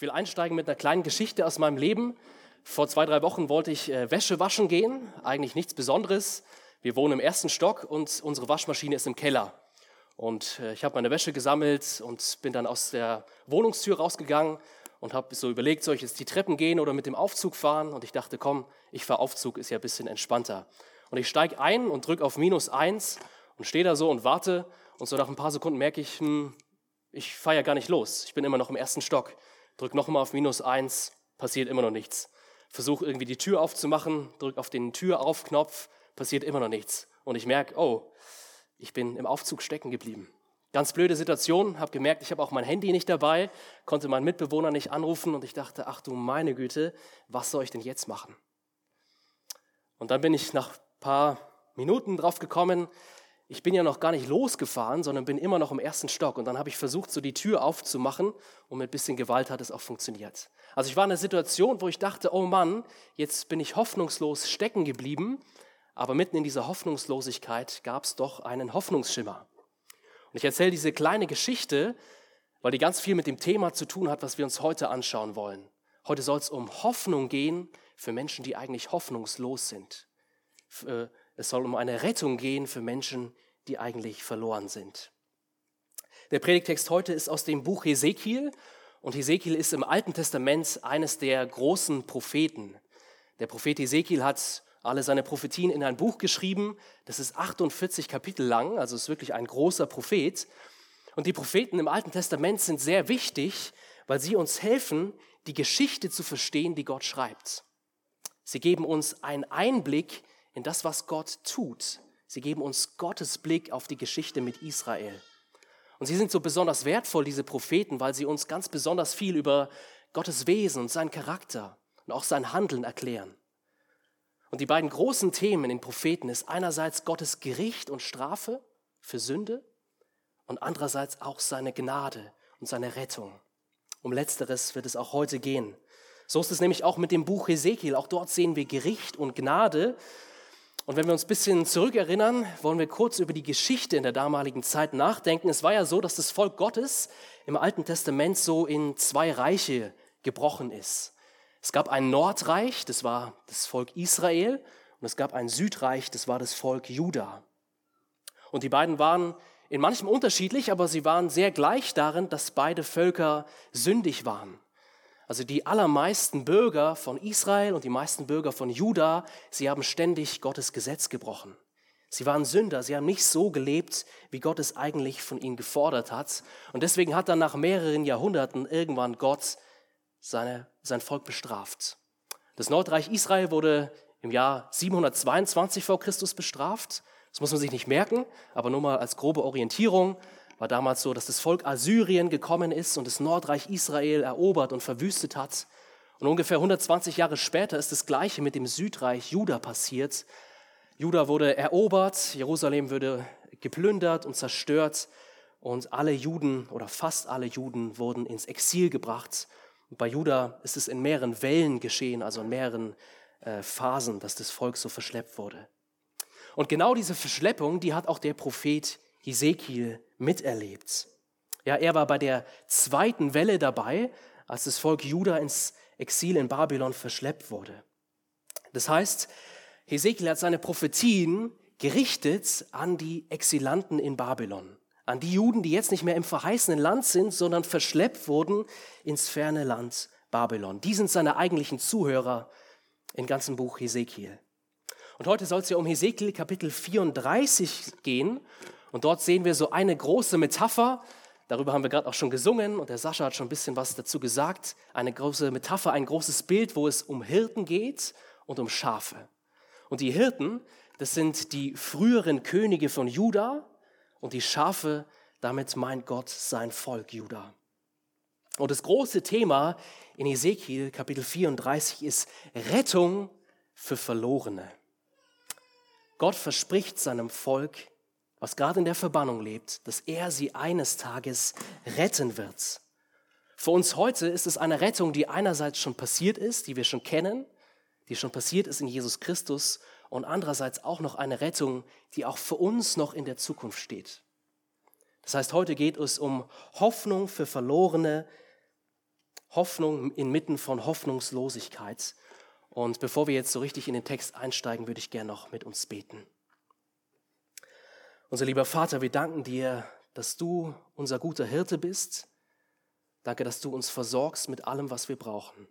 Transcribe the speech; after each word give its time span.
Ich 0.00 0.02
will 0.02 0.10
einsteigen 0.12 0.56
mit 0.56 0.66
einer 0.66 0.76
kleinen 0.76 1.02
Geschichte 1.02 1.44
aus 1.44 1.58
meinem 1.58 1.76
Leben. 1.76 2.16
Vor 2.64 2.88
zwei, 2.88 3.04
drei 3.04 3.20
Wochen 3.20 3.50
wollte 3.50 3.70
ich 3.70 3.92
äh, 3.92 4.10
Wäsche 4.10 4.40
waschen 4.40 4.66
gehen. 4.66 5.12
Eigentlich 5.24 5.54
nichts 5.54 5.74
Besonderes. 5.74 6.42
Wir 6.80 6.96
wohnen 6.96 7.12
im 7.12 7.20
ersten 7.20 7.50
Stock 7.50 7.84
und 7.84 8.22
unsere 8.22 8.48
Waschmaschine 8.48 8.96
ist 8.96 9.06
im 9.06 9.14
Keller. 9.14 9.52
Und 10.16 10.58
äh, 10.60 10.72
ich 10.72 10.84
habe 10.84 10.94
meine 10.94 11.10
Wäsche 11.10 11.34
gesammelt 11.34 12.00
und 12.02 12.38
bin 12.40 12.54
dann 12.54 12.66
aus 12.66 12.92
der 12.92 13.26
Wohnungstür 13.46 13.98
rausgegangen 13.98 14.56
und 15.00 15.12
habe 15.12 15.34
so 15.34 15.50
überlegt, 15.50 15.84
soll 15.84 15.96
ich 15.96 16.00
jetzt 16.00 16.18
die 16.18 16.24
Treppen 16.24 16.56
gehen 16.56 16.80
oder 16.80 16.94
mit 16.94 17.04
dem 17.04 17.14
Aufzug 17.14 17.54
fahren? 17.54 17.92
Und 17.92 18.02
ich 18.02 18.12
dachte, 18.12 18.38
komm, 18.38 18.64
ich 18.92 19.04
fahre 19.04 19.20
Aufzug, 19.20 19.58
ist 19.58 19.68
ja 19.68 19.76
ein 19.76 19.82
bisschen 19.82 20.06
entspannter. 20.06 20.66
Und 21.10 21.18
ich 21.18 21.28
steige 21.28 21.60
ein 21.60 21.90
und 21.90 22.06
drücke 22.06 22.24
auf 22.24 22.38
minus 22.38 22.70
eins 22.70 23.18
und 23.58 23.66
stehe 23.66 23.84
da 23.84 23.94
so 23.94 24.08
und 24.08 24.24
warte. 24.24 24.64
Und 24.98 25.08
so 25.08 25.18
nach 25.18 25.28
ein 25.28 25.36
paar 25.36 25.50
Sekunden 25.50 25.78
merke 25.78 26.00
ich, 26.00 26.20
hm, 26.20 26.54
ich 27.12 27.36
fahre 27.36 27.56
ja 27.56 27.62
gar 27.62 27.74
nicht 27.74 27.90
los. 27.90 28.24
Ich 28.24 28.32
bin 28.32 28.44
immer 28.44 28.56
noch 28.56 28.70
im 28.70 28.76
ersten 28.76 29.02
Stock 29.02 29.36
drück 29.80 29.94
nochmal 29.94 30.22
auf 30.22 30.34
minus 30.34 30.60
eins, 30.60 31.12
passiert 31.38 31.68
immer 31.68 31.82
noch 31.82 31.90
nichts. 31.90 32.28
Versuche 32.68 33.06
irgendwie 33.06 33.24
die 33.24 33.38
Tür 33.38 33.60
aufzumachen, 33.60 34.28
drück 34.38 34.58
auf 34.58 34.68
den 34.68 34.92
Türaufknopf, 34.92 35.88
passiert 36.16 36.44
immer 36.44 36.60
noch 36.60 36.68
nichts. 36.68 37.08
Und 37.24 37.36
ich 37.36 37.46
merke, 37.46 37.76
oh, 37.78 38.12
ich 38.76 38.92
bin 38.92 39.16
im 39.16 39.26
Aufzug 39.26 39.62
stecken 39.62 39.90
geblieben. 39.90 40.28
Ganz 40.72 40.92
blöde 40.92 41.16
Situation, 41.16 41.80
habe 41.80 41.90
gemerkt, 41.90 42.22
ich 42.22 42.30
habe 42.30 42.42
auch 42.42 42.50
mein 42.50 42.64
Handy 42.64 42.92
nicht 42.92 43.08
dabei, 43.08 43.50
konnte 43.86 44.06
meinen 44.06 44.24
Mitbewohner 44.24 44.70
nicht 44.70 44.92
anrufen 44.92 45.34
und 45.34 45.42
ich 45.42 45.54
dachte, 45.54 45.86
ach 45.88 46.00
du 46.00 46.12
meine 46.12 46.54
Güte, 46.54 46.94
was 47.28 47.50
soll 47.50 47.64
ich 47.64 47.70
denn 47.70 47.80
jetzt 47.80 48.06
machen? 48.06 48.36
Und 49.98 50.10
dann 50.10 50.20
bin 50.20 50.34
ich 50.34 50.52
nach 50.52 50.74
ein 50.74 51.00
paar 51.00 51.38
Minuten 51.74 52.16
drauf 52.16 52.38
gekommen, 52.38 52.86
ich 53.50 53.64
bin 53.64 53.74
ja 53.74 53.82
noch 53.82 53.98
gar 53.98 54.12
nicht 54.12 54.28
losgefahren, 54.28 55.02
sondern 55.02 55.24
bin 55.24 55.36
immer 55.36 55.58
noch 55.58 55.72
im 55.72 55.80
ersten 55.80 56.08
Stock. 56.08 56.38
Und 56.38 56.44
dann 56.44 56.56
habe 56.56 56.68
ich 56.68 56.76
versucht, 56.76 57.10
so 57.10 57.20
die 57.20 57.34
Tür 57.34 57.64
aufzumachen 57.64 58.32
und 58.68 58.78
mit 58.78 58.92
bisschen 58.92 59.16
Gewalt 59.16 59.50
hat 59.50 59.60
es 59.60 59.72
auch 59.72 59.80
funktioniert. 59.80 60.50
Also 60.76 60.88
ich 60.88 60.96
war 60.96 61.04
in 61.04 61.10
einer 61.10 61.16
Situation, 61.16 61.80
wo 61.80 61.88
ich 61.88 61.98
dachte, 61.98 62.32
oh 62.32 62.46
Mann, 62.46 62.84
jetzt 63.16 63.48
bin 63.48 63.58
ich 63.58 63.74
hoffnungslos 63.74 64.48
stecken 64.48 64.84
geblieben. 64.84 65.40
Aber 65.96 66.14
mitten 66.14 66.36
in 66.36 66.44
dieser 66.44 66.68
Hoffnungslosigkeit 66.68 67.82
gab 67.82 68.04
es 68.04 68.14
doch 68.14 68.38
einen 68.38 68.72
Hoffnungsschimmer. 68.72 69.48
Und 70.32 70.36
ich 70.36 70.44
erzähle 70.44 70.70
diese 70.70 70.92
kleine 70.92 71.26
Geschichte, 71.26 71.96
weil 72.62 72.70
die 72.70 72.78
ganz 72.78 73.00
viel 73.00 73.16
mit 73.16 73.26
dem 73.26 73.40
Thema 73.40 73.72
zu 73.72 73.84
tun 73.84 74.08
hat, 74.08 74.22
was 74.22 74.38
wir 74.38 74.44
uns 74.44 74.60
heute 74.60 74.90
anschauen 74.90 75.34
wollen. 75.34 75.68
Heute 76.06 76.22
soll 76.22 76.38
es 76.38 76.50
um 76.50 76.70
Hoffnung 76.84 77.28
gehen 77.28 77.68
für 77.96 78.12
Menschen, 78.12 78.44
die 78.44 78.54
eigentlich 78.54 78.92
hoffnungslos 78.92 79.68
sind. 79.68 80.06
Äh, 80.86 81.08
es 81.36 81.48
soll 81.48 81.64
um 81.64 81.74
eine 81.74 82.02
Rettung 82.02 82.36
gehen 82.36 82.66
für 82.66 82.80
Menschen, 82.80 83.34
die 83.68 83.78
eigentlich 83.78 84.22
verloren 84.22 84.68
sind. 84.68 85.12
Der 86.30 86.38
Predigtext 86.38 86.90
heute 86.90 87.12
ist 87.12 87.28
aus 87.28 87.44
dem 87.44 87.62
Buch 87.62 87.84
Hesekiel 87.84 88.52
und 89.00 89.14
Hesekiel 89.14 89.54
ist 89.54 89.72
im 89.72 89.82
Alten 89.82 90.12
Testament 90.12 90.80
eines 90.82 91.18
der 91.18 91.44
großen 91.46 92.06
Propheten. 92.06 92.76
Der 93.38 93.46
Prophet 93.46 93.78
Hesekiel 93.78 94.22
hat 94.22 94.62
alle 94.82 95.02
seine 95.02 95.22
Prophetien 95.22 95.70
in 95.70 95.82
ein 95.82 95.96
Buch 95.96 96.18
geschrieben. 96.18 96.76
Das 97.04 97.18
ist 97.18 97.36
48 97.36 98.08
Kapitel 98.08 98.46
lang, 98.46 98.78
also 98.78 98.96
ist 98.96 99.08
wirklich 99.08 99.34
ein 99.34 99.46
großer 99.46 99.86
Prophet. 99.86 100.46
Und 101.16 101.26
die 101.26 101.32
Propheten 101.32 101.78
im 101.78 101.88
Alten 101.88 102.12
Testament 102.12 102.60
sind 102.60 102.80
sehr 102.80 103.08
wichtig, 103.08 103.72
weil 104.06 104.20
sie 104.20 104.36
uns 104.36 104.62
helfen, 104.62 105.12
die 105.46 105.54
Geschichte 105.54 106.10
zu 106.10 106.22
verstehen, 106.22 106.74
die 106.74 106.84
Gott 106.84 107.04
schreibt. 107.04 107.64
Sie 108.44 108.60
geben 108.60 108.84
uns 108.84 109.22
einen 109.22 109.44
Einblick 109.44 110.22
in 110.54 110.62
das, 110.62 110.84
was 110.84 111.06
Gott 111.06 111.38
tut. 111.44 112.00
Sie 112.26 112.40
geben 112.40 112.62
uns 112.62 112.96
Gottes 112.96 113.38
Blick 113.38 113.72
auf 113.72 113.88
die 113.88 113.96
Geschichte 113.96 114.40
mit 114.40 114.62
Israel. 114.62 115.20
Und 115.98 116.06
sie 116.06 116.16
sind 116.16 116.30
so 116.30 116.40
besonders 116.40 116.84
wertvoll, 116.84 117.24
diese 117.24 117.44
Propheten, 117.44 118.00
weil 118.00 118.14
sie 118.14 118.24
uns 118.24 118.48
ganz 118.48 118.68
besonders 118.68 119.14
viel 119.14 119.36
über 119.36 119.68
Gottes 120.12 120.46
Wesen 120.46 120.82
und 120.82 120.90
seinen 120.90 121.10
Charakter 121.10 121.76
und 122.06 122.14
auch 122.14 122.24
sein 122.24 122.52
Handeln 122.52 122.84
erklären. 122.84 123.34
Und 124.50 124.60
die 124.60 124.66
beiden 124.66 124.90
großen 124.90 125.30
Themen 125.30 125.64
in 125.64 125.68
den 125.70 125.80
Propheten 125.80 126.28
ist 126.28 126.48
einerseits 126.48 127.04
Gottes 127.04 127.40
Gericht 127.40 127.90
und 127.90 128.02
Strafe 128.02 128.64
für 129.00 129.18
Sünde 129.18 129.64
und 130.46 130.62
andererseits 130.62 131.20
auch 131.20 131.38
seine 131.38 131.72
Gnade 131.72 132.32
und 132.58 132.66
seine 132.66 132.96
Rettung. 132.96 133.38
Um 134.02 134.12
letzteres 134.12 134.74
wird 134.74 134.86
es 134.86 134.96
auch 134.96 135.12
heute 135.12 135.38
gehen. 135.38 135.76
So 136.26 136.40
ist 136.40 136.50
es 136.50 136.60
nämlich 136.60 136.84
auch 136.84 136.96
mit 136.96 137.12
dem 137.12 137.24
Buch 137.24 137.48
Hesekiel. 137.48 137.94
Auch 137.94 138.06
dort 138.06 138.30
sehen 138.30 138.56
wir 138.56 138.64
Gericht 138.64 139.16
und 139.16 139.36
Gnade 139.36 139.96
und 140.90 140.96
wenn 140.96 141.06
wir 141.06 141.12
uns 141.12 141.22
ein 141.22 141.28
bisschen 141.28 141.66
zurückerinnern, 141.66 142.44
wollen 142.62 142.80
wir 142.80 142.88
kurz 142.88 143.20
über 143.20 143.32
die 143.32 143.44
Geschichte 143.44 143.96
in 143.96 144.02
der 144.02 144.10
damaligen 144.10 144.64
Zeit 144.64 144.92
nachdenken. 144.92 145.48
Es 145.48 145.62
war 145.62 145.72
ja 145.72 145.84
so, 145.84 146.00
dass 146.00 146.16
das 146.16 146.32
Volk 146.32 146.56
Gottes 146.56 147.10
im 147.46 147.56
Alten 147.56 147.84
Testament 147.84 148.36
so 148.36 148.66
in 148.66 148.96
zwei 148.96 149.30
Reiche 149.30 149.94
gebrochen 150.24 150.72
ist. 150.72 151.14
Es 151.62 151.70
gab 151.70 151.88
ein 151.88 152.10
Nordreich, 152.10 152.84
das 152.86 153.04
war 153.04 153.34
das 153.46 153.66
Volk 153.66 153.96
Israel, 153.96 154.56
und 155.00 155.06
es 155.06 155.16
gab 155.16 155.32
ein 155.32 155.48
Südreich, 155.48 156.10
das 156.10 156.26
war 156.26 156.40
das 156.40 156.54
Volk 156.54 156.90
Juda. 156.90 157.44
Und 158.50 158.64
die 158.64 158.68
beiden 158.68 158.98
waren 158.98 159.36
in 159.68 159.80
manchem 159.80 160.08
unterschiedlich, 160.08 160.72
aber 160.72 160.88
sie 160.88 161.04
waren 161.04 161.30
sehr 161.30 161.52
gleich 161.52 161.94
darin, 161.94 162.28
dass 162.30 162.50
beide 162.50 162.82
Völker 162.82 163.46
sündig 163.70 164.24
waren. 164.24 164.58
Also 165.30 165.44
die 165.44 165.64
allermeisten 165.64 166.44
Bürger 166.44 166.96
von 166.96 167.16
Israel 167.16 167.74
und 167.74 167.84
die 167.84 167.88
meisten 167.88 168.26
Bürger 168.26 168.50
von 168.50 168.68
Juda, 168.68 169.24
sie 169.52 169.70
haben 169.70 169.84
ständig 169.84 170.40
Gottes 170.40 170.72
Gesetz 170.72 171.08
gebrochen. 171.08 171.56
Sie 172.08 172.26
waren 172.26 172.44
Sünder, 172.44 172.82
sie 172.82 172.96
haben 172.96 173.06
nicht 173.06 173.24
so 173.24 173.52
gelebt, 173.52 174.06
wie 174.30 174.40
Gott 174.40 174.58
es 174.58 174.76
eigentlich 174.76 175.22
von 175.22 175.38
ihnen 175.38 175.54
gefordert 175.54 176.10
hat. 176.10 176.42
Und 176.72 176.82
deswegen 176.82 177.14
hat 177.14 177.28
dann 177.28 177.38
nach 177.38 177.54
mehreren 177.54 178.04
Jahrhunderten 178.04 178.66
irgendwann 178.66 179.18
Gott 179.18 179.56
seine, 180.18 180.66
sein 180.82 181.00
Volk 181.00 181.22
bestraft. 181.22 181.96
Das 182.56 182.68
Nordreich 182.68 183.08
Israel 183.12 183.52
wurde 183.52 183.92
im 184.22 184.32
Jahr 184.32 184.66
722 184.72 185.84
vor 185.84 186.00
Christus 186.00 186.34
bestraft. 186.34 187.04
Das 187.30 187.40
muss 187.40 187.52
man 187.52 187.60
sich 187.60 187.70
nicht 187.70 187.86
merken, 187.86 188.26
aber 188.52 188.68
nur 188.68 188.80
mal 188.80 188.98
als 188.98 189.14
grobe 189.14 189.44
Orientierung 189.44 190.16
war 190.60 190.68
damals 190.68 191.00
so, 191.00 191.14
dass 191.14 191.24
das 191.24 191.40
Volk 191.40 191.64
Assyrien 191.64 192.28
gekommen 192.28 192.70
ist 192.70 192.98
und 192.98 193.06
das 193.06 193.18
Nordreich 193.18 193.70
Israel 193.70 194.22
erobert 194.22 194.74
und 194.74 194.82
verwüstet 194.82 195.34
hat. 195.34 195.66
Und 196.18 196.28
ungefähr 196.28 196.58
120 196.58 197.16
Jahre 197.16 197.38
später 197.38 197.78
ist 197.78 197.92
das 197.92 198.04
Gleiche 198.04 198.42
mit 198.42 198.54
dem 198.54 198.66
Südreich 198.66 199.32
Juda 199.32 199.58
passiert. 199.58 200.26
Juda 200.98 201.28
wurde 201.28 201.56
erobert, 201.56 202.34
Jerusalem 202.34 202.90
wurde 202.90 203.26
geplündert 203.62 204.26
und 204.26 204.36
zerstört 204.36 205.08
und 205.60 205.94
alle 205.94 206.12
Juden 206.12 206.68
oder 206.68 206.88
fast 206.88 207.26
alle 207.26 207.46
Juden 207.46 207.96
wurden 207.96 208.26
ins 208.26 208.44
Exil 208.44 208.90
gebracht. 208.90 209.48
Und 209.88 209.96
bei 209.96 210.08
Juda 210.08 210.60
ist 210.62 210.76
es 210.76 210.88
in 210.88 211.00
mehreren 211.00 211.40
Wellen 211.40 211.80
geschehen, 211.80 212.22
also 212.22 212.42
in 212.42 212.50
mehreren 212.50 212.94
äh, 213.40 213.62
Phasen, 213.62 214.20
dass 214.20 214.34
das 214.34 214.50
Volk 214.50 214.76
so 214.76 214.90
verschleppt 214.90 215.38
wurde. 215.38 215.68
Und 216.54 216.68
genau 216.68 216.94
diese 216.94 217.14
Verschleppung, 217.14 217.80
die 217.80 217.94
hat 217.94 218.08
auch 218.08 218.18
der 218.18 218.34
Prophet 218.34 218.98
Hesekiel 219.20 220.02
miterlebt. 220.18 221.08
Ja, 221.64 221.76
er 221.76 221.94
war 221.94 222.06
bei 222.06 222.18
der 222.18 222.44
zweiten 222.66 223.34
Welle 223.34 223.58
dabei, 223.58 224.10
als 224.46 224.64
das 224.64 224.78
Volk 224.78 225.04
Juda 225.04 225.36
ins 225.36 225.74
Exil 225.98 226.36
in 226.36 226.48
Babylon 226.48 226.92
verschleppt 226.92 227.50
wurde. 227.50 227.84
Das 228.72 228.88
heißt, 228.88 229.28
Hesekiel 229.86 230.28
hat 230.28 230.38
seine 230.38 230.58
Prophetien 230.58 231.52
gerichtet 231.78 232.66
an 232.72 232.96
die 232.96 233.26
Exilanten 233.30 233.98
in 233.98 234.16
Babylon, 234.16 234.76
an 235.06 235.20
die 235.20 235.32
Juden, 235.32 235.62
die 235.62 235.70
jetzt 235.70 235.90
nicht 235.90 236.02
mehr 236.02 236.14
im 236.14 236.24
verheißenen 236.24 236.78
Land 236.78 237.04
sind, 237.04 237.32
sondern 237.32 237.64
verschleppt 237.64 238.28
wurden 238.28 238.64
ins 239.04 239.28
ferne 239.28 239.64
Land 239.64 240.08
Babylon. 240.30 240.80
Die 240.80 240.94
sind 240.94 241.10
seine 241.10 241.36
eigentlichen 241.36 241.78
Zuhörer 241.78 242.50
im 243.14 243.26
ganzen 243.26 243.56
Buch 243.56 243.80
Hesekiel. 243.80 244.38
Und 245.18 245.26
heute 245.26 245.44
soll 245.44 245.60
es 245.60 245.68
ja 245.68 245.76
um 245.76 245.86
Hesekiel 245.86 246.32
Kapitel 246.32 246.70
34 246.70 248.02
gehen. 248.02 248.40
Und 248.92 249.04
dort 249.04 249.20
sehen 249.20 249.44
wir 249.44 249.54
so 249.54 249.70
eine 249.70 249.96
große 249.96 250.38
Metapher. 250.38 251.02
Darüber 251.48 251.72
haben 251.72 251.82
wir 251.82 251.90
gerade 251.90 252.06
auch 252.06 252.14
schon 252.14 252.30
gesungen 252.30 252.78
und 252.78 252.88
der 252.88 252.98
Sascha 252.98 253.24
hat 253.24 253.34
schon 253.34 253.46
ein 253.46 253.50
bisschen 253.50 253.76
was 253.76 253.94
dazu 253.94 254.20
gesagt. 254.20 254.76
Eine 254.92 255.12
große 255.12 255.50
Metapher, 255.50 255.92
ein 255.92 256.06
großes 256.06 256.44
Bild, 256.44 256.76
wo 256.76 256.86
es 256.86 257.02
um 257.02 257.22
Hirten 257.22 257.64
geht 257.64 258.14
und 258.46 258.58
um 258.58 258.68
Schafe. 258.68 259.28
Und 259.88 260.00
die 260.00 260.10
Hirten, 260.10 260.60
das 260.98 261.14
sind 261.14 261.52
die 261.52 261.74
früheren 261.74 262.42
Könige 262.42 262.88
von 262.88 263.08
Juda 263.08 263.66
und 264.20 264.32
die 264.32 264.40
Schafe, 264.40 265.06
damit 265.40 265.74
meint 265.76 266.06
Gott 266.06 266.28
sein 266.28 266.70
Volk 266.70 267.12
Juda. 267.12 267.54
Und 268.58 268.70
das 268.70 268.82
große 268.82 269.22
Thema 269.22 269.76
in 270.16 270.26
Ezekiel 270.26 270.90
Kapitel 270.90 271.24
34 271.24 272.02
ist 272.02 272.28
Rettung 272.54 273.30
für 273.72 273.96
Verlorene. 273.96 274.70
Gott 276.18 276.34
verspricht 276.34 276.98
seinem 276.98 277.30
Volk 277.30 277.78
was 278.40 278.56
gerade 278.56 278.80
in 278.80 278.84
der 278.84 278.94
Verbannung 278.94 279.40
lebt, 279.40 279.86
dass 279.86 280.00
er 280.00 280.30
sie 280.30 280.54
eines 280.54 280.96
Tages 280.96 281.54
retten 281.96 282.36
wird. 282.36 282.80
Für 283.56 283.70
uns 283.70 283.96
heute 283.96 284.26
ist 284.26 284.46
es 284.46 284.56
eine 284.56 284.80
Rettung, 284.80 285.12
die 285.12 285.28
einerseits 285.28 285.78
schon 285.78 285.94
passiert 285.94 286.38
ist, 286.38 286.66
die 286.66 286.76
wir 286.76 286.84
schon 286.84 287.02
kennen, 287.02 287.46
die 288.08 288.16
schon 288.16 288.30
passiert 288.32 288.66
ist 288.66 288.80
in 288.80 288.88
Jesus 288.88 289.20
Christus 289.20 289.80
und 290.08 290.24
andererseits 290.24 290.82
auch 290.82 291.00
noch 291.00 291.14
eine 291.14 291.40
Rettung, 291.40 291.84
die 292.14 292.24
auch 292.24 292.38
für 292.38 292.56
uns 292.56 292.96
noch 292.96 293.14
in 293.14 293.26
der 293.26 293.36
Zukunft 293.36 293.78
steht. 293.78 294.22
Das 295.22 295.34
heißt, 295.34 295.52
heute 295.52 295.74
geht 295.74 295.98
es 295.98 296.18
um 296.18 296.48
Hoffnung 296.72 297.28
für 297.28 297.46
Verlorene 297.46 298.26
Hoffnung 299.50 300.12
inmitten 300.14 300.58
von 300.58 300.86
Hoffnungslosigkeit. 300.86 302.14
Und 302.68 303.00
bevor 303.00 303.26
wir 303.26 303.34
jetzt 303.34 303.52
so 303.52 303.60
richtig 303.60 303.88
in 303.88 303.94
den 303.94 304.04
Text 304.04 304.36
einsteigen, 304.36 304.86
würde 304.86 305.00
ich 305.00 305.10
gerne 305.10 305.28
noch 305.28 305.50
mit 305.50 305.64
uns 305.64 305.86
beten. 305.86 306.24
Unser 308.32 308.44
lieber 308.44 308.64
Vater, 308.64 309.00
wir 309.00 309.10
danken 309.10 309.42
dir, 309.42 309.84
dass 310.14 310.36
du 310.36 310.72
unser 310.94 311.18
guter 311.18 311.44
Hirte 311.44 311.78
bist. 311.78 312.28
Danke, 313.24 313.42
dass 313.42 313.60
du 313.60 313.74
uns 313.74 313.90
versorgst 313.90 314.48
mit 314.48 314.68
allem, 314.68 314.88
was 314.88 315.08
wir 315.08 315.16
brauchen. 315.16 315.66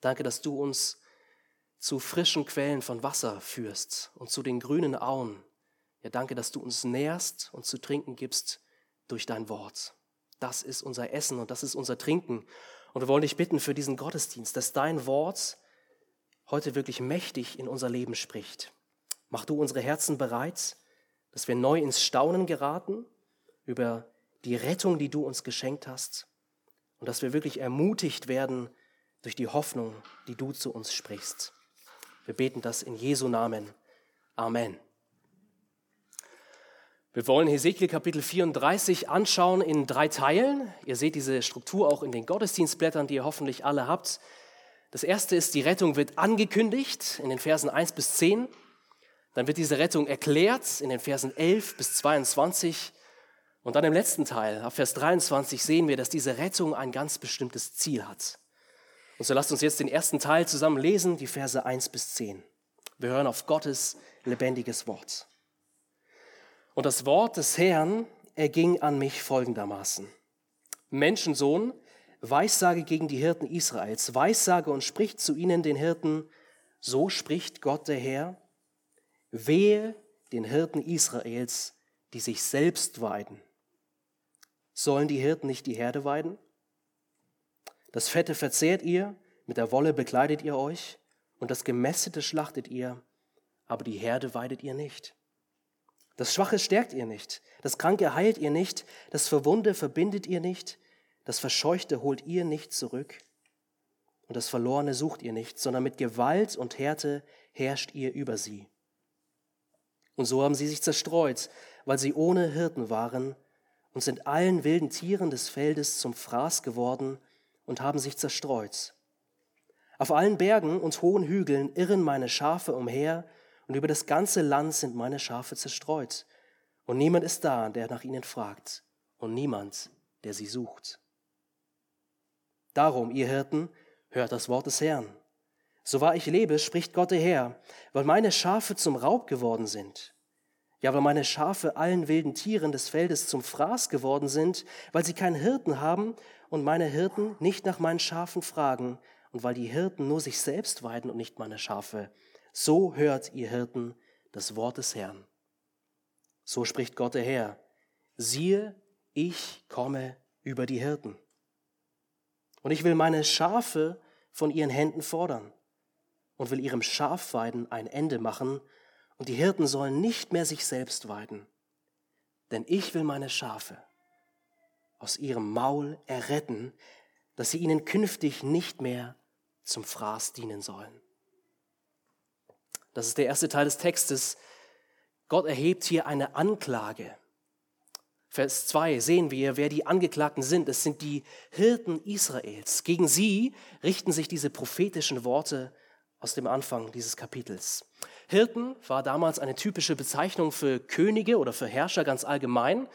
Danke, 0.00 0.22
dass 0.22 0.40
du 0.40 0.56
uns 0.56 1.00
zu 1.80 1.98
frischen 1.98 2.44
Quellen 2.44 2.80
von 2.80 3.02
Wasser 3.02 3.40
führst 3.40 4.12
und 4.14 4.30
zu 4.30 4.44
den 4.44 4.60
grünen 4.60 4.94
Auen. 4.94 5.42
Ja, 6.02 6.10
danke, 6.10 6.36
dass 6.36 6.52
du 6.52 6.60
uns 6.60 6.84
nährst 6.84 7.52
und 7.52 7.66
zu 7.66 7.78
trinken 7.78 8.14
gibst 8.14 8.60
durch 9.08 9.26
dein 9.26 9.48
Wort. 9.48 9.96
Das 10.38 10.62
ist 10.62 10.80
unser 10.80 11.12
Essen 11.12 11.40
und 11.40 11.50
das 11.50 11.64
ist 11.64 11.74
unser 11.74 11.98
Trinken. 11.98 12.46
Und 12.92 13.00
wir 13.00 13.08
wollen 13.08 13.22
dich 13.22 13.36
bitten 13.36 13.58
für 13.58 13.74
diesen 13.74 13.96
Gottesdienst, 13.96 14.56
dass 14.56 14.74
dein 14.74 15.06
Wort 15.06 15.58
heute 16.52 16.76
wirklich 16.76 17.00
mächtig 17.00 17.58
in 17.58 17.66
unser 17.66 17.88
Leben 17.88 18.14
spricht. 18.14 18.72
Mach 19.28 19.44
du 19.44 19.60
unsere 19.60 19.80
Herzen 19.80 20.18
bereit, 20.18 20.76
dass 21.34 21.48
wir 21.48 21.56
neu 21.56 21.80
ins 21.80 22.00
Staunen 22.00 22.46
geraten 22.46 23.04
über 23.66 24.06
die 24.44 24.54
Rettung, 24.54 24.98
die 25.00 25.08
du 25.08 25.26
uns 25.26 25.42
geschenkt 25.42 25.88
hast 25.88 26.28
und 27.00 27.08
dass 27.08 27.22
wir 27.22 27.32
wirklich 27.32 27.58
ermutigt 27.58 28.28
werden 28.28 28.70
durch 29.22 29.34
die 29.34 29.48
Hoffnung, 29.48 29.96
die 30.28 30.36
du 30.36 30.52
zu 30.52 30.72
uns 30.72 30.94
sprichst. 30.94 31.52
Wir 32.24 32.34
beten 32.34 32.60
das 32.60 32.84
in 32.84 32.94
Jesu 32.94 33.26
Namen. 33.26 33.68
Amen. 34.36 34.78
Wir 37.12 37.26
wollen 37.26 37.48
Hesekiel 37.48 37.88
Kapitel 37.88 38.22
34 38.22 39.08
anschauen 39.08 39.60
in 39.60 39.88
drei 39.88 40.06
Teilen. 40.06 40.72
Ihr 40.86 40.94
seht 40.94 41.16
diese 41.16 41.42
Struktur 41.42 41.88
auch 41.88 42.04
in 42.04 42.12
den 42.12 42.26
Gottesdienstblättern, 42.26 43.08
die 43.08 43.14
ihr 43.14 43.24
hoffentlich 43.24 43.64
alle 43.64 43.88
habt. 43.88 44.20
Das 44.92 45.02
erste 45.02 45.34
ist, 45.34 45.56
die 45.56 45.62
Rettung 45.62 45.96
wird 45.96 46.16
angekündigt 46.16 47.18
in 47.20 47.28
den 47.28 47.40
Versen 47.40 47.70
1 47.70 47.92
bis 47.92 48.12
10. 48.12 48.48
Dann 49.34 49.46
wird 49.46 49.58
diese 49.58 49.78
Rettung 49.78 50.06
erklärt 50.06 50.80
in 50.80 50.88
den 50.88 51.00
Versen 51.00 51.36
11 51.36 51.76
bis 51.76 51.96
22. 51.96 52.92
Und 53.62 53.76
dann 53.76 53.84
im 53.84 53.92
letzten 53.92 54.24
Teil, 54.24 54.62
ab 54.62 54.74
Vers 54.74 54.94
23, 54.94 55.62
sehen 55.62 55.88
wir, 55.88 55.96
dass 55.96 56.08
diese 56.08 56.38
Rettung 56.38 56.74
ein 56.74 56.92
ganz 56.92 57.18
bestimmtes 57.18 57.74
Ziel 57.74 58.06
hat. 58.06 58.38
Und 59.18 59.26
so 59.26 59.34
lasst 59.34 59.52
uns 59.52 59.60
jetzt 59.60 59.80
den 59.80 59.88
ersten 59.88 60.18
Teil 60.18 60.46
zusammen 60.46 60.78
lesen, 60.78 61.16
die 61.16 61.26
Verse 61.26 61.64
1 61.64 61.88
bis 61.88 62.14
10. 62.14 62.42
Wir 62.98 63.10
hören 63.10 63.26
auf 63.26 63.46
Gottes 63.46 63.96
lebendiges 64.24 64.86
Wort. 64.86 65.26
Und 66.74 66.86
das 66.86 67.06
Wort 67.06 67.36
des 67.36 67.58
Herrn 67.58 68.06
erging 68.34 68.82
an 68.82 68.98
mich 68.98 69.22
folgendermaßen. 69.22 70.08
Menschensohn, 70.90 71.72
Weissage 72.20 72.84
gegen 72.84 73.08
die 73.08 73.16
Hirten 73.16 73.46
Israels, 73.46 74.14
Weissage 74.14 74.70
und 74.70 74.82
spricht 74.82 75.20
zu 75.20 75.34
ihnen 75.34 75.62
den 75.62 75.76
Hirten, 75.76 76.28
so 76.80 77.08
spricht 77.08 77.62
Gott 77.62 77.88
der 77.88 77.98
Herr, 77.98 78.36
wehe 79.34 79.96
den 80.32 80.44
Hirten 80.44 80.80
Israels, 80.80 81.74
die 82.12 82.20
sich 82.20 82.42
selbst 82.42 83.00
weiden. 83.00 83.40
Sollen 84.72 85.08
die 85.08 85.18
Hirten 85.18 85.48
nicht 85.48 85.66
die 85.66 85.74
Herde 85.74 86.04
weiden? 86.04 86.38
Das 87.90 88.08
Fette 88.08 88.34
verzehrt 88.34 88.82
ihr, 88.82 89.14
mit 89.46 89.56
der 89.56 89.72
Wolle 89.72 89.92
bekleidet 89.92 90.42
ihr 90.42 90.56
euch, 90.56 90.98
und 91.40 91.50
das 91.50 91.64
Gemästete 91.64 92.22
schlachtet 92.22 92.68
ihr, 92.68 93.02
aber 93.66 93.84
die 93.84 93.98
Herde 93.98 94.34
weidet 94.34 94.62
ihr 94.62 94.74
nicht. 94.74 95.14
Das 96.16 96.32
Schwache 96.32 96.60
stärkt 96.60 96.92
ihr 96.92 97.06
nicht, 97.06 97.42
das 97.62 97.76
Kranke 97.76 98.14
heilt 98.14 98.38
ihr 98.38 98.50
nicht, 98.50 98.86
das 99.10 99.26
Verwunde 99.26 99.74
verbindet 99.74 100.28
ihr 100.28 100.40
nicht, 100.40 100.78
das 101.24 101.40
Verscheuchte 101.40 102.02
holt 102.02 102.24
ihr 102.24 102.44
nicht 102.44 102.72
zurück 102.72 103.18
und 104.28 104.36
das 104.36 104.48
Verlorene 104.48 104.94
sucht 104.94 105.22
ihr 105.22 105.32
nicht, 105.32 105.58
sondern 105.58 105.82
mit 105.82 105.98
Gewalt 105.98 106.56
und 106.56 106.78
Härte 106.78 107.24
herrscht 107.52 107.94
ihr 107.94 108.12
über 108.12 108.36
sie. 108.36 108.68
Und 110.16 110.26
so 110.26 110.42
haben 110.42 110.54
sie 110.54 110.68
sich 110.68 110.82
zerstreut, 110.82 111.50
weil 111.84 111.98
sie 111.98 112.14
ohne 112.14 112.46
Hirten 112.46 112.90
waren 112.90 113.34
und 113.92 114.02
sind 114.02 114.26
allen 114.26 114.64
wilden 114.64 114.90
Tieren 114.90 115.30
des 115.30 115.48
Feldes 115.48 115.98
zum 115.98 116.14
Fraß 116.14 116.62
geworden 116.62 117.18
und 117.66 117.80
haben 117.80 117.98
sich 117.98 118.16
zerstreut. 118.16 118.94
Auf 119.98 120.12
allen 120.12 120.38
Bergen 120.38 120.80
und 120.80 121.02
hohen 121.02 121.24
Hügeln 121.24 121.74
irren 121.74 122.02
meine 122.02 122.28
Schafe 122.28 122.74
umher 122.74 123.24
und 123.66 123.74
über 123.74 123.88
das 123.88 124.06
ganze 124.06 124.42
Land 124.42 124.74
sind 124.74 124.94
meine 124.94 125.18
Schafe 125.18 125.56
zerstreut. 125.56 126.26
Und 126.86 126.98
niemand 126.98 127.24
ist 127.24 127.44
da, 127.44 127.70
der 127.70 127.88
nach 127.88 128.04
ihnen 128.04 128.24
fragt 128.24 128.84
und 129.18 129.32
niemand, 129.34 129.90
der 130.24 130.34
sie 130.34 130.46
sucht. 130.46 131.00
Darum, 132.74 133.10
ihr 133.12 133.28
Hirten, 133.28 133.70
hört 134.10 134.32
das 134.32 134.48
Wort 134.48 134.66
des 134.66 134.80
Herrn. 134.80 135.06
So 135.84 136.00
wahr 136.00 136.16
ich 136.16 136.24
lebe, 136.24 136.58
spricht 136.58 136.94
Gott 136.94 137.10
der 137.10 137.20
Herr, 137.20 137.60
weil 137.92 138.04
meine 138.04 138.32
Schafe 138.32 138.74
zum 138.74 138.96
Raub 138.96 139.26
geworden 139.26 139.66
sind. 139.66 140.14
Ja, 140.80 140.92
weil 140.94 141.02
meine 141.02 141.24
Schafe 141.24 141.76
allen 141.76 142.08
wilden 142.08 142.34
Tieren 142.34 142.72
des 142.72 142.88
Feldes 142.88 143.26
zum 143.26 143.42
Fraß 143.42 143.90
geworden 143.90 144.28
sind, 144.28 144.64
weil 144.92 145.04
sie 145.04 145.12
keinen 145.12 145.36
Hirten 145.36 145.80
haben 145.80 146.16
und 146.48 146.64
meine 146.64 146.86
Hirten 146.86 147.36
nicht 147.38 147.66
nach 147.66 147.78
meinen 147.78 147.98
Schafen 147.98 148.42
fragen 148.42 148.98
und 149.32 149.42
weil 149.42 149.54
die 149.54 149.66
Hirten 149.66 150.08
nur 150.08 150.20
sich 150.20 150.38
selbst 150.38 150.82
weiden 150.82 151.10
und 151.10 151.16
nicht 151.18 151.38
meine 151.38 151.58
Schafe. 151.58 152.10
So 152.52 152.94
hört 152.94 153.34
ihr 153.34 153.50
Hirten 153.50 153.94
das 154.32 154.56
Wort 154.56 154.78
des 154.78 154.94
Herrn. 154.94 155.26
So 156.44 156.64
spricht 156.64 156.96
Gott 156.96 157.14
der 157.14 157.24
Herr. 157.24 157.58
Siehe, 158.16 158.74
ich 159.12 159.64
komme 159.68 160.16
über 160.42 160.66
die 160.66 160.78
Hirten. 160.78 161.18
Und 162.62 162.70
ich 162.70 162.84
will 162.84 162.94
meine 162.94 163.24
Schafe 163.24 164.00
von 164.32 164.50
ihren 164.50 164.70
Händen 164.70 165.02
fordern 165.02 165.53
und 166.36 166.50
will 166.50 166.60
ihrem 166.60 166.82
Schafweiden 166.82 167.70
ein 167.70 167.86
Ende 167.86 168.18
machen, 168.18 168.60
und 169.16 169.28
die 169.28 169.34
Hirten 169.34 169.68
sollen 169.68 170.00
nicht 170.00 170.32
mehr 170.32 170.44
sich 170.44 170.66
selbst 170.66 171.08
weiden. 171.08 171.46
Denn 172.50 172.64
ich 172.66 172.94
will 172.94 173.04
meine 173.04 173.30
Schafe 173.30 173.78
aus 174.98 175.18
ihrem 175.18 175.52
Maul 175.52 175.98
erretten, 176.06 176.72
dass 177.36 177.52
sie 177.52 177.58
ihnen 177.58 177.84
künftig 177.84 178.42
nicht 178.42 178.80
mehr 178.80 179.14
zum 179.62 179.84
Fraß 179.84 180.32
dienen 180.32 180.62
sollen. 180.62 181.00
Das 182.92 183.06
ist 183.06 183.18
der 183.18 183.26
erste 183.26 183.48
Teil 183.48 183.66
des 183.66 183.78
Textes. 183.78 184.36
Gott 185.28 185.46
erhebt 185.46 185.84
hier 185.84 186.06
eine 186.06 186.34
Anklage 186.34 187.16
Vers 188.34 188.66
2 188.66 188.98
sehen 188.98 189.30
wir, 189.30 189.56
wer 189.56 189.68
die 189.68 189.86
Angeklagten 189.86 190.42
sind. 190.42 190.68
Es 190.68 190.82
sind 190.82 191.02
die 191.02 191.22
Hirten 191.52 192.02
Israels. 192.02 192.82
Gegen 192.82 193.06
sie 193.06 193.54
richten 193.84 194.10
sich 194.10 194.26
diese 194.26 194.50
prophetischen 194.50 195.22
Worte 195.22 195.72
aus 196.24 196.32
dem 196.32 196.46
Anfang 196.46 196.90
dieses 196.90 197.18
Kapitels. 197.18 197.84
Hirten 198.28 198.76
war 198.88 199.02
damals 199.02 199.38
eine 199.38 199.54
typische 199.54 199.94
Bezeichnung 199.94 200.52
für 200.52 200.80
Könige 200.80 201.36
oder 201.36 201.52
für 201.52 201.66
Herrscher 201.66 202.02
ganz 202.02 202.24
allgemein. 202.24 202.88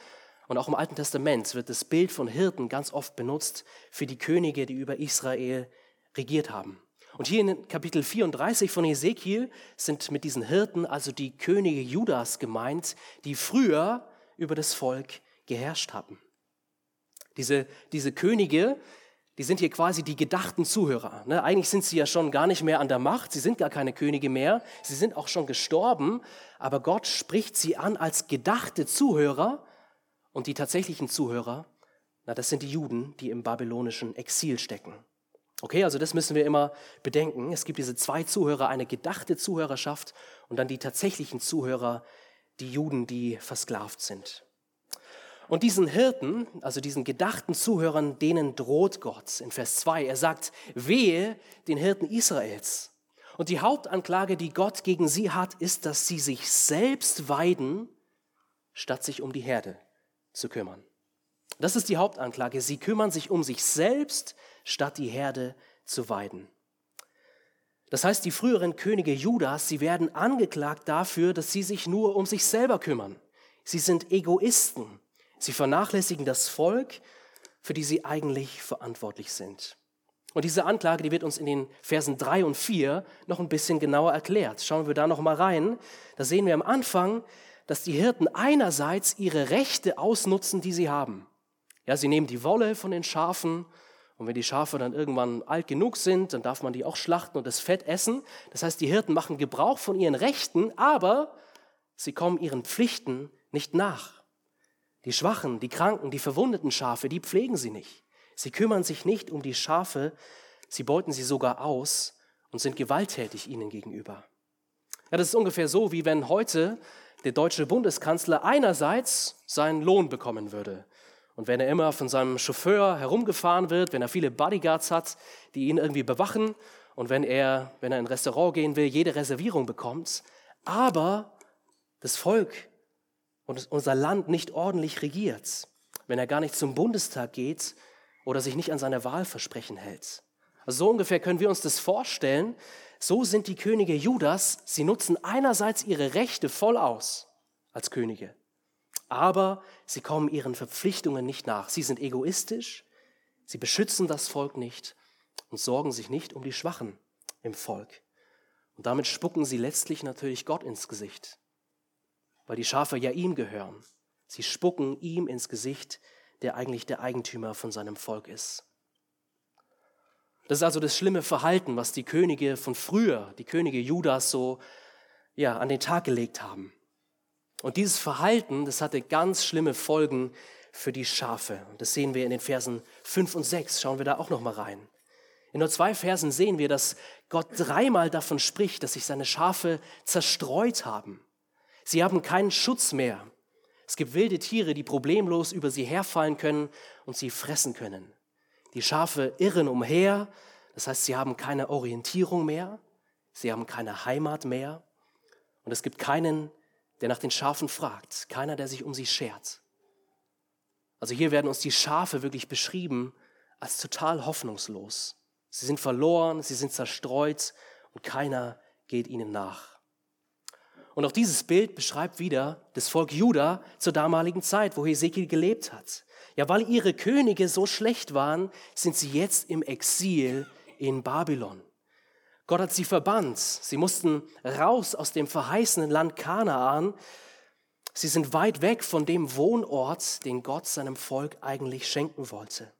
Und 0.48 0.57
auch 0.57 0.67
im 0.67 0.74
Alten 0.74 0.95
Testament 0.95 1.53
wird 1.53 1.69
das 1.69 1.86
Bild 1.86 2.12
von 2.12 2.27
Hirten 2.27 2.69
ganz 2.69 2.91
oft 2.91 3.15
benutzt 3.15 3.65
für 3.91 4.07
die 4.07 4.17
Könige, 4.17 4.65
die 4.65 4.74
über 4.74 4.98
Israel 4.98 5.69
regiert 6.17 6.50
haben. 6.50 6.81
Und 7.19 7.27
hier 7.27 7.41
in 7.41 7.67
Kapitel 7.67 8.01
34 8.01 8.71
von 8.71 8.83
Ezekiel 8.83 9.51
sind 9.77 10.09
mit 10.09 10.24
diesen 10.24 10.41
Hirten 10.41 10.88
also 10.88 11.12
die 11.12 11.38
Könige 11.38 11.81
Judas 11.81 12.39
gemeint, 12.39 12.95
die 13.25 13.36
früher 13.36 14.09
über 14.38 14.55
das 14.55 14.74
Volk 14.74 15.21
geherrscht 15.45 15.93
haben. 15.93 16.19
Diese, 17.38 17.67
diese 17.91 18.12
Könige, 18.12 18.79
die 19.39 19.46
sind 19.46 19.62
hier 19.62 19.69
quasi 19.69 20.03
die 20.03 20.17
gedachten 20.17 20.65
Zuhörer. 20.65 21.24
Ne? 21.25 21.41
Eigentlich 21.41 21.69
sind 21.69 21.86
sie 21.86 21.96
ja 21.96 22.05
schon 22.05 22.29
gar 22.29 22.46
nicht 22.46 22.62
mehr 22.62 22.81
an 22.81 22.89
der 22.89 23.00
Macht, 23.00 23.31
sie 23.31 23.39
sind 23.39 23.58
gar 23.58 23.69
keine 23.69 23.93
Könige 23.93 24.29
mehr, 24.29 24.62
sie 24.84 24.96
sind 24.96 25.15
auch 25.15 25.29
schon 25.29 25.46
gestorben, 25.46 26.19
aber 26.60 26.81
Gott 26.81 27.08
spricht 27.08 27.55
sie 27.55 27.77
an 27.77 27.96
als 27.96 28.27
gedachte 28.27 28.86
Zuhörer 28.86 29.65
und 30.34 30.48
die 30.48 30.53
tatsächlichen 30.53 31.08
Zuhörer, 31.08 31.65
na, 32.25 32.34
das 32.34 32.50
sind 32.50 32.63
die 32.63 32.69
Juden, 32.69 33.15
die 33.22 33.29
im 33.29 33.41
babylonischen 33.41 34.13
Exil 34.17 34.60
stecken. 34.60 34.93
Okay, 35.62 35.86
also 35.86 36.00
das 36.00 36.13
müssen 36.13 36.36
wir 36.36 36.46
immer 36.46 36.74
bedenken. 37.01 37.53
Es 37.53 37.63
gibt 37.63 37.79
diese 37.79 37.96
zwei 37.96 38.24
Zuhörer, 38.24 38.67
eine 38.67 38.86
gedachte 38.86 39.38
Zuhörerschaft 39.38 40.13
und 40.50 40.58
dann 40.58 40.67
die 40.67 40.79
tatsächlichen 40.79 41.39
Zuhörer, 41.39 42.03
die 42.60 42.69
Juden, 42.69 43.08
die 43.08 43.38
versklavt 43.38 44.01
sind. 44.01 44.43
Und 45.50 45.63
diesen 45.63 45.88
Hirten, 45.88 46.48
also 46.62 46.79
diesen 46.79 47.03
gedachten 47.03 47.56
Zuhörern, 47.56 48.20
denen 48.20 48.56
droht 48.56 49.01
Gott 49.01 49.41
in 49.41 49.51
Vers 49.51 49.77
2. 49.77 50.06
Er 50.06 50.15
sagt, 50.15 50.51
wehe 50.75 51.39
den 51.68 51.77
Hirten 51.77 52.08
Israels. 52.08 52.91
Und 53.38 53.50
die 53.50 53.60
Hauptanklage, 53.60 54.38
die 54.38 54.53
Gott 54.53 54.84
gegen 54.84 55.08
sie 55.08 55.32
hat, 55.32 55.56
ist, 55.56 55.88
dass 55.88 56.08
sie 56.08 56.20
sich 56.20 56.50
selbst 56.50 57.29
weiden, 57.29 57.89
statt 58.74 59.03
sich 59.03 59.24
um 59.24 59.34
die 59.34 59.41
Herde 59.41 59.79
zu 60.34 60.50
kümmern. 60.50 60.84
Das 61.58 61.75
ist 61.75 61.89
die 61.89 61.98
Hauptanklage. 61.98 62.62
Sie 62.62 62.77
kümmern 62.77 63.10
sich 63.10 63.32
um 63.32 63.44
sich 63.44 63.63
selbst, 63.63 64.36
statt 64.63 65.00
die 65.00 65.08
Herde 65.08 65.56
zu 65.84 66.10
weiden. 66.10 66.48
Das 67.89 68.03
heißt, 68.03 68.24
die 68.24 68.32
früheren 68.32 68.75
Könige 68.75 69.13
Judas, 69.13 69.68
sie 69.68 69.79
werden 69.79 70.13
angeklagt 70.13 70.88
dafür, 70.88 71.34
dass 71.34 71.51
sie 71.51 71.63
sich 71.63 71.88
nur 71.88 72.15
um 72.15 72.27
sich 72.27 72.46
selber 72.46 72.77
kümmern. 72.77 73.20
Sie 73.63 73.79
sind 73.79 74.12
Egoisten. 74.12 75.00
Sie 75.39 75.53
vernachlässigen 75.53 76.25
das 76.25 76.48
Volk, 76.48 77.01
für 77.62 77.74
die 77.74 77.84
sie 77.84 78.05
eigentlich 78.05 78.62
verantwortlich 78.62 79.31
sind. 79.34 79.77
Und 80.34 80.46
diese 80.46 80.65
Anklage, 80.65 81.01
die 81.01 81.12
wird 81.12 81.24
uns 81.24 81.38
in 81.38 81.46
den 81.46 81.67
Versen 81.81 82.17
3 82.17 82.46
und 82.46 82.55
4 82.55 83.03
noch 83.25 83.39
ein 83.39 83.50
bisschen 83.50 83.79
genauer 83.79 84.13
erklärt. 84.13 84.62
Schauen 84.62 84.86
wir 84.86 84.93
da 84.93 85.08
noch 85.08 85.19
mal 85.19 85.36
rein. 85.36 85.79
Da 86.17 86.24
sehen 86.24 86.46
wir 86.46 86.53
am 86.53 86.62
Anfang, 86.62 87.24
dass 87.65 87.84
die 87.84 87.93
Hirten 87.93 88.27
einerseits 88.27 89.17
ihre 89.17 89.50
Rechte 89.50 89.98
ausnutzen, 89.98 90.62
die 90.62 90.74
sie 90.74 90.89
haben. 90.89 91.25
Ja, 91.88 91.98
sie 91.98 92.08
nehmen 92.08 92.27
die 92.27 92.43
Wolle 92.43 92.75
von 92.75 92.91
den 92.91 93.03
Schafen 93.03 93.65
und 94.19 94.27
wenn 94.27 94.36
die 94.36 94.43
Schafe 94.43 94.77
dann 94.77 94.93
irgendwann 94.93 95.43
alt 95.43 95.67
genug 95.67 95.96
sind, 95.96 96.34
dann 96.34 96.41
darf 96.41 96.62
man 96.62 96.74
die 96.74 96.84
auch 96.84 96.98
schlachten 96.98 97.38
und 97.38 97.48
das 97.48 97.60
Fett 97.60 97.88
essen. 97.88 98.22
Das 98.51 98.63
heißt, 98.63 98.81
die 98.81 98.88
Hirten 98.88 99.13
machen 99.13 99.38
Gebrauch 99.38 99.79
von 99.79 99.98
ihren 99.98 100.13
Rechten, 100.13 100.77
aber 100.77 101.34
sie 101.96 102.12
kommen 102.12 102.38
ihren 102.38 102.63
Pflichten 102.65 103.31
nicht 103.51 103.74
nach. 103.74 104.18
Die 105.06 105.13
Schwachen, 105.13 105.60
die 105.60 105.70
Kranken, 105.70 106.12
die 106.12 106.20
verwundeten 106.20 106.72
Schafe, 106.72 107.10
die 107.10 107.20
pflegen 107.20 107.58
sie 107.58 107.72
nicht. 107.72 108.03
Sie 108.36 108.51
kümmern 108.51 108.84
sich 108.84 109.06
nicht 109.06 109.32
um 109.32 109.41
die 109.41 109.53
Schafe, 109.53 110.13
sie 110.68 110.84
beuten 110.84 111.12
sie 111.12 111.24
sogar 111.24 111.62
aus 111.62 112.18
und 112.51 112.60
sind 112.60 112.75
gewalttätig 112.75 113.48
ihnen 113.48 113.70
gegenüber. 113.70 114.24
Ja, 115.12 115.18
das 115.18 115.29
ist 115.29 115.36
ungefähr 115.36 115.68
so, 115.68 115.91
wie 115.91 116.06
wenn 116.06 116.29
heute 116.29 116.77
der 117.24 117.32
deutsche 117.32 117.65
Bundeskanzler 117.65 118.44
einerseits 118.44 119.41
seinen 119.46 119.82
Lohn 119.82 120.10
bekommen 120.10 120.51
würde. 120.51 120.86
Und 121.36 121.48
wenn 121.48 121.60
er 121.60 121.70
immer 121.70 121.91
von 121.94 122.10
seinem 122.10 122.38
Chauffeur 122.38 122.98
herumgefahren 122.98 123.70
wird, 123.70 123.94
wenn 123.94 124.01
er 124.01 124.10
viele 124.10 124.29
Bodyguards 124.29 124.91
hat, 124.91 125.18
die 125.56 125.68
ihn 125.68 125.77
irgendwie 125.77 126.03
bewachen 126.03 126.53
und 126.96 127.10
wenn 127.10 127.24
er, 127.24 127.72
wenn 127.79 127.91
er 127.91 128.00
in 128.00 128.06
ein 128.06 128.10
Restaurant 128.10 128.53
gehen 128.53 128.75
will, 128.75 128.86
jede 128.86 129.15
Reservierung 129.15 129.65
bekommt, 129.65 130.24
aber 130.65 131.32
das 132.01 132.18
Volk 132.18 132.53
und 133.50 133.72
unser 133.72 133.96
Land 133.96 134.27
nicht 134.27 134.51
ordentlich 134.51 135.01
regiert, 135.01 135.68
wenn 136.06 136.20
er 136.20 136.27
gar 136.27 136.39
nicht 136.39 136.53
zum 136.53 136.75
Bundestag 136.75 137.34
geht 137.34 137.74
oder 138.24 138.41
sich 138.41 138.56
nicht 138.56 138.72
an 138.72 138.77
seine 138.77 139.03
Wahlversprechen 139.03 139.75
hält. 139.75 140.22
Also 140.68 140.86
so 140.86 140.89
ungefähr 140.91 141.20
können 141.20 141.39
wir 141.39 141.50
uns 141.50 141.62
das 141.62 141.79
vorstellen. 141.79 142.56
So 143.00 143.24
sind 143.24 143.48
die 143.48 143.56
Könige 143.56 143.96
Judas. 143.96 144.60
Sie 144.65 144.84
nutzen 144.84 145.18
einerseits 145.24 145.84
ihre 145.84 146.13
Rechte 146.13 146.48
voll 146.48 146.77
aus 146.77 147.27
als 147.74 147.89
Könige, 147.89 148.36
aber 149.08 149.63
sie 149.88 150.01
kommen 150.01 150.29
ihren 150.29 150.53
Verpflichtungen 150.53 151.25
nicht 151.25 151.48
nach. 151.48 151.70
Sie 151.70 151.82
sind 151.82 152.00
egoistisch, 152.00 152.86
sie 153.48 153.58
beschützen 153.58 154.06
das 154.06 154.27
Volk 154.27 154.58
nicht 154.58 154.96
und 155.50 155.58
sorgen 155.58 155.91
sich 155.91 156.12
nicht 156.12 156.34
um 156.34 156.44
die 156.44 156.53
Schwachen 156.53 157.00
im 157.41 157.56
Volk. 157.56 158.03
Und 158.77 158.86
damit 158.86 159.08
spucken 159.08 159.44
sie 159.44 159.58
letztlich 159.58 160.03
natürlich 160.03 160.46
Gott 160.46 160.62
ins 160.62 160.88
Gesicht, 160.88 161.39
weil 162.50 162.56
die 162.56 162.65
Schafe 162.65 162.98
ja 162.98 163.12
ihm 163.12 163.36
gehören. 163.36 163.75
Sie 164.25 164.41
spucken 164.41 165.00
ihm 165.01 165.27
ins 165.27 165.50
Gesicht, 165.50 166.01
der 166.41 166.56
eigentlich 166.56 166.88
der 166.88 167.00
Eigentümer 167.00 167.53
von 167.53 167.72
seinem 167.72 167.96
Volk 167.96 168.27
ist. 168.27 168.65
Das 170.48 170.58
ist 170.58 170.63
also 170.63 170.79
das 170.79 170.98
schlimme 170.98 171.22
Verhalten, 171.22 171.75
was 171.75 171.91
die 171.91 172.01
Könige 172.01 172.58
von 172.58 172.74
früher, 172.74 173.36
die 173.38 173.44
Könige 173.44 173.79
Judas 173.79 174.32
so 174.32 174.58
ja, 175.36 175.60
an 175.60 175.70
den 175.70 175.79
Tag 175.79 176.06
gelegt 176.06 176.41
haben. 176.41 176.74
Und 177.62 177.77
dieses 177.77 178.00
Verhalten, 178.00 178.65
das 178.65 178.82
hatte 178.82 179.01
ganz 179.01 179.46
schlimme 179.46 179.75
Folgen 179.75 180.34
für 180.72 180.91
die 180.91 181.06
Schafe. 181.06 181.63
Das 181.77 181.94
sehen 181.94 182.15
wir 182.15 182.24
in 182.24 182.32
den 182.32 182.39
Versen 182.39 182.82
5 183.03 183.36
und 183.36 183.44
6. 183.44 183.79
Schauen 183.79 184.00
wir 184.00 184.06
da 184.06 184.18
auch 184.18 184.32
noch 184.32 184.41
mal 184.41 184.53
rein. 184.53 184.89
In 185.53 185.60
nur 185.60 185.70
zwei 185.70 185.94
Versen 185.94 186.32
sehen 186.32 186.58
wir, 186.58 186.68
dass 186.68 186.96
Gott 187.29 187.50
dreimal 187.56 188.10
davon 188.10 188.39
spricht, 188.39 188.82
dass 188.82 188.94
sich 188.94 189.06
seine 189.06 189.25
Schafe 189.25 189.79
zerstreut 190.03 190.86
haben. 190.86 191.24
Sie 191.89 192.03
haben 192.03 192.22
keinen 192.22 192.51
Schutz 192.51 192.93
mehr. 192.93 193.25
Es 193.88 193.96
gibt 193.96 194.13
wilde 194.13 194.38
Tiere, 194.38 194.75
die 194.75 194.84
problemlos 194.84 195.51
über 195.51 195.72
sie 195.72 195.86
herfallen 195.86 196.38
können 196.38 196.69
und 197.08 197.17
sie 197.17 197.31
fressen 197.31 197.74
können. 197.74 198.13
Die 198.75 198.84
Schafe 198.84 199.34
irren 199.39 199.67
umher, 199.67 200.27
das 200.75 200.86
heißt, 200.86 201.05
sie 201.05 201.15
haben 201.15 201.36
keine 201.36 201.72
Orientierung 201.72 202.46
mehr, 202.46 202.77
sie 203.34 203.51
haben 203.51 203.65
keine 203.65 204.05
Heimat 204.05 204.46
mehr 204.46 204.84
und 205.63 205.72
es 205.72 205.81
gibt 205.81 205.98
keinen, 205.98 206.51
der 207.01 207.10
nach 207.10 207.17
den 207.17 207.31
Schafen 207.31 207.67
fragt, 207.67 208.29
keiner, 208.29 208.55
der 208.55 208.67
sich 208.67 208.84
um 208.84 208.93
sie 208.93 209.08
schert. 209.08 209.63
Also 211.00 211.15
hier 211.15 211.31
werden 211.31 211.48
uns 211.48 211.58
die 211.58 211.72
Schafe 211.72 212.22
wirklich 212.22 212.48
beschrieben 212.48 213.15
als 213.60 213.79
total 213.79 214.27
hoffnungslos. 214.27 215.15
Sie 215.50 215.65
sind 215.65 215.79
verloren, 215.79 216.43
sie 216.43 216.53
sind 216.53 216.72
zerstreut 216.72 217.55
und 217.93 218.03
keiner 218.03 218.60
geht 218.88 219.08
ihnen 219.08 219.31
nach. 219.31 219.78
Und 221.00 221.06
auch 221.06 221.13
dieses 221.13 221.46
Bild 221.46 221.75
beschreibt 221.75 222.20
wieder 222.20 222.60
das 222.74 222.89
Volk 222.89 223.13
Juda 223.13 223.63
zur 223.77 223.94
damaligen 223.94 224.41
Zeit, 224.41 224.75
wo 224.75 224.86
Hesekiel 224.86 225.27
gelebt 225.27 225.72
hat. 225.72 226.03
Ja, 226.36 226.50
weil 226.50 226.70
ihre 226.70 226.94
Könige 226.94 227.48
so 227.48 227.65
schlecht 227.65 228.13
waren, 228.13 228.51
sind 228.75 228.98
sie 228.98 229.08
jetzt 229.08 229.50
im 229.50 229.62
Exil 229.62 230.46
in 230.77 231.01
Babylon. 231.01 231.62
Gott 232.48 232.60
hat 232.60 232.74
sie 232.74 232.84
verbannt. 232.84 233.38
Sie 233.38 233.77
mussten 233.77 234.24
raus 234.44 234.94
aus 234.94 235.13
dem 235.13 235.25
verheißenen 235.25 235.89
Land 235.89 236.18
Kanaan. 236.18 236.94
Sie 237.94 238.10
sind 238.10 238.34
weit 238.34 238.62
weg 238.62 238.84
von 238.84 239.06
dem 239.06 239.38
Wohnort, 239.38 240.25
den 240.25 240.44
Gott 240.44 240.68
seinem 240.68 240.98
Volk 240.98 241.38
eigentlich 241.39 241.88
schenken 241.88 242.29
wollte. 242.29 242.74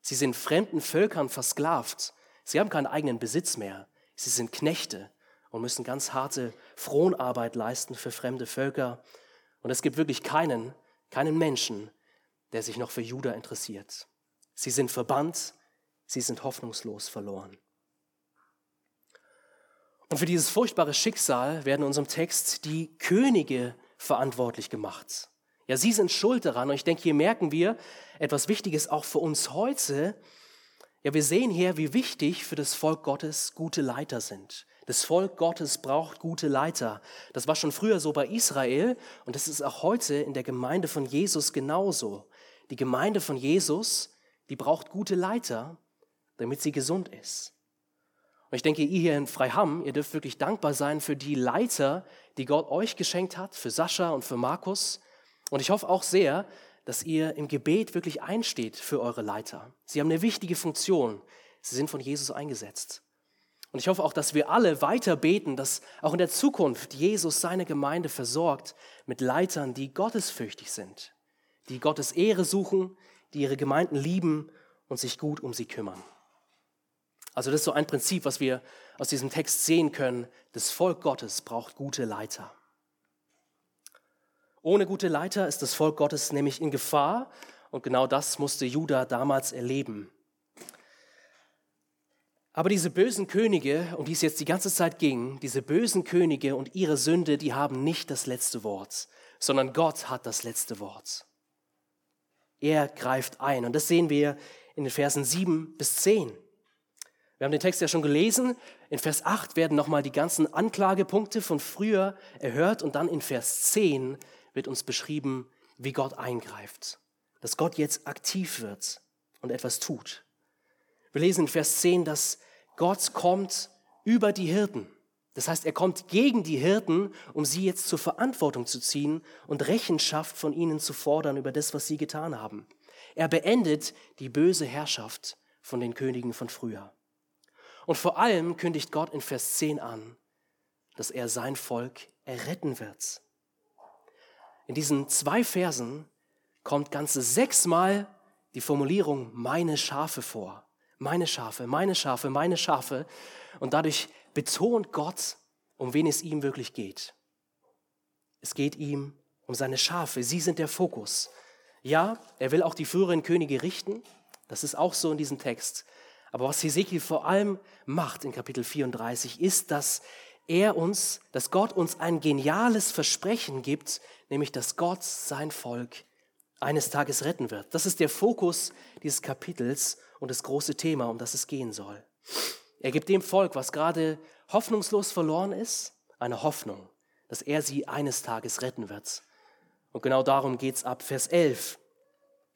Sie 0.00 0.14
sind 0.14 0.34
fremden 0.34 0.80
Völkern 0.80 1.28
versklavt. 1.28 2.14
Sie 2.44 2.58
haben 2.58 2.70
keinen 2.70 2.86
eigenen 2.86 3.18
Besitz 3.18 3.58
mehr. 3.58 3.88
Sie 4.16 4.30
sind 4.30 4.52
Knechte 4.52 5.10
und 5.50 5.62
müssen 5.62 5.84
ganz 5.84 6.12
harte 6.12 6.52
Fronarbeit 6.76 7.56
leisten 7.56 7.94
für 7.94 8.10
fremde 8.10 8.46
Völker. 8.46 9.02
Und 9.62 9.70
es 9.70 9.82
gibt 9.82 9.96
wirklich 9.96 10.22
keinen, 10.22 10.74
keinen 11.10 11.36
Menschen, 11.36 11.90
der 12.52 12.62
sich 12.62 12.76
noch 12.76 12.90
für 12.90 13.02
Juda 13.02 13.32
interessiert. 13.32 14.08
Sie 14.54 14.70
sind 14.70 14.90
verbannt, 14.90 15.54
sie 16.06 16.20
sind 16.20 16.42
hoffnungslos 16.42 17.08
verloren. 17.08 17.58
Und 20.08 20.18
für 20.18 20.26
dieses 20.26 20.50
furchtbare 20.50 20.92
Schicksal 20.92 21.64
werden 21.64 21.82
in 21.82 21.86
unserem 21.86 22.08
Text 22.08 22.64
die 22.64 22.96
Könige 22.98 23.76
verantwortlich 23.96 24.68
gemacht. 24.68 25.30
Ja, 25.68 25.76
sie 25.76 25.92
sind 25.92 26.10
schuld 26.10 26.44
daran. 26.44 26.68
Und 26.68 26.74
ich 26.74 26.82
denke, 26.82 27.02
hier 27.02 27.14
merken 27.14 27.52
wir 27.52 27.76
etwas 28.18 28.48
Wichtiges 28.48 28.88
auch 28.88 29.04
für 29.04 29.20
uns 29.20 29.52
heute. 29.52 30.20
Ja, 31.04 31.14
wir 31.14 31.22
sehen 31.22 31.50
hier, 31.50 31.76
wie 31.76 31.92
wichtig 31.92 32.44
für 32.44 32.56
das 32.56 32.74
Volk 32.74 33.04
Gottes 33.04 33.54
gute 33.54 33.80
Leiter 33.80 34.20
sind. 34.20 34.66
Das 34.90 35.04
Volk 35.04 35.36
Gottes 35.36 35.78
braucht 35.78 36.18
gute 36.18 36.48
Leiter. 36.48 37.00
Das 37.32 37.46
war 37.46 37.54
schon 37.54 37.70
früher 37.70 38.00
so 38.00 38.12
bei 38.12 38.26
Israel 38.26 38.96
und 39.24 39.36
das 39.36 39.46
ist 39.46 39.62
auch 39.62 39.84
heute 39.84 40.16
in 40.16 40.34
der 40.34 40.42
Gemeinde 40.42 40.88
von 40.88 41.06
Jesus 41.06 41.52
genauso. 41.52 42.26
Die 42.70 42.74
Gemeinde 42.76 43.20
von 43.20 43.36
Jesus, 43.36 44.16
die 44.48 44.56
braucht 44.56 44.90
gute 44.90 45.14
Leiter, 45.14 45.76
damit 46.38 46.60
sie 46.60 46.72
gesund 46.72 47.06
ist. 47.06 47.52
Und 48.50 48.56
ich 48.56 48.62
denke, 48.62 48.82
ihr 48.82 48.98
hier 48.98 49.16
in 49.16 49.28
Freiham, 49.28 49.84
ihr 49.84 49.92
dürft 49.92 50.12
wirklich 50.12 50.38
dankbar 50.38 50.74
sein 50.74 51.00
für 51.00 51.14
die 51.14 51.36
Leiter, 51.36 52.04
die 52.36 52.44
Gott 52.44 52.68
euch 52.68 52.96
geschenkt 52.96 53.36
hat, 53.36 53.54
für 53.54 53.70
Sascha 53.70 54.10
und 54.10 54.24
für 54.24 54.36
Markus. 54.36 54.98
Und 55.52 55.60
ich 55.60 55.70
hoffe 55.70 55.88
auch 55.88 56.02
sehr, 56.02 56.48
dass 56.84 57.04
ihr 57.04 57.36
im 57.36 57.46
Gebet 57.46 57.94
wirklich 57.94 58.22
einsteht 58.22 58.74
für 58.74 59.00
eure 59.00 59.22
Leiter. 59.22 59.72
Sie 59.84 60.00
haben 60.00 60.10
eine 60.10 60.20
wichtige 60.20 60.56
Funktion. 60.56 61.22
Sie 61.60 61.76
sind 61.76 61.90
von 61.90 62.00
Jesus 62.00 62.32
eingesetzt. 62.32 63.04
Und 63.72 63.78
ich 63.78 63.88
hoffe 63.88 64.02
auch, 64.02 64.12
dass 64.12 64.34
wir 64.34 64.50
alle 64.50 64.82
weiter 64.82 65.16
beten, 65.16 65.56
dass 65.56 65.80
auch 66.02 66.12
in 66.12 66.18
der 66.18 66.28
Zukunft 66.28 66.94
Jesus 66.94 67.40
seine 67.40 67.64
Gemeinde 67.64 68.08
versorgt 68.08 68.74
mit 69.06 69.20
Leitern, 69.20 69.74
die 69.74 69.94
gottesfürchtig 69.94 70.72
sind, 70.72 71.14
die 71.68 71.78
Gottes 71.78 72.12
Ehre 72.12 72.44
suchen, 72.44 72.96
die 73.32 73.42
ihre 73.42 73.56
Gemeinden 73.56 73.96
lieben 73.96 74.50
und 74.88 74.98
sich 74.98 75.18
gut 75.18 75.40
um 75.40 75.54
sie 75.54 75.66
kümmern. 75.66 76.02
Also 77.32 77.52
das 77.52 77.60
ist 77.60 77.64
so 77.64 77.72
ein 77.72 77.86
Prinzip, 77.86 78.24
was 78.24 78.40
wir 78.40 78.60
aus 78.98 79.08
diesem 79.08 79.30
Text 79.30 79.64
sehen 79.64 79.92
können. 79.92 80.26
Das 80.52 80.70
Volk 80.70 81.00
Gottes 81.00 81.40
braucht 81.42 81.76
gute 81.76 82.04
Leiter. 82.04 82.52
Ohne 84.62 84.84
gute 84.84 85.08
Leiter 85.08 85.46
ist 85.46 85.62
das 85.62 85.74
Volk 85.74 85.96
Gottes 85.96 86.32
nämlich 86.32 86.60
in 86.60 86.72
Gefahr 86.72 87.30
und 87.70 87.82
genau 87.84 88.08
das 88.08 88.38
musste 88.40 88.66
Judah 88.66 89.06
damals 89.06 89.52
erleben. 89.52 90.10
Aber 92.52 92.68
diese 92.68 92.90
bösen 92.90 93.26
Könige, 93.26 93.94
um 93.96 94.04
die 94.04 94.12
es 94.12 94.22
jetzt 94.22 94.40
die 94.40 94.44
ganze 94.44 94.72
Zeit 94.72 94.98
ging, 94.98 95.38
diese 95.40 95.62
bösen 95.62 96.02
Könige 96.02 96.56
und 96.56 96.74
ihre 96.74 96.96
Sünde, 96.96 97.38
die 97.38 97.54
haben 97.54 97.84
nicht 97.84 98.10
das 98.10 98.26
letzte 98.26 98.64
Wort, 98.64 99.08
sondern 99.38 99.72
Gott 99.72 100.10
hat 100.10 100.26
das 100.26 100.42
letzte 100.42 100.80
Wort. 100.80 101.26
Er 102.58 102.88
greift 102.88 103.40
ein. 103.40 103.64
Und 103.64 103.72
das 103.72 103.88
sehen 103.88 104.10
wir 104.10 104.36
in 104.74 104.84
den 104.84 104.90
Versen 104.90 105.24
7 105.24 105.76
bis 105.76 105.96
10. 105.96 106.32
Wir 107.38 107.44
haben 107.44 107.52
den 107.52 107.60
Text 107.60 107.80
ja 107.80 107.88
schon 107.88 108.02
gelesen. 108.02 108.56
In 108.90 108.98
Vers 108.98 109.24
8 109.24 109.56
werden 109.56 109.76
nochmal 109.76 110.02
die 110.02 110.12
ganzen 110.12 110.52
Anklagepunkte 110.52 111.40
von 111.40 111.58
früher 111.58 112.16
erhört 112.38 112.82
und 112.82 112.96
dann 112.96 113.08
in 113.08 113.22
Vers 113.22 113.70
10 113.72 114.18
wird 114.52 114.68
uns 114.68 114.82
beschrieben, 114.82 115.48
wie 115.78 115.92
Gott 115.92 116.18
eingreift. 116.18 116.98
Dass 117.40 117.56
Gott 117.56 117.78
jetzt 117.78 118.06
aktiv 118.06 118.60
wird 118.60 119.00
und 119.40 119.50
etwas 119.50 119.78
tut. 119.78 120.24
Wir 121.12 121.22
lesen 121.22 121.42
in 121.42 121.48
Vers 121.48 121.80
10, 121.80 122.04
dass 122.04 122.38
Gott 122.76 123.12
kommt 123.12 123.70
über 124.04 124.32
die 124.32 124.46
Hirten. 124.46 124.88
Das 125.34 125.48
heißt, 125.48 125.64
er 125.64 125.72
kommt 125.72 126.08
gegen 126.08 126.42
die 126.42 126.56
Hirten, 126.56 127.14
um 127.32 127.44
sie 127.44 127.64
jetzt 127.64 127.86
zur 127.86 127.98
Verantwortung 127.98 128.66
zu 128.66 128.80
ziehen 128.80 129.22
und 129.46 129.68
Rechenschaft 129.68 130.36
von 130.36 130.52
ihnen 130.52 130.80
zu 130.80 130.92
fordern 130.92 131.36
über 131.36 131.52
das, 131.52 131.72
was 131.72 131.86
sie 131.86 131.96
getan 131.96 132.38
haben. 132.40 132.66
Er 133.14 133.28
beendet 133.28 133.94
die 134.18 134.28
böse 134.28 134.66
Herrschaft 134.66 135.36
von 135.62 135.80
den 135.80 135.94
Königen 135.94 136.32
von 136.32 136.48
früher. 136.48 136.92
Und 137.86 137.96
vor 137.96 138.18
allem 138.18 138.56
kündigt 138.56 138.92
Gott 138.92 139.12
in 139.14 139.20
Vers 139.20 139.56
10 139.58 139.80
an, 139.80 140.16
dass 140.96 141.10
er 141.10 141.28
sein 141.28 141.56
Volk 141.56 142.08
erretten 142.24 142.78
wird. 142.78 143.22
In 144.66 144.74
diesen 144.74 145.08
zwei 145.08 145.42
Versen 145.42 146.08
kommt 146.62 146.90
ganze 146.90 147.22
sechsmal 147.22 148.06
die 148.54 148.60
Formulierung 148.60 149.30
meine 149.32 149.76
Schafe 149.76 150.22
vor. 150.22 150.69
Meine 151.02 151.26
Schafe, 151.26 151.66
meine 151.66 151.94
Schafe, 151.94 152.28
meine 152.28 152.58
Schafe. 152.58 153.06
Und 153.58 153.72
dadurch 153.72 154.08
betont 154.34 154.92
Gott, 154.92 155.38
um 155.78 155.94
wen 155.94 156.06
es 156.06 156.20
ihm 156.20 156.42
wirklich 156.42 156.74
geht. 156.74 157.14
Es 158.42 158.54
geht 158.54 158.76
ihm 158.76 159.14
um 159.46 159.54
seine 159.54 159.78
Schafe. 159.78 160.22
Sie 160.22 160.40
sind 160.40 160.58
der 160.58 160.68
Fokus. 160.68 161.30
Ja, 161.82 162.20
er 162.38 162.52
will 162.52 162.62
auch 162.62 162.74
die 162.74 162.84
früheren 162.84 163.22
Könige 163.22 163.62
richten. 163.62 164.02
Das 164.46 164.62
ist 164.62 164.74
auch 164.74 164.92
so 164.92 165.10
in 165.10 165.16
diesem 165.16 165.38
Text. 165.38 165.86
Aber 166.32 166.48
was 166.48 166.62
Hesekiel 166.62 167.00
vor 167.00 167.24
allem 167.24 167.58
macht 167.86 168.26
in 168.26 168.32
Kapitel 168.32 168.62
34 168.62 169.40
ist, 169.40 169.70
dass 169.70 170.02
er 170.48 170.76
uns, 170.76 171.20
dass 171.32 171.50
Gott 171.50 171.72
uns 171.72 171.98
ein 171.98 172.20
geniales 172.20 172.92
Versprechen 172.92 173.62
gibt, 173.62 174.02
nämlich 174.28 174.52
dass 174.52 174.76
Gott 174.76 175.02
sein 175.02 175.50
Volk 175.50 176.04
eines 176.60 176.90
Tages 176.90 177.24
retten 177.24 177.50
wird. 177.50 177.74
Das 177.74 177.86
ist 177.86 178.00
der 178.00 178.10
Fokus 178.10 178.74
dieses 179.02 179.22
Kapitels 179.22 179.96
und 180.20 180.30
das 180.30 180.44
große 180.44 180.76
Thema, 180.76 181.06
um 181.06 181.18
das 181.18 181.34
es 181.34 181.48
gehen 181.48 181.72
soll. 181.72 182.04
Er 182.78 182.92
gibt 182.92 183.08
dem 183.08 183.22
Volk, 183.22 183.56
was 183.56 183.72
gerade 183.72 184.18
hoffnungslos 184.52 185.10
verloren 185.10 185.52
ist, 185.52 185.94
eine 186.18 186.42
Hoffnung, 186.42 186.88
dass 187.28 187.42
er 187.42 187.62
sie 187.62 187.88
eines 187.88 188.22
Tages 188.22 188.62
retten 188.62 188.88
wird. 188.88 189.22
Und 189.92 190.02
genau 190.02 190.22
darum 190.22 190.58
geht 190.58 190.76
es 190.76 190.84
ab 190.84 191.02
Vers 191.02 191.26
11. 191.26 191.78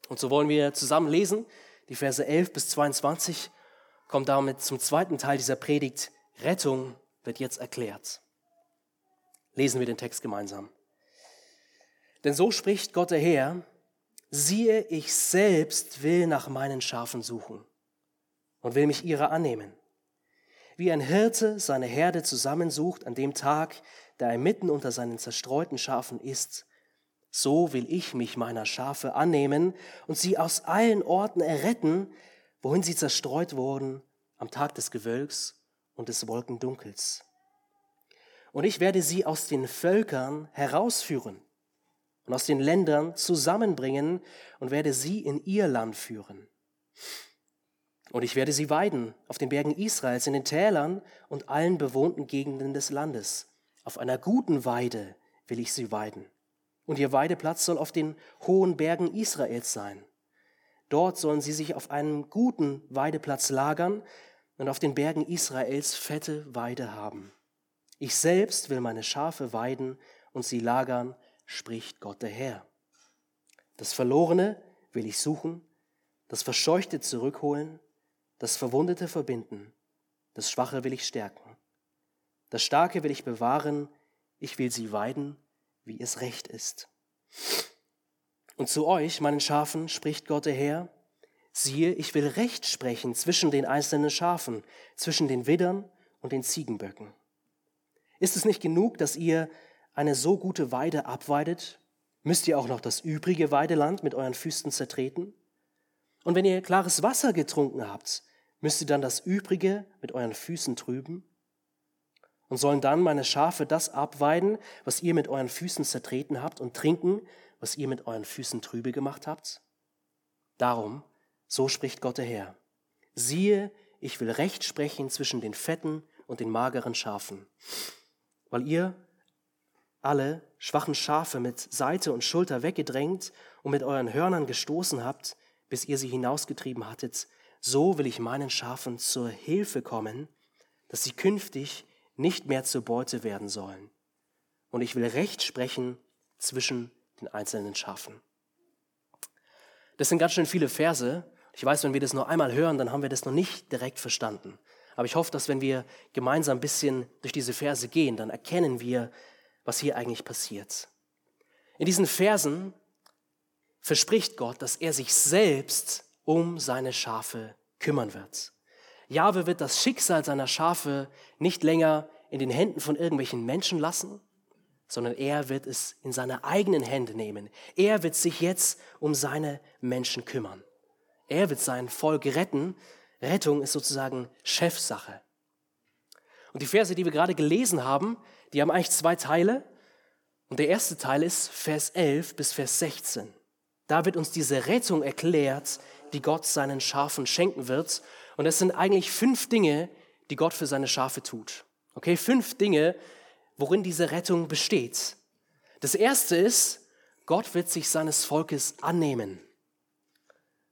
Und 0.09 0.21
so 0.21 0.31
wollen 0.31 0.49
wir 0.49 0.73
zusammen 0.73 1.09
lesen. 1.09 1.47
Die 1.89 1.97
Verse 1.97 2.25
11 2.25 2.53
bis 2.53 2.69
22 2.71 3.51
kommen 4.09 4.27
damit 4.27 4.61
zum 4.61 4.79
zweiten 4.79 5.19
Teil 5.19 5.39
dieser 5.39 5.57
Predigt. 5.57 6.13
Rettung 6.43 6.95
wird 7.25 7.41
jetzt 7.41 7.59
erklärt. 7.59 8.21
Lesen 9.55 9.79
wir 9.79 9.87
den 9.87 9.97
Text 9.97 10.23
gemeinsam. 10.23 10.69
Denn 12.25 12.35
so 12.35 12.51
spricht 12.51 12.93
Gott 12.93 13.11
der 13.11 13.19
Herr, 13.19 13.63
siehe, 14.35 14.83
ich 14.89 15.15
selbst 15.15 16.03
will 16.03 16.27
nach 16.27 16.49
meinen 16.49 16.81
Schafen 16.81 17.23
suchen 17.23 17.65
und 18.61 18.75
will 18.75 18.87
mich 18.87 19.05
ihrer 19.05 19.31
annehmen. 19.31 19.73
Wie 20.77 20.91
ein 20.91 21.01
Hirte 21.01 21.61
seine 21.61 21.87
Herde 21.87 22.25
zusammensucht 22.25 23.07
an 23.07 23.15
dem 23.15 23.35
Tag, 23.35 23.81
da 24.19 24.31
er 24.31 24.39
mitten 24.39 24.71
unter 24.71 24.91
seinen 24.91 25.19
zerstreuten 25.19 25.79
Schafen 25.79 26.19
ist, 26.19 26.67
so 27.31 27.73
will 27.73 27.87
ich 27.89 28.15
mich 28.15 28.37
meiner 28.37 28.67
Schafe 28.67 29.15
annehmen 29.15 29.75
und 30.09 30.19
sie 30.19 30.37
aus 30.37 30.65
allen 30.65 31.03
Orten 31.05 31.41
erretten, 31.41 32.13
wohin 32.61 32.83
sie 32.83 32.97
zerstreut 32.97 33.55
wurden 33.55 34.03
am 34.37 34.51
Tag 34.51 34.75
des 34.75 34.91
Gewölks 34.91 35.63
und 35.95 36.09
des 36.09 36.27
Wolkendunkels. 36.27 37.23
Und 38.53 38.65
ich 38.65 38.81
werde 38.81 39.03
sie 39.03 39.27
aus 39.27 39.47
den 39.47 39.69
Völkern 39.69 40.49
herausführen 40.53 41.44
und 42.27 42.35
aus 42.35 42.47
den 42.47 42.61
Ländern 42.61 43.17
zusammenbringen 43.17 44.21
und 44.61 44.71
werde 44.71 44.93
sie 44.93 45.21
in 45.21 45.43
ihr 45.45 45.69
Land 45.69 45.97
führen. 45.97 46.49
Und 48.11 48.23
ich 48.23 48.37
werde 48.37 48.53
sie 48.53 48.71
weiden 48.71 49.15
auf 49.29 49.39
den 49.39 49.49
Bergen 49.49 49.75
Israels, 49.75 50.27
in 50.27 50.35
den 50.35 50.45
Tälern 50.45 51.03
und 51.29 51.49
allen 51.49 51.79
bewohnten 51.79 52.27
Gegenden 52.27 52.73
des 52.73 52.91
Landes. 52.91 53.49
Auf 53.83 53.99
einer 53.99 54.19
guten 54.19 54.65
Weide 54.65 55.17
will 55.49 55.59
ich 55.59 55.73
sie 55.73 55.91
weiden. 55.91 56.27
Und 56.87 56.99
ihr 56.99 57.13
Weideplatz 57.13 57.65
soll 57.65 57.79
auf 57.79 57.93
den 57.93 58.17
hohen 58.47 58.77
Bergen 58.77 59.13
Israels 59.15 59.73
sein. 59.73 60.05
Dort 60.89 61.17
sollen 61.19 61.41
sie 61.41 61.53
sich 61.53 61.75
auf 61.75 61.91
einem 61.91 62.31
guten 62.31 62.83
Weideplatz 62.89 63.51
lagern 63.51 64.03
und 64.59 64.69
auf 64.69 64.79
den 64.79 64.95
Bergen 64.95 65.27
Israels 65.27 65.95
fette 65.95 66.47
Weide 66.55 66.95
haben. 66.95 67.33
Ich 67.99 68.15
selbst 68.15 68.71
will 68.71 68.81
meine 68.81 69.03
Schafe 69.03 69.53
weiden 69.53 69.99
und 70.33 70.45
sie 70.45 70.61
lagern 70.61 71.17
spricht 71.45 72.01
Gott 72.01 72.23
der 72.23 72.31
Herr. 72.31 72.67
Das 73.77 73.93
Verlorene 73.93 74.63
will 74.93 75.07
ich 75.07 75.19
suchen, 75.19 75.67
das 76.29 76.43
Verscheuchte 76.43 77.01
zurückholen, 77.01 77.81
das 78.39 78.57
Verwundete 78.57 79.09
verbinden, 79.09 79.73
das 80.35 80.51
Schwache 80.51 80.85
will 80.85 80.93
ich 80.93 81.07
stärken. 81.07 81.57
Das 82.51 82.63
Starke 82.63 83.03
will 83.03 83.11
ich 83.11 83.25
bewahren, 83.25 83.89
ich 84.39 84.59
will 84.59 84.71
sie 84.71 84.93
weiden, 84.93 85.37
wie 85.85 86.01
es 86.01 86.21
recht 86.21 86.49
ist. 86.49 86.89
Und 88.57 88.69
zu 88.69 88.87
euch, 88.87 89.21
meinen 89.21 89.41
Schafen, 89.41 89.89
spricht 89.89 90.27
Gott 90.27 90.47
der 90.47 90.55
Herr, 90.55 90.89
siehe, 91.53 91.93
ich 91.93 92.15
will 92.15 92.27
Recht 92.27 92.67
sprechen 92.67 93.15
zwischen 93.15 93.51
den 93.51 93.65
einzelnen 93.65 94.11
Schafen, 94.11 94.63
zwischen 94.97 95.29
den 95.29 95.47
Widdern 95.47 95.91
und 96.21 96.33
den 96.33 96.43
Ziegenböcken. 96.43 97.13
Ist 98.21 98.37
es 98.37 98.45
nicht 98.45 98.63
genug, 98.63 98.99
dass 98.99 99.17
ihr 99.17 99.49
eine 99.95 100.15
so 100.15 100.37
gute 100.37 100.73
Weide 100.73 101.07
abweidet, 101.07 101.81
müsst 102.23 102.49
ihr 102.49 102.59
auch 102.59 102.69
noch 102.69 102.81
das 102.81 103.01
übrige 103.01 103.51
Weideland 103.51 104.03
mit 104.03 104.15
euren 104.15 104.35
Füßen 104.35 104.71
zertreten? 104.71 105.33
Und 106.25 106.35
wenn 106.35 106.45
ihr 106.45 106.63
klares 106.63 107.03
Wasser 107.03 107.33
getrunken 107.33 107.87
habt, 107.87 108.23
müsst 108.61 108.81
ihr 108.81 108.87
dann 108.87 109.03
das 109.03 109.21
übrige 109.21 109.87
mit 110.01 110.13
euren 110.13 110.35
Füßen 110.35 110.75
trüben? 110.75 111.25
Und 112.49 112.59
sollen 112.59 112.81
dann 112.81 113.01
meine 113.01 113.25
Schafe 113.25 113.67
das 113.67 113.89
abweiden, 113.89 114.59
was 114.85 115.03
ihr 115.03 115.15
mit 115.15 115.29
euren 115.29 115.49
Füßen 115.49 115.85
zertreten 115.85 116.43
habt, 116.43 116.61
und 116.61 116.75
trinken, 116.75 117.21
was 117.61 117.77
ihr 117.77 117.89
mit 117.89 118.07
euren 118.07 118.25
Füßen 118.25 118.63
trübe 118.63 118.93
gemacht 118.93 119.27
habt? 119.27 119.63
Darum, 120.59 121.03
so 121.47 121.69
spricht 121.69 122.01
Gott 122.01 122.19
der 122.19 122.25
Herr, 122.25 122.57
siehe, 123.15 123.71
ich 124.01 124.21
will 124.21 124.31
Recht 124.31 124.65
sprechen 124.65 125.11
zwischen 125.11 125.41
den 125.41 125.55
fetten 125.55 126.03
und 126.27 126.41
den 126.41 126.51
mageren 126.51 126.95
Schafen, 126.95 127.47
weil 128.51 128.67
ihr 128.67 128.95
alle 130.05 130.43
schwachen 130.59 130.95
Schafe 130.95 131.41
mit 131.41 131.59
Seite 131.73 132.13
und 132.13 132.25
Schulter 132.25 132.63
weggedrängt 132.63 133.33
und 133.63 133.71
mit 133.71 133.83
euren 133.83 134.13
Hörnern 134.13 134.47
gestoßen 134.47 135.05
habt, 135.05 135.37
bis 135.69 135.85
ihr 135.87 135.99
sie 135.99 136.09
hinausgetrieben 136.09 136.89
hattet, 136.89 137.29
so 137.61 137.99
will 137.99 138.07
ich 138.07 138.19
meinen 138.19 138.51
Schafen 138.51 138.99
zur 138.99 139.29
Hilfe 139.29 139.83
kommen, 139.83 140.29
dass 140.89 141.03
sie 141.03 141.13
künftig 141.13 141.87
nicht 142.17 142.47
mehr 142.47 142.65
zur 142.65 142.83
Beute 142.83 143.25
werden 143.25 143.49
sollen. 143.49 143.91
Und 144.71 144.83
ich 144.83 144.95
will 144.95 145.07
Recht 145.07 145.43
sprechen 145.43 145.99
zwischen 146.39 146.91
den 147.21 147.29
einzelnen 147.29 147.75
Schafen. 147.75 148.21
Das 149.97 150.09
sind 150.09 150.19
ganz 150.19 150.33
schön 150.33 150.47
viele 150.47 150.69
Verse. 150.69 151.25
Ich 151.53 151.65
weiß, 151.65 151.85
wenn 151.85 151.95
wir 151.95 152.01
das 152.01 152.13
nur 152.13 152.29
einmal 152.29 152.53
hören, 152.53 152.79
dann 152.79 152.93
haben 152.93 153.03
wir 153.03 153.09
das 153.09 153.25
noch 153.25 153.33
nicht 153.33 153.71
direkt 153.73 153.99
verstanden. 153.99 154.59
Aber 154.97 155.07
ich 155.07 155.17
hoffe, 155.17 155.31
dass 155.31 155.49
wenn 155.49 155.61
wir 155.61 155.85
gemeinsam 156.13 156.59
ein 156.59 156.61
bisschen 156.61 157.07
durch 157.23 157.33
diese 157.33 157.53
Verse 157.53 157.89
gehen, 157.89 158.17
dann 158.17 158.31
erkennen 158.31 158.81
wir, 158.81 159.11
was 159.65 159.79
hier 159.79 159.97
eigentlich 159.97 160.25
passiert. 160.25 160.89
In 161.79 161.87
diesen 161.87 162.07
Versen 162.07 162.73
verspricht 163.81 164.37
Gott, 164.37 164.63
dass 164.63 164.77
er 164.77 164.93
sich 164.93 165.13
selbst 165.13 166.05
um 166.25 166.59
seine 166.59 166.93
Schafe 166.93 167.55
kümmern 167.79 168.15
wird. 168.15 168.53
Jahwe 169.09 169.47
wird 169.47 169.61
das 169.61 169.83
Schicksal 169.83 170.25
seiner 170.25 170.47
Schafe 170.47 171.11
nicht 171.39 171.63
länger 171.63 172.09
in 172.31 172.39
den 172.39 172.51
Händen 172.51 172.81
von 172.81 172.97
irgendwelchen 172.97 173.45
Menschen 173.45 173.79
lassen, 173.79 174.21
sondern 174.89 175.15
er 175.15 175.49
wird 175.49 175.67
es 175.67 175.97
in 176.03 176.13
seine 176.13 176.45
eigenen 176.45 176.83
Hände 176.83 177.15
nehmen. 177.15 177.51
Er 177.77 178.03
wird 178.03 178.15
sich 178.15 178.41
jetzt 178.41 178.81
um 179.01 179.15
seine 179.15 179.61
Menschen 179.81 180.25
kümmern. 180.25 180.63
Er 181.29 181.51
wird 181.51 181.61
sein 181.61 181.89
Volk 181.89 182.27
retten. 182.27 182.77
Rettung 183.21 183.63
ist 183.63 183.73
sozusagen 183.73 184.29
Chefsache. 184.43 185.21
Und 186.55 186.63
die 186.63 186.67
Verse, 186.67 186.95
die 186.95 187.05
wir 187.05 187.13
gerade 187.13 187.35
gelesen 187.35 187.85
haben, 187.85 188.17
die 188.53 188.63
haben 188.63 188.71
eigentlich 188.71 188.91
zwei 188.91 189.17
Teile. 189.17 189.65
Und 190.49 190.61
der 190.61 190.69
erste 190.69 190.97
Teil 190.97 191.23
ist 191.23 191.51
Vers 191.51 191.91
11 191.91 192.37
bis 192.37 192.53
Vers 192.53 192.79
16. 192.79 193.31
Da 193.89 194.05
wird 194.05 194.17
uns 194.17 194.31
diese 194.31 194.67
Rettung 194.67 195.03
erklärt, 195.03 195.81
die 196.13 196.23
Gott 196.23 196.47
seinen 196.47 196.81
Schafen 196.81 197.27
schenken 197.27 197.69
wird. 197.69 198.03
Und 198.37 198.47
es 198.47 198.59
sind 198.61 198.71
eigentlich 198.71 199.11
fünf 199.11 199.49
Dinge, 199.49 199.91
die 200.31 200.37
Gott 200.37 200.55
für 200.55 200.67
seine 200.67 200.89
Schafe 200.89 201.23
tut. 201.23 201.65
Okay, 201.95 202.17
fünf 202.17 202.57
Dinge, 202.57 202.95
worin 203.57 203.83
diese 203.83 204.13
Rettung 204.13 204.47
besteht. 204.49 205.17
Das 205.81 205.97
erste 205.97 206.37
ist, 206.37 206.81
Gott 207.27 207.53
wird 207.55 207.69
sich 207.69 207.89
seines 207.89 208.25
Volkes 208.25 208.77
annehmen. 208.81 209.41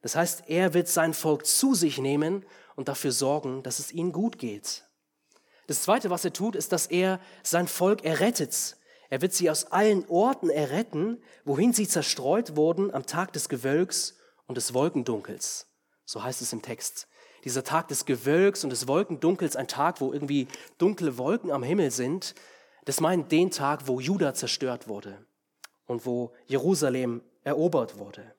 Das 0.01 0.15
heißt, 0.15 0.45
er 0.49 0.75
wird 0.75 0.89
sein 0.89 1.13
Volk 1.13 1.45
zu 1.45 1.75
sich 1.75 1.99
nehmen 1.99 2.47
und 2.77 2.89
dafür 2.89 3.13
sorgen, 3.13 3.63
dass 3.65 3.81
es 3.81 3.93
ihnen 3.93 4.13
gut 4.13 4.39
geht. 4.39 4.85
Das 5.73 5.81
Zweite, 5.81 6.11
was 6.11 6.23
er 6.23 6.35
tut, 6.35 6.55
ist, 6.55 6.71
dass 6.73 6.87
er 6.87 7.19
sein 7.43 7.67
Volk 7.67 8.05
errettet. 8.05 8.77
Er 9.09 9.23
wird 9.23 9.33
sie 9.33 9.49
aus 9.49 9.73
allen 9.73 10.07
Orten 10.11 10.51
erretten, 10.51 11.17
wohin 11.47 11.73
sie 11.73 11.89
zerstreut 11.89 12.57
wurden 12.57 12.93
am 12.93 13.07
Tag 13.07 13.33
des 13.33 13.49
Gewölks 13.49 14.19
und 14.47 14.59
des 14.59 14.75
Wolkendunkels. 14.75 15.69
So 16.05 16.23
heißt 16.23 16.43
es 16.43 16.53
im 16.53 16.61
Text. 16.61 17.09
Dieser 17.45 17.65
Tag 17.65 17.89
des 17.89 18.05
Gewölks 18.05 18.65
und 18.65 18.69
des 18.69 18.87
Wolkendunkels, 18.87 19.57
ein 19.57 19.67
Tag, 19.67 20.03
wo 20.03 20.13
irgendwie 20.13 20.47
dunkle 20.77 21.17
Wolken 21.17 21.51
am 21.51 21.63
Himmel 21.63 21.91
sind, 21.91 22.35
das 22.85 23.01
meint 23.01 23.33
den 23.33 23.51
Tag, 23.51 23.89
wo 23.89 23.99
Juda 23.99 24.35
zerstört 24.35 24.89
wurde 24.89 25.25
und 25.87 26.05
wo 26.05 26.35
Jerusalem 26.49 27.23
erobert 27.45 27.99
wurde. 27.99 28.35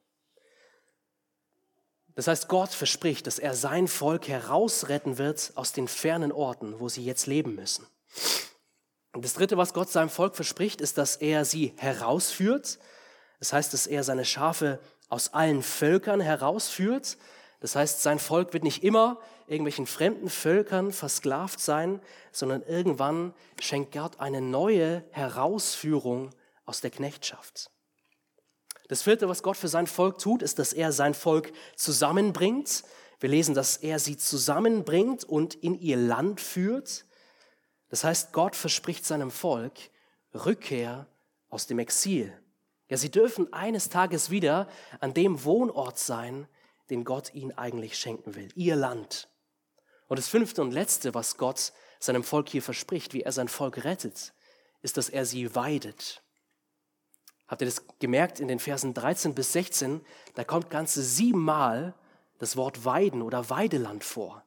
Das 2.15 2.27
heißt, 2.27 2.47
Gott 2.47 2.69
verspricht, 2.69 3.25
dass 3.25 3.39
er 3.39 3.55
sein 3.55 3.87
Volk 3.87 4.27
herausretten 4.27 5.17
wird 5.17 5.51
aus 5.55 5.73
den 5.73 5.87
fernen 5.87 6.31
Orten, 6.31 6.79
wo 6.79 6.89
sie 6.89 7.03
jetzt 7.03 7.25
leben 7.25 7.55
müssen. 7.55 7.87
Und 9.13 9.25
das 9.25 9.33
Dritte, 9.33 9.57
was 9.57 9.73
Gott 9.73 9.89
seinem 9.89 10.09
Volk 10.09 10.35
verspricht, 10.35 10.81
ist, 10.81 10.97
dass 10.97 11.15
er 11.15 11.45
sie 11.45 11.73
herausführt. 11.77 12.79
Das 13.39 13.53
heißt, 13.53 13.73
dass 13.73 13.87
er 13.87 14.03
seine 14.03 14.25
Schafe 14.25 14.79
aus 15.09 15.33
allen 15.33 15.63
Völkern 15.63 16.19
herausführt. 16.19 17.17
Das 17.59 17.75
heißt, 17.75 18.01
sein 18.01 18.19
Volk 18.19 18.53
wird 18.53 18.63
nicht 18.63 18.83
immer 18.83 19.19
irgendwelchen 19.47 19.85
fremden 19.85 20.29
Völkern 20.29 20.91
versklavt 20.91 21.59
sein, 21.59 22.01
sondern 22.31 22.63
irgendwann 22.63 23.33
schenkt 23.59 23.93
Gott 23.93 24.19
eine 24.19 24.41
neue 24.41 25.03
Herausführung 25.11 26.31
aus 26.65 26.81
der 26.81 26.91
Knechtschaft. 26.91 27.72
Das 28.87 29.03
vierte, 29.03 29.29
was 29.29 29.43
Gott 29.43 29.57
für 29.57 29.67
sein 29.67 29.87
Volk 29.87 30.17
tut, 30.17 30.41
ist, 30.41 30.59
dass 30.59 30.73
er 30.73 30.91
sein 30.91 31.13
Volk 31.13 31.51
zusammenbringt. 31.75 32.83
Wir 33.19 33.29
lesen, 33.29 33.55
dass 33.55 33.77
er 33.77 33.99
sie 33.99 34.17
zusammenbringt 34.17 35.23
und 35.23 35.55
in 35.55 35.79
ihr 35.79 35.97
Land 35.97 36.41
führt. 36.41 37.05
Das 37.89 38.03
heißt, 38.03 38.33
Gott 38.33 38.55
verspricht 38.55 39.05
seinem 39.05 39.31
Volk 39.31 39.73
Rückkehr 40.33 41.07
aus 41.49 41.67
dem 41.67 41.79
Exil. 41.79 42.33
Ja, 42.89 42.97
sie 42.97 43.11
dürfen 43.11 43.53
eines 43.53 43.89
Tages 43.89 44.29
wieder 44.29 44.67
an 44.99 45.13
dem 45.13 45.43
Wohnort 45.45 45.97
sein, 45.97 46.47
den 46.89 47.05
Gott 47.05 47.33
ihnen 47.33 47.57
eigentlich 47.57 47.97
schenken 47.97 48.35
will, 48.35 48.49
ihr 48.55 48.75
Land. 48.75 49.29
Und 50.07 50.19
das 50.19 50.27
fünfte 50.27 50.61
und 50.61 50.71
letzte, 50.71 51.13
was 51.13 51.37
Gott 51.37 51.71
seinem 51.99 52.23
Volk 52.23 52.49
hier 52.49 52.61
verspricht, 52.61 53.13
wie 53.13 53.21
er 53.21 53.31
sein 53.31 53.47
Volk 53.47 53.85
rettet, 53.85 54.33
ist, 54.81 54.97
dass 54.97 55.09
er 55.09 55.25
sie 55.25 55.55
weidet. 55.55 56.22
Habt 57.53 57.61
ihr 57.61 57.67
das 57.67 57.85
gemerkt 57.99 58.39
in 58.39 58.47
den 58.47 58.57
Versen 58.57 58.95
13 58.95 59.35
bis 59.35 59.53
16? 59.53 60.01
Da 60.33 60.43
kommt 60.43 60.71
ganze 60.71 61.03
siebenmal 61.03 61.93
das 62.39 62.57
Wort 62.57 62.83
Weiden 62.83 63.21
oder 63.21 63.51
Weideland 63.51 64.03
vor. 64.03 64.43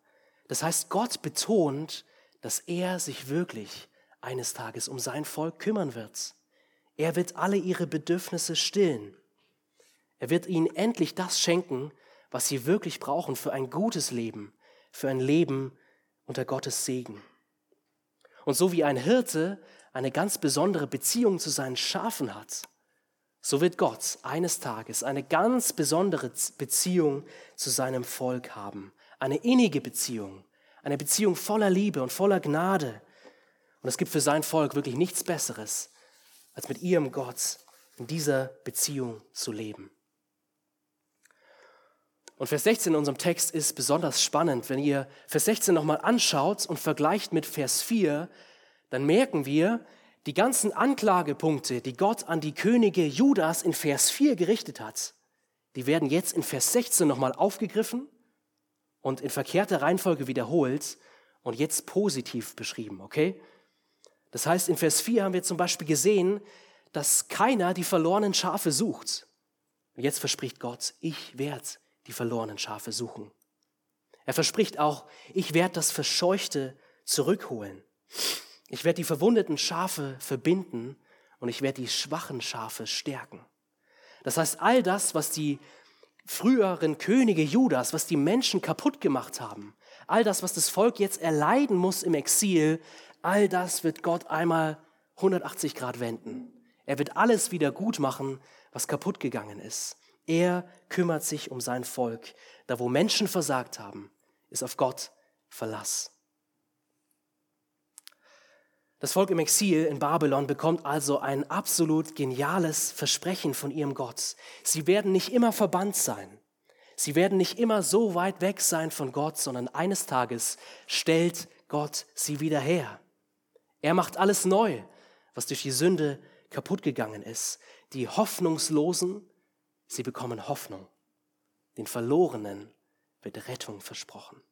Das 0.49 0.65
heißt, 0.65 0.91
Gott 0.91 1.23
betont, 1.23 2.05
dass 2.41 2.59
er 2.59 2.99
sich 2.99 3.29
wirklich 3.29 3.89
eines 4.21 4.55
Tages 4.55 4.89
um 4.89 4.99
sein 4.99 5.25
Volk 5.25 5.61
kümmern 5.61 5.95
wird. 5.95 6.35
Er 6.97 7.15
wird 7.15 7.37
alle 7.37 7.57
ihre 7.57 7.87
Bedürfnisse 7.87 8.57
stillen. 8.57 9.17
Er 10.19 10.29
wird 10.29 10.49
ihnen 10.49 10.67
endlich 10.75 11.15
das 11.15 11.41
schenken, 11.41 11.93
was 12.33 12.49
sie 12.49 12.67
wirklich 12.67 12.99
brauchen 12.99 13.37
für 13.37 13.53
ein 13.53 13.71
gutes 13.71 14.11
Leben, 14.11 14.53
für 14.91 15.09
ein 15.09 15.21
Leben 15.21 15.79
unter 16.25 16.45
Gottes 16.45 16.85
Segen. 16.85 17.23
Und 18.45 18.55
so 18.55 18.73
wie 18.73 18.83
ein 18.83 18.97
Hirte 18.97 19.63
eine 19.93 20.11
ganz 20.11 20.39
besondere 20.39 20.89
Beziehung 20.89 21.39
zu 21.39 21.51
seinen 21.51 21.77
Schafen 21.77 22.35
hat, 22.35 22.63
so 23.49 23.61
wird 23.61 23.79
Gott 23.79 24.19
eines 24.25 24.59
Tages 24.59 25.05
eine 25.05 25.23
ganz 25.23 25.73
besondere 25.73 26.33
Beziehung 26.59 27.25
zu 27.55 27.71
seinem 27.71 28.03
Volk 28.03 28.57
haben. 28.57 28.93
Eine 29.21 29.37
innige 29.37 29.81
Beziehung, 29.81 30.45
eine 30.83 30.99
Beziehung 30.99 31.37
voller 31.37 31.71
Liebe 31.71 32.03
und 32.03 32.11
voller 32.11 32.41
Gnade. 32.41 33.01
Und 33.83 33.89
es 33.89 33.99
gibt 33.99 34.11
für 34.11 34.21
sein 34.21 34.43
Volk 34.43 34.75
wirklich 34.75 34.97
nichts 34.97 35.23
Besseres, 35.23 35.91
als 36.55 36.69
mit 36.69 36.83
ihrem 36.83 37.13
Gott 37.13 37.59
in 37.99 38.09
dieser 38.09 38.47
Beziehung 38.65 39.23
zu 39.33 39.53
leben. 39.53 39.93
Und 42.39 42.49
Vers 42.49 42.65
16 42.65 42.95
in 42.95 42.99
unserem 42.99 43.17
Text 43.17 43.53
ist 43.53 43.77
besonders 43.77 44.25
spannend. 44.25 44.69
Wenn 44.71 44.81
ihr 44.81 45.07
Vers 45.29 45.45
16 45.45 45.73
nochmal 45.73 46.01
anschaut 46.03 46.67
und 46.67 46.81
vergleicht 46.81 47.33
mit 47.33 47.47
Vers 47.47 47.81
4, 47.81 48.29
dann 48.91 49.07
merken 49.07 49.47
wir, 49.47 49.87
die 50.27 50.35
ganzen 50.35 50.73
Anklagepunkte, 50.73 51.81
die 51.81 51.97
Gott 51.97 52.25
an 52.25 52.41
die 52.41 52.55
Könige 52.55 53.07
Judas 53.07 53.63
in 53.63 53.73
Vers 53.73 54.11
4 54.11 54.37
gerichtet 54.37 54.81
hat, 54.81 55.15
die 55.77 55.87
werden 55.87 56.09
jetzt 56.11 56.33
in 56.33 56.43
Vers 56.43 56.73
16 56.73 57.07
nochmal 57.07 57.33
aufgegriffen 57.33 58.09
und 59.01 59.21
in 59.21 59.31
verkehrter 59.31 59.83
Reihenfolge 59.83 60.27
wiederholt 60.27 60.99
und 61.43 61.57
jetzt 61.57 61.87
positiv 61.87 62.57
beschrieben, 62.57 63.01
okay? 63.01 63.41
Das 64.33 64.47
heißt, 64.47 64.69
in 64.69 64.77
Vers 64.77 65.01
4 65.01 65.25
haben 65.25 65.33
wir 65.33 65.45
zum 65.45 65.57
Beispiel 65.57 65.87
gesehen, 65.87 66.41
dass 66.93 67.29
keiner 67.29 67.73
die 67.73 67.85
verlorenen 67.85 68.35
Schafe 68.35 68.73
sucht. 68.73 69.29
Und 69.95 70.03
jetzt 70.03 70.19
verspricht 70.19 70.59
Gott, 70.59 70.95
ich 71.01 71.39
werde 71.39 71.65
die 72.07 72.13
verlorenen 72.13 72.59
Schafe 72.59 72.91
suchen. 72.91 73.31
Er 74.25 74.35
verspricht 74.35 74.79
auch, 74.79 75.07
ich 75.33 75.55
werde 75.55 75.75
das 75.75 75.93
Verscheuchte 75.93 76.77
zurückholen. 77.05 77.83
Ich 78.69 78.85
werde 78.85 78.97
die 78.97 79.05
verwundeten 79.05 79.59
Schafe 79.59 80.17
verbinden 80.19 80.97
und 81.39 81.49
ich 81.49 81.63
werde 81.63 81.83
die 81.83 81.89
schwachen 81.89 82.41
Schafe 82.41 82.87
stärken. 82.87 83.45
Das 84.25 84.37
heißt, 84.37 84.61
all 84.61 84.83
das, 84.83 85.15
was 85.15 85.31
die 85.31 85.61
früheren 86.25 86.99
Könige 86.99 87.43
Judas, 87.43 87.93
was 87.93 88.07
die 88.07 88.17
Menschen 88.17 88.61
kaputt 88.61 89.01
gemacht 89.01 89.41
haben, 89.41 89.77
all 90.09 90.25
das, 90.25 90.43
was 90.43 90.53
das 90.53 90.69
Volk 90.69 90.99
jetzt 90.99 91.21
erleiden 91.21 91.77
muss 91.77 92.03
im 92.03 92.15
Exil, 92.15 92.81
all 93.23 93.49
das 93.49 93.85
wird 93.85 94.03
Gott 94.03 94.27
einmal 94.27 94.79
180 95.17 95.75
Grad 95.75 96.01
wenden. 96.01 96.53
Er 96.85 96.99
wird 96.99 97.17
alles 97.17 97.53
wieder 97.53 97.73
gut 97.73 97.99
machen, 97.99 98.41
was 98.73 98.89
kaputt 98.89 99.21
gegangen 99.21 99.61
ist. 99.61 99.97
Er 100.27 100.69
kümmert 100.89 101.23
sich 101.23 101.51
um 101.51 101.61
sein 101.61 101.85
Volk. 101.85 102.35
Da 102.67 102.79
wo 102.79 102.89
Menschen 102.89 103.29
versagt 103.29 103.79
haben, 103.79 104.11
ist 104.51 104.63
auf 104.63 104.77
Gott 104.77 105.13
Verlass. 105.49 106.11
Das 109.07 109.13
Volk 109.13 109.31
im 109.31 109.39
Exil 109.39 109.85
in 109.85 110.01
Babylon 110.01 110.49
bekommt 110.49 110.85
also 110.85 111.21
ein 111.21 111.49
absolut 111.49 112.17
geniales 112.17 112.91
Versprechen 112.91 113.55
von 113.55 113.71
ihrem 113.71 113.95
Gott. 113.95 114.35
Sie 114.65 114.89
werden 114.89 115.13
nicht 115.13 115.33
immer 115.33 115.53
verbannt 115.53 115.95
sein. 115.95 116.41
Sie 116.97 117.15
werden 117.15 117.39
nicht 117.39 117.61
immer 117.61 117.85
so 117.85 118.17
weit 118.17 118.41
weg 118.41 118.61
sein 118.61 118.91
von 118.91 119.13
Gott, 119.13 119.39
sondern 119.39 119.69
eines 119.69 120.07
Tages 120.07 120.57
stellt 120.89 121.47
Gott 121.69 122.07
sie 122.17 122.41
wieder 122.41 122.59
her. 122.59 122.99
Er 123.81 123.95
macht 123.95 124.17
alles 124.17 124.45
neu, 124.45 124.83
was 125.37 125.47
durch 125.47 125.63
die 125.63 125.71
Sünde 125.71 126.21
kaputt 126.51 126.83
gegangen 126.83 127.23
ist. 127.23 127.61
Die 127.93 128.09
Hoffnungslosen, 128.09 129.25
sie 129.87 130.03
bekommen 130.03 130.49
Hoffnung. 130.49 130.89
Den 131.77 131.87
Verlorenen 131.87 132.75
wird 133.23 133.47
Rettung 133.47 133.81
versprochen. 133.81 134.43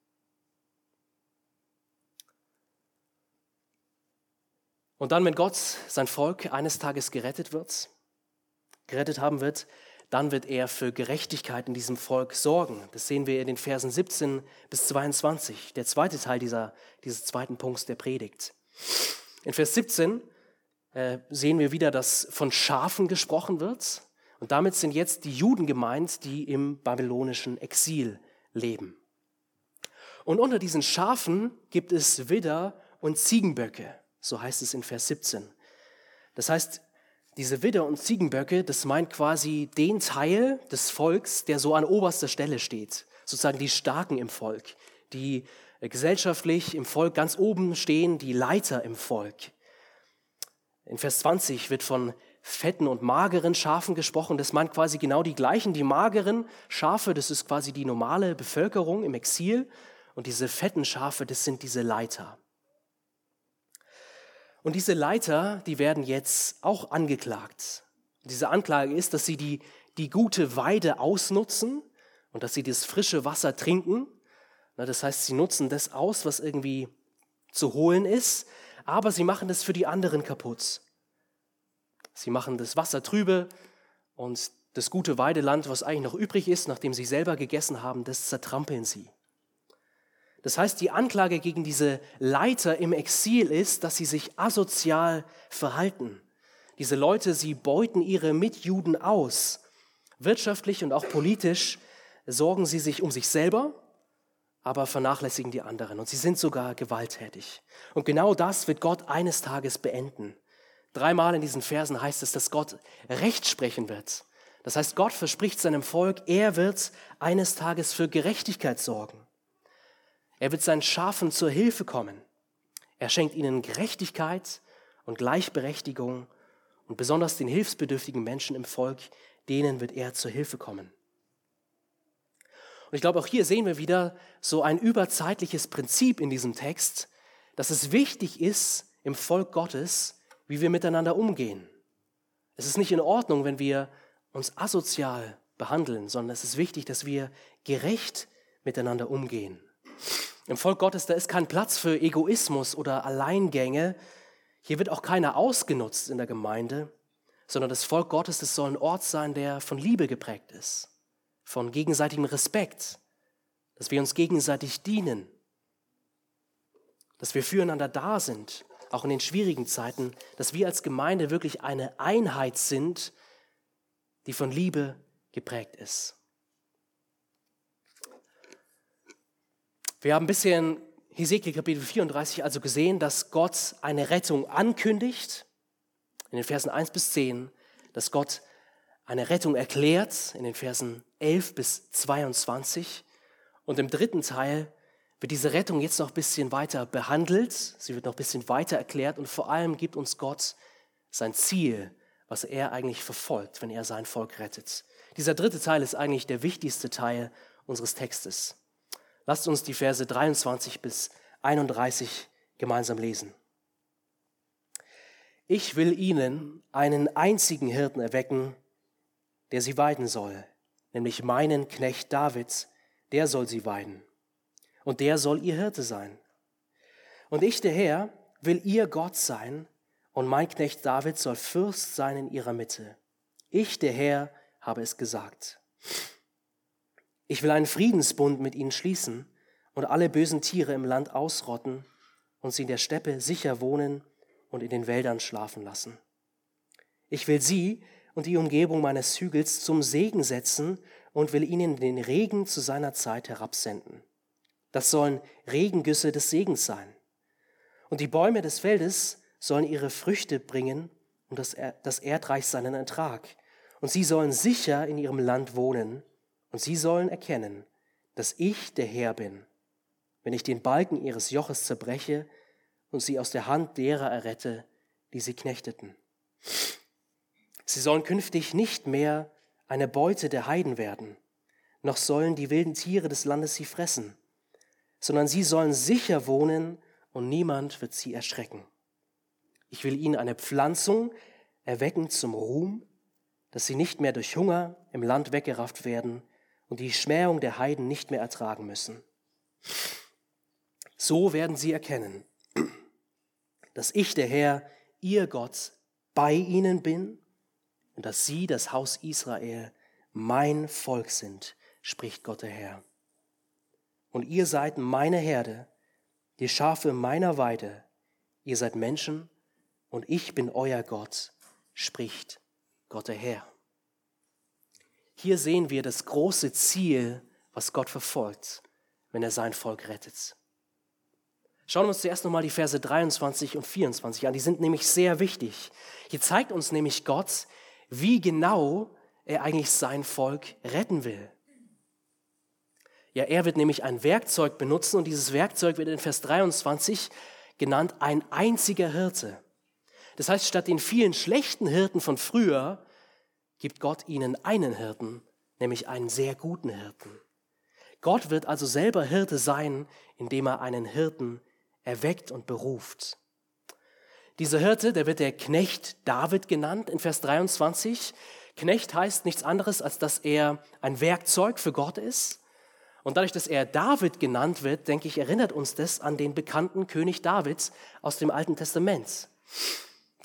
Und 5.05 5.12
dann, 5.12 5.23
wenn 5.27 5.35
Gott 5.35 5.55
sein 5.55 6.07
Volk 6.07 6.51
eines 6.51 6.79
Tages 6.79 7.11
gerettet 7.11 7.53
wird, 7.53 7.90
gerettet 8.87 9.19
haben 9.19 9.43
wird, 9.43 9.67
dann 10.09 10.31
wird 10.31 10.47
er 10.47 10.67
für 10.67 10.93
Gerechtigkeit 10.93 11.69
in 11.69 11.75
diesem 11.75 11.99
Volk 11.99 12.33
sorgen. 12.33 12.88
Das 12.93 13.07
sehen 13.07 13.27
wir 13.27 13.43
in 13.43 13.47
den 13.47 13.59
Versen 13.59 13.90
17 13.90 14.43
bis 14.71 14.88
22, 14.88 15.75
der 15.75 15.85
zweite 15.85 16.19
Teil 16.19 16.38
dieser, 16.38 16.73
dieses 17.05 17.27
zweiten 17.27 17.59
Punkts 17.59 17.85
der 17.85 17.97
Predigt. 17.97 18.55
In 19.43 19.53
Vers 19.53 19.75
17 19.75 20.23
äh, 20.95 21.19
sehen 21.29 21.59
wir 21.59 21.71
wieder, 21.71 21.90
dass 21.90 22.27
von 22.31 22.51
Schafen 22.51 23.07
gesprochen 23.07 23.61
wird. 23.61 24.01
Und 24.40 24.53
damit 24.53 24.75
sind 24.75 24.93
jetzt 24.93 25.27
die 25.27 25.37
Juden 25.37 25.67
gemeint, 25.67 26.25
die 26.25 26.45
im 26.45 26.81
babylonischen 26.83 27.59
Exil 27.59 28.19
leben. 28.55 28.97
Und 30.25 30.40
unter 30.40 30.59
diesen 30.59 30.81
Schafen 30.81 31.51
gibt 31.69 31.93
es 31.93 32.31
Widder 32.31 32.81
und 33.01 33.19
Ziegenböcke. 33.19 34.03
So 34.25 34.41
heißt 34.41 34.63
es 34.63 34.73
in 34.73 34.83
Vers 34.83 35.07
17. 35.09 35.47
Das 36.35 36.49
heißt, 36.49 36.81
diese 37.37 37.63
Widder 37.63 37.85
und 37.85 37.99
Ziegenböcke, 37.99 38.65
das 38.65 38.87
meint 38.87 39.13
quasi 39.13 39.69
den 39.77 40.01
Teil 40.01 40.61
des 40.73 40.89
Volks, 40.89 41.45
der 41.45 41.59
so 41.59 41.75
an 41.75 41.85
oberster 41.85 42.29
Stelle 42.29 42.59
steht. 42.59 43.05
Sozusagen 43.27 43.59
die 43.59 43.69
Starken 43.69 44.17
im 44.17 44.31
Volk, 44.31 44.77
die 45.13 45.45
gesellschaftlich 45.81 46.75
im 46.75 46.87
Volk 46.87 47.13
ganz 47.13 47.39
oben 47.39 47.77
stehen, 47.77 48.17
die 48.17 48.33
Leiter 48.33 48.83
im 48.83 48.97
Volk. 48.97 49.53
In 50.87 50.97
Vers 50.97 51.19
20 51.19 51.69
wird 51.69 51.83
von 51.83 52.15
fetten 52.41 52.89
und 52.89 53.03
mageren 53.03 53.55
Schafen 53.55 53.95
gesprochen. 53.95 54.39
Das 54.39 54.55
meint 54.55 54.73
quasi 54.73 54.97
genau 54.97 55.23
die 55.23 55.35
gleichen. 55.35 55.75
Die 55.75 55.85
mageren 55.85 56.49
Schafe, 56.69 57.13
das 57.13 57.31
ist 57.31 57.47
quasi 57.47 57.73
die 57.73 57.85
normale 57.85 58.35
Bevölkerung 58.35 59.05
im 59.05 59.13
Exil. 59.13 59.69
Und 60.15 60.27
diese 60.27 60.49
fetten 60.49 60.87
Schafe, 60.87 61.27
das 61.27 61.45
sind 61.45 61.63
diese 61.63 61.83
Leiter. 61.83 62.39
Und 64.64 64.74
diese 64.74 64.94
Leiter, 64.94 65.62
die 65.66 65.79
werden 65.79 66.03
jetzt 66.03 66.57
auch 66.64 66.90
angeklagt. 66.90 67.85
Diese 68.22 68.48
Anklage 68.48 68.94
ist, 68.94 69.12
dass 69.12 69.27
sie 69.27 69.37
die, 69.37 69.61
die 69.98 70.09
gute 70.09 70.57
Weide 70.57 70.98
ausnutzen 70.98 71.83
und 72.33 72.42
dass 72.42 72.55
sie 72.55 72.62
das 72.62 72.87
frische 72.87 73.27
Wasser 73.27 73.57
trinken. 73.57 74.07
Das 74.77 75.03
heißt, 75.03 75.27
sie 75.27 75.35
nutzen 75.35 75.68
das 75.68 75.92
aus, 75.92 76.24
was 76.24 76.40
irgendwie 76.40 76.88
zu 77.53 77.74
holen 77.74 78.07
ist, 78.07 78.46
aber 78.87 79.12
sie 79.12 79.22
machen 79.22 79.48
das 79.48 79.62
für 79.62 79.74
die 79.74 79.87
anderen 79.87 80.24
kaputt. 80.24 80.81
Sie 82.14 82.31
machen 82.31 82.57
das 82.57 82.74
Wasser 82.74 83.03
trübe 83.03 83.50
und 84.14 84.50
das 84.72 84.88
gute 84.88 85.18
Weideland, 85.18 85.68
was 85.68 85.83
eigentlich 85.83 86.05
noch 86.05 86.14
übrig 86.14 86.48
ist, 86.48 86.68
nachdem 86.68 86.94
sie 86.94 87.05
selber 87.05 87.37
gegessen 87.37 87.83
haben, 87.83 88.03
das 88.03 88.31
zertrampeln 88.31 88.87
sie. 88.87 89.11
Das 90.44 90.59
heißt, 90.59 90.78
die 90.83 90.90
Anklage 90.90 91.40
gegen 91.40 91.64
diese 91.64 92.00
Leiter 92.18 92.76
im 92.76 92.92
Exil 92.92 93.50
ist, 93.50 93.83
dass 93.83 93.96
sie 93.96 94.04
sich 94.04 94.38
asozial 94.38 95.24
verhalten. 95.48 96.20
Diese 96.78 96.96
Leute, 96.96 97.33
sie 97.33 97.54
beuten 97.54 98.02
ihre 98.02 98.35
Mitjuden 98.35 99.00
aus. 99.00 99.61
Wirtschaftlich 100.18 100.85
und 100.85 100.92
auch 100.92 101.09
politisch 101.09 101.78
sorgen 102.26 102.66
sie 102.66 102.78
sich 102.78 103.02
um 103.02 103.11
sich 103.11 103.26
selber, 103.26 103.72
aber 104.62 104.87
vernachlässigen 104.87 105.50
die 105.50 105.62
anderen. 105.62 105.98
Und 105.98 106.11
sie 106.11 106.16
sind 106.16 106.38
sogar 106.38 106.74
gewalttätig. 106.74 107.62
Und 107.94 108.04
genau 108.04 108.35
das 108.35 108.68
wird 108.68 108.83
Gott 108.83 109.09
eines 109.09 109.40
Tages 109.40 109.78
beenden. 109.78 110.37
Dreimal 110.92 111.35
in 111.35 111.40
diesen 111.40 111.62
Versen 111.62 112.02
heißt 112.02 112.22
es, 112.22 112.33
dass 112.33 112.50
Gott 112.50 112.76
Recht 113.09 113.46
sprechen 113.46 113.88
wird. 113.88 114.26
Das 114.62 114.76
heißt, 114.76 114.94
Gott 114.94 115.14
verspricht 115.14 115.59
seinem 115.59 115.83
Volk, 115.83 116.22
er 116.26 116.57
wird 116.57 116.92
eines 117.18 117.54
Tages 117.54 117.94
für 117.94 118.09
Gerechtigkeit 118.09 118.78
sorgen. 118.78 119.24
Er 120.38 120.53
wird 120.53 120.62
seinen 120.62 120.83
Schafen 120.83 121.31
zur 121.31 121.51
Hilfe 121.51 121.85
kommen. 121.85 122.20
Er 122.99 123.09
schenkt 123.09 123.35
ihnen 123.35 123.62
Gerechtigkeit 123.62 124.61
und 125.05 125.18
Gleichberechtigung 125.18 126.27
und 126.87 126.97
besonders 126.97 127.37
den 127.37 127.49
hilfsbedürftigen 127.49 128.23
Menschen 128.23 128.57
im 128.57 128.64
Volk, 128.64 128.99
denen 129.49 129.81
wird 129.81 129.92
er 129.92 130.14
zur 130.14 130.31
Hilfe 130.31 130.59
kommen. 130.59 130.92
Und 132.90 132.97
ich 132.97 133.01
glaube, 133.01 133.18
auch 133.18 133.27
hier 133.27 133.44
sehen 133.44 133.66
wir 133.66 133.79
wieder 133.79 134.16
so 134.40 134.62
ein 134.62 134.79
überzeitliches 134.79 135.66
Prinzip 135.68 136.20
in 136.20 136.31
diesem 136.31 136.55
Text, 136.55 137.09
dass 137.57 137.70
es 137.70 137.92
wichtig 137.92 138.40
ist 138.40 138.87
im 139.03 139.14
Volk 139.14 139.53
Gottes, 139.53 140.20
wie 140.47 140.61
wir 140.61 140.70
miteinander 140.70 141.16
umgehen. 141.16 141.68
Es 142.57 142.66
ist 142.66 142.79
nicht 142.79 142.92
in 142.92 143.01
Ordnung, 143.01 143.44
wenn 143.44 143.59
wir 143.59 143.90
uns 144.33 144.57
asozial 144.57 145.38
behandeln, 145.59 146.09
sondern 146.09 146.33
es 146.33 146.44
ist 146.44 146.57
wichtig, 146.57 146.85
dass 146.85 147.05
wir 147.05 147.31
gerecht 147.64 148.29
miteinander 148.64 149.11
umgehen. 149.11 149.61
Im 150.46 150.57
Volk 150.57 150.78
Gottes, 150.78 151.07
da 151.07 151.14
ist 151.14 151.28
kein 151.28 151.46
Platz 151.46 151.78
für 151.78 152.00
Egoismus 152.00 152.76
oder 152.76 153.04
Alleingänge. 153.04 153.96
Hier 154.61 154.78
wird 154.78 154.90
auch 154.90 155.02
keiner 155.02 155.37
ausgenutzt 155.37 156.11
in 156.11 156.18
der 156.18 156.26
Gemeinde, 156.26 156.92
sondern 157.46 157.68
das 157.68 157.85
Volk 157.85 158.11
Gottes, 158.11 158.38
das 158.38 158.54
soll 158.54 158.70
ein 158.70 158.76
Ort 158.76 159.02
sein, 159.02 159.35
der 159.35 159.61
von 159.61 159.78
Liebe 159.78 160.07
geprägt 160.07 160.52
ist, 160.52 160.90
von 161.44 161.72
gegenseitigem 161.72 162.24
Respekt, 162.24 162.98
dass 163.76 163.90
wir 163.90 164.00
uns 164.00 164.14
gegenseitig 164.14 164.83
dienen, 164.83 165.28
dass 167.18 167.35
wir 167.35 167.42
füreinander 167.42 167.88
da 167.88 168.20
sind, 168.20 168.64
auch 168.90 169.04
in 169.04 169.11
den 169.11 169.20
schwierigen 169.20 169.66
Zeiten, 169.66 170.14
dass 170.37 170.52
wir 170.52 170.66
als 170.66 170.83
Gemeinde 170.83 171.30
wirklich 171.30 171.62
eine 171.62 171.98
Einheit 171.98 172.59
sind, 172.59 173.12
die 174.26 174.33
von 174.33 174.50
Liebe 174.50 174.94
geprägt 175.33 175.76
ist. 175.76 176.16
Wir 180.05 180.14
haben 180.14 180.25
ein 180.25 180.27
bisschen 180.27 180.83
Hesekiel 181.14 181.55
Kapitel 181.55 181.81
34 181.81 182.45
also 182.45 182.61
gesehen, 182.61 182.99
dass 182.99 183.31
Gott 183.31 183.75
eine 183.81 184.11
Rettung 184.11 184.47
ankündigt, 184.47 185.47
in 186.31 186.37
den 186.37 186.45
Versen 186.45 186.69
1 186.69 186.90
bis 186.90 187.12
10, 187.12 187.51
dass 187.95 188.11
Gott 188.11 188.43
eine 189.07 189.31
Rettung 189.31 189.55
erklärt, 189.55 190.35
in 190.35 190.45
den 190.45 190.53
Versen 190.53 191.03
11 191.21 191.55
bis 191.55 191.90
22. 191.93 193.03
Und 193.64 193.79
im 193.79 193.88
dritten 193.88 194.21
Teil 194.21 194.71
wird 195.21 195.31
diese 195.31 195.55
Rettung 195.55 195.81
jetzt 195.81 195.99
noch 195.99 196.09
ein 196.09 196.14
bisschen 196.14 196.53
weiter 196.53 196.85
behandelt, 196.85 197.53
sie 197.55 197.95
wird 197.95 198.05
noch 198.05 198.12
ein 198.12 198.19
bisschen 198.19 198.47
weiter 198.51 198.77
erklärt 198.77 199.19
und 199.19 199.27
vor 199.27 199.51
allem 199.51 199.79
gibt 199.79 199.97
uns 199.97 200.19
Gott 200.19 200.55
sein 201.11 201.33
Ziel, 201.33 201.90
was 202.29 202.45
er 202.45 202.73
eigentlich 202.73 203.03
verfolgt, 203.03 203.62
wenn 203.62 203.71
er 203.71 203.85
sein 203.85 204.05
Volk 204.05 204.38
rettet. 204.38 204.85
Dieser 205.17 205.33
dritte 205.33 205.61
Teil 205.61 205.81
ist 205.81 205.95
eigentlich 205.95 206.27
der 206.27 206.43
wichtigste 206.43 206.90
Teil 206.90 207.33
unseres 207.64 207.95
Textes. 207.95 208.57
Lasst 209.27 209.49
uns 209.49 209.63
die 209.63 209.75
Verse 209.75 210.05
23 210.05 210.81
bis 210.81 211.11
31 211.43 212.29
gemeinsam 212.59 212.99
lesen. 212.99 213.35
Ich 215.47 215.77
will 215.77 215.99
ihnen 215.99 216.63
einen 216.73 217.15
einzigen 217.17 217.69
Hirten 217.69 218.01
erwecken, 218.01 218.57
der 219.53 219.61
sie 219.61 219.77
weiden 219.77 220.07
soll, 220.07 220.45
nämlich 220.93 221.23
meinen 221.23 221.69
Knecht 221.69 222.13
Davids, 222.13 222.69
der 223.13 223.27
soll 223.27 223.47
sie 223.47 223.67
weiden. 223.67 224.03
Und 224.85 225.01
der 225.01 225.19
soll 225.19 225.43
ihr 225.43 225.55
Hirte 225.55 225.83
sein. 225.83 226.19
Und 227.29 227.43
ich, 227.43 227.61
der 227.61 227.73
Herr, 227.73 228.09
will 228.41 228.61
ihr 228.65 228.87
Gott 228.87 229.17
sein, 229.17 229.69
und 230.13 230.29
mein 230.29 230.49
Knecht 230.49 230.87
David 230.87 231.19
soll 231.19 231.35
Fürst 231.35 231.97
sein 231.97 232.17
in 232.17 232.31
ihrer 232.31 232.53
Mitte. 232.53 232.97
Ich, 233.51 233.79
der 233.79 233.93
Herr, 233.93 234.31
habe 234.61 234.81
es 234.81 234.97
gesagt. 234.97 235.59
Ich 237.27 237.43
will 237.43 237.51
einen 237.51 237.67
Friedensbund 237.67 238.41
mit 238.41 238.55
ihnen 238.55 238.71
schließen 238.71 239.27
und 239.75 239.87
alle 239.87 240.09
bösen 240.09 240.41
Tiere 240.41 240.75
im 240.75 240.85
Land 240.85 241.15
ausrotten 241.15 241.85
und 242.41 242.53
sie 242.53 242.63
in 242.63 242.69
der 242.69 242.79
Steppe 242.79 243.21
sicher 243.21 243.61
wohnen 243.61 244.03
und 244.51 244.63
in 244.63 244.69
den 244.69 244.87
Wäldern 244.87 245.21
schlafen 245.21 245.63
lassen. 245.63 245.99
Ich 247.09 247.27
will 247.27 247.41
sie 247.41 247.83
und 248.15 248.27
die 248.27 248.37
Umgebung 248.37 248.81
meines 248.81 249.19
Hügels 249.21 249.61
zum 249.65 249.83
Segen 249.83 250.23
setzen 250.23 250.79
und 251.13 251.33
will 251.33 251.43
ihnen 251.43 251.77
den 251.77 251.99
Regen 251.99 252.47
zu 252.47 252.61
seiner 252.61 252.93
Zeit 252.93 253.29
herabsenden. 253.29 254.03
Das 254.73 254.91
sollen 254.91 255.21
Regengüsse 255.47 256.13
des 256.13 256.31
Segens 256.31 256.67
sein. 256.67 256.95
Und 257.89 258.01
die 258.01 258.09
Bäume 258.09 258.43
des 258.43 258.59
Feldes 258.59 259.23
sollen 259.39 259.65
ihre 259.65 259.91
Früchte 259.91 260.41
bringen 260.41 260.91
und 261.29 261.39
das, 261.39 261.99
Erdreich 261.99 262.47
seinen 262.47 262.75
Ertrag. 262.75 263.29
Und 263.81 263.91
sie 263.91 264.05
sollen 264.05 264.33
sicher 264.33 264.87
in 264.87 264.99
ihrem 264.99 265.19
Land 265.19 265.57
wohnen 265.57 266.03
und 266.55 266.61
sie 266.61 266.77
sollen 266.77 267.09
erkennen, 267.09 267.64
dass 268.14 268.37
ich 268.38 268.73
der 268.75 268.87
Herr 268.87 269.12
bin, 269.12 269.45
wenn 270.23 270.33
ich 270.33 270.45
den 270.45 270.62
Balken 270.62 271.05
ihres 271.05 271.31
Joches 271.31 271.64
zerbreche 271.64 272.29
und 272.93 273.01
sie 273.01 273.19
aus 273.19 273.33
der 273.33 273.49
Hand 273.49 273.77
derer 273.77 274.09
errette, 274.09 274.64
die 275.12 275.19
sie 275.19 275.35
knechteten. 275.35 275.97
Sie 277.64 277.81
sollen 277.81 278.05
künftig 278.05 278.55
nicht 278.55 278.87
mehr 278.87 279.33
eine 279.67 279.88
Beute 279.88 280.29
der 280.29 280.47
Heiden 280.47 280.79
werden, 280.79 281.17
noch 281.83 281.97
sollen 281.97 282.37
die 282.37 282.51
wilden 282.51 282.75
Tiere 282.75 283.09
des 283.09 283.25
Landes 283.25 283.57
sie 283.57 283.64
fressen, 283.64 284.17
sondern 285.01 285.27
sie 285.27 285.43
sollen 285.43 285.73
sicher 285.73 286.29
wohnen 286.29 286.79
und 287.12 287.29
niemand 287.29 287.83
wird 287.83 287.95
sie 287.95 288.14
erschrecken. 288.14 288.64
Ich 289.71 289.83
will 289.83 289.97
ihnen 290.01 290.14
eine 290.14 290.37
Pflanzung 290.37 291.12
erwecken 291.64 292.11
zum 292.11 292.33
Ruhm, 292.33 292.87
dass 293.51 293.67
sie 293.67 293.75
nicht 293.75 294.01
mehr 294.01 294.12
durch 294.12 294.37
Hunger 294.37 294.77
im 294.93 295.03
Land 295.03 295.33
weggerafft 295.33 295.85
werden 295.85 296.23
und 296.75 296.81
die 296.81 296.93
Schmähung 296.93 297.39
der 297.39 297.59
Heiden 297.59 297.87
nicht 297.87 298.11
mehr 298.11 298.19
ertragen 298.19 298.67
müssen. 298.67 299.01
So 300.97 301.33
werden 301.33 301.55
sie 301.55 301.73
erkennen, 301.73 302.25
dass 303.75 303.93
ich, 303.95 304.15
der 304.15 304.27
Herr, 304.27 304.69
ihr 305.01 305.29
Gott, 305.29 305.71
bei 306.15 306.33
ihnen 306.33 306.83
bin 306.83 307.21
und 307.95 308.05
dass 308.05 308.27
sie, 308.27 308.49
das 308.49 308.73
Haus 308.73 308.97
Israel, 308.97 309.73
mein 310.11 310.67
Volk 310.67 311.11
sind, 311.11 311.55
spricht 311.81 312.25
Gott 312.25 312.43
der 312.43 312.51
Herr. 312.51 312.83
Und 314.11 314.25
ihr 314.25 314.45
seid 314.45 314.77
meine 314.77 315.19
Herde, 315.19 315.69
die 316.41 316.49
Schafe 316.49 316.93
meiner 316.93 317.39
Weide, 317.39 317.85
ihr 318.43 318.57
seid 318.57 318.75
Menschen, 318.75 319.31
und 319.91 320.09
ich 320.09 320.35
bin 320.35 320.51
euer 320.51 320.83
Gott, 320.83 321.35
spricht 321.73 322.41
Gott 322.89 323.07
der 323.07 323.15
Herr. 323.15 323.54
Hier 325.14 325.38
sehen 325.38 325.70
wir 325.70 325.83
das 325.83 326.05
große 326.05 326.53
Ziel, 326.53 327.22
was 327.53 327.72
Gott 327.72 327.88
verfolgt, 327.88 328.62
wenn 329.12 329.22
er 329.22 329.31
sein 329.31 329.53
Volk 329.53 329.88
rettet. 329.88 330.37
Schauen 331.66 331.85
wir 331.85 331.88
uns 331.88 332.03
zuerst 332.03 332.24
nochmal 332.24 332.42
die 332.42 332.50
Verse 332.50 332.79
23 332.79 333.57
und 333.57 333.66
24 333.66 334.27
an. 334.27 334.33
Die 334.33 334.40
sind 334.40 334.61
nämlich 334.61 334.87
sehr 334.87 335.18
wichtig. 335.18 335.70
Hier 336.11 336.20
zeigt 336.20 336.53
uns 336.53 336.72
nämlich 336.72 337.05
Gott, 337.05 337.46
wie 337.88 338.20
genau 338.20 338.94
er 339.24 339.42
eigentlich 339.42 339.70
sein 339.70 340.05
Volk 340.05 340.57
retten 340.62 341.05
will. 341.05 341.31
Ja, 343.14 343.24
er 343.24 343.44
wird 343.44 343.57
nämlich 343.57 343.85
ein 343.85 344.03
Werkzeug 344.03 344.59
benutzen 344.59 344.96
und 344.96 345.05
dieses 345.05 345.33
Werkzeug 345.33 345.79
wird 345.79 345.88
in 345.88 345.98
Vers 345.98 346.20
23 346.20 347.11
genannt 347.59 347.94
ein 348.00 348.24
einziger 348.31 348.90
Hirte. 348.90 349.42
Das 350.16 350.29
heißt, 350.29 350.46
statt 350.46 350.68
den 350.68 350.79
vielen 350.79 351.14
schlechten 351.14 351.66
Hirten 351.66 352.00
von 352.00 352.18
früher 352.18 352.84
gibt 353.64 353.81
Gott 353.81 354.07
ihnen 354.09 354.37
einen 354.44 354.77
Hirten, 354.77 355.22
nämlich 355.59 355.88
einen 355.88 356.11
sehr 356.11 356.35
guten 356.35 356.68
Hirten. 356.68 357.18
Gott 358.03 358.29
wird 358.29 358.44
also 358.44 358.66
selber 358.66 359.03
Hirte 359.05 359.38
sein, 359.38 359.88
indem 360.18 360.48
er 360.48 360.61
einen 360.61 360.85
Hirten 360.85 361.40
erweckt 361.83 362.31
und 362.31 362.44
beruft. 362.44 363.16
Dieser 364.38 364.59
Hirte, 364.59 364.92
der 364.92 365.07
wird 365.07 365.18
der 365.18 365.33
Knecht 365.33 365.96
David 366.07 366.46
genannt 366.46 366.90
in 366.90 366.98
Vers 366.98 367.22
23. 367.22 368.12
Knecht 368.55 368.92
heißt 368.92 369.24
nichts 369.24 369.44
anderes, 369.44 369.81
als 369.81 369.98
dass 369.98 370.18
er 370.18 370.62
ein 370.83 371.00
Werkzeug 371.00 371.59
für 371.59 371.72
Gott 371.72 371.96
ist. 371.96 372.42
Und 373.03 373.16
dadurch, 373.16 373.33
dass 373.33 373.46
er 373.46 373.64
David 373.64 374.20
genannt 374.20 374.62
wird, 374.62 374.88
denke 374.88 375.09
ich, 375.09 375.16
erinnert 375.16 375.53
uns 375.53 375.74
das 375.74 376.00
an 376.00 376.18
den 376.18 376.35
bekannten 376.35 376.87
König 376.87 377.22
Davids 377.22 377.72
aus 378.03 378.18
dem 378.18 378.31
Alten 378.31 378.57
Testament. 378.57 379.31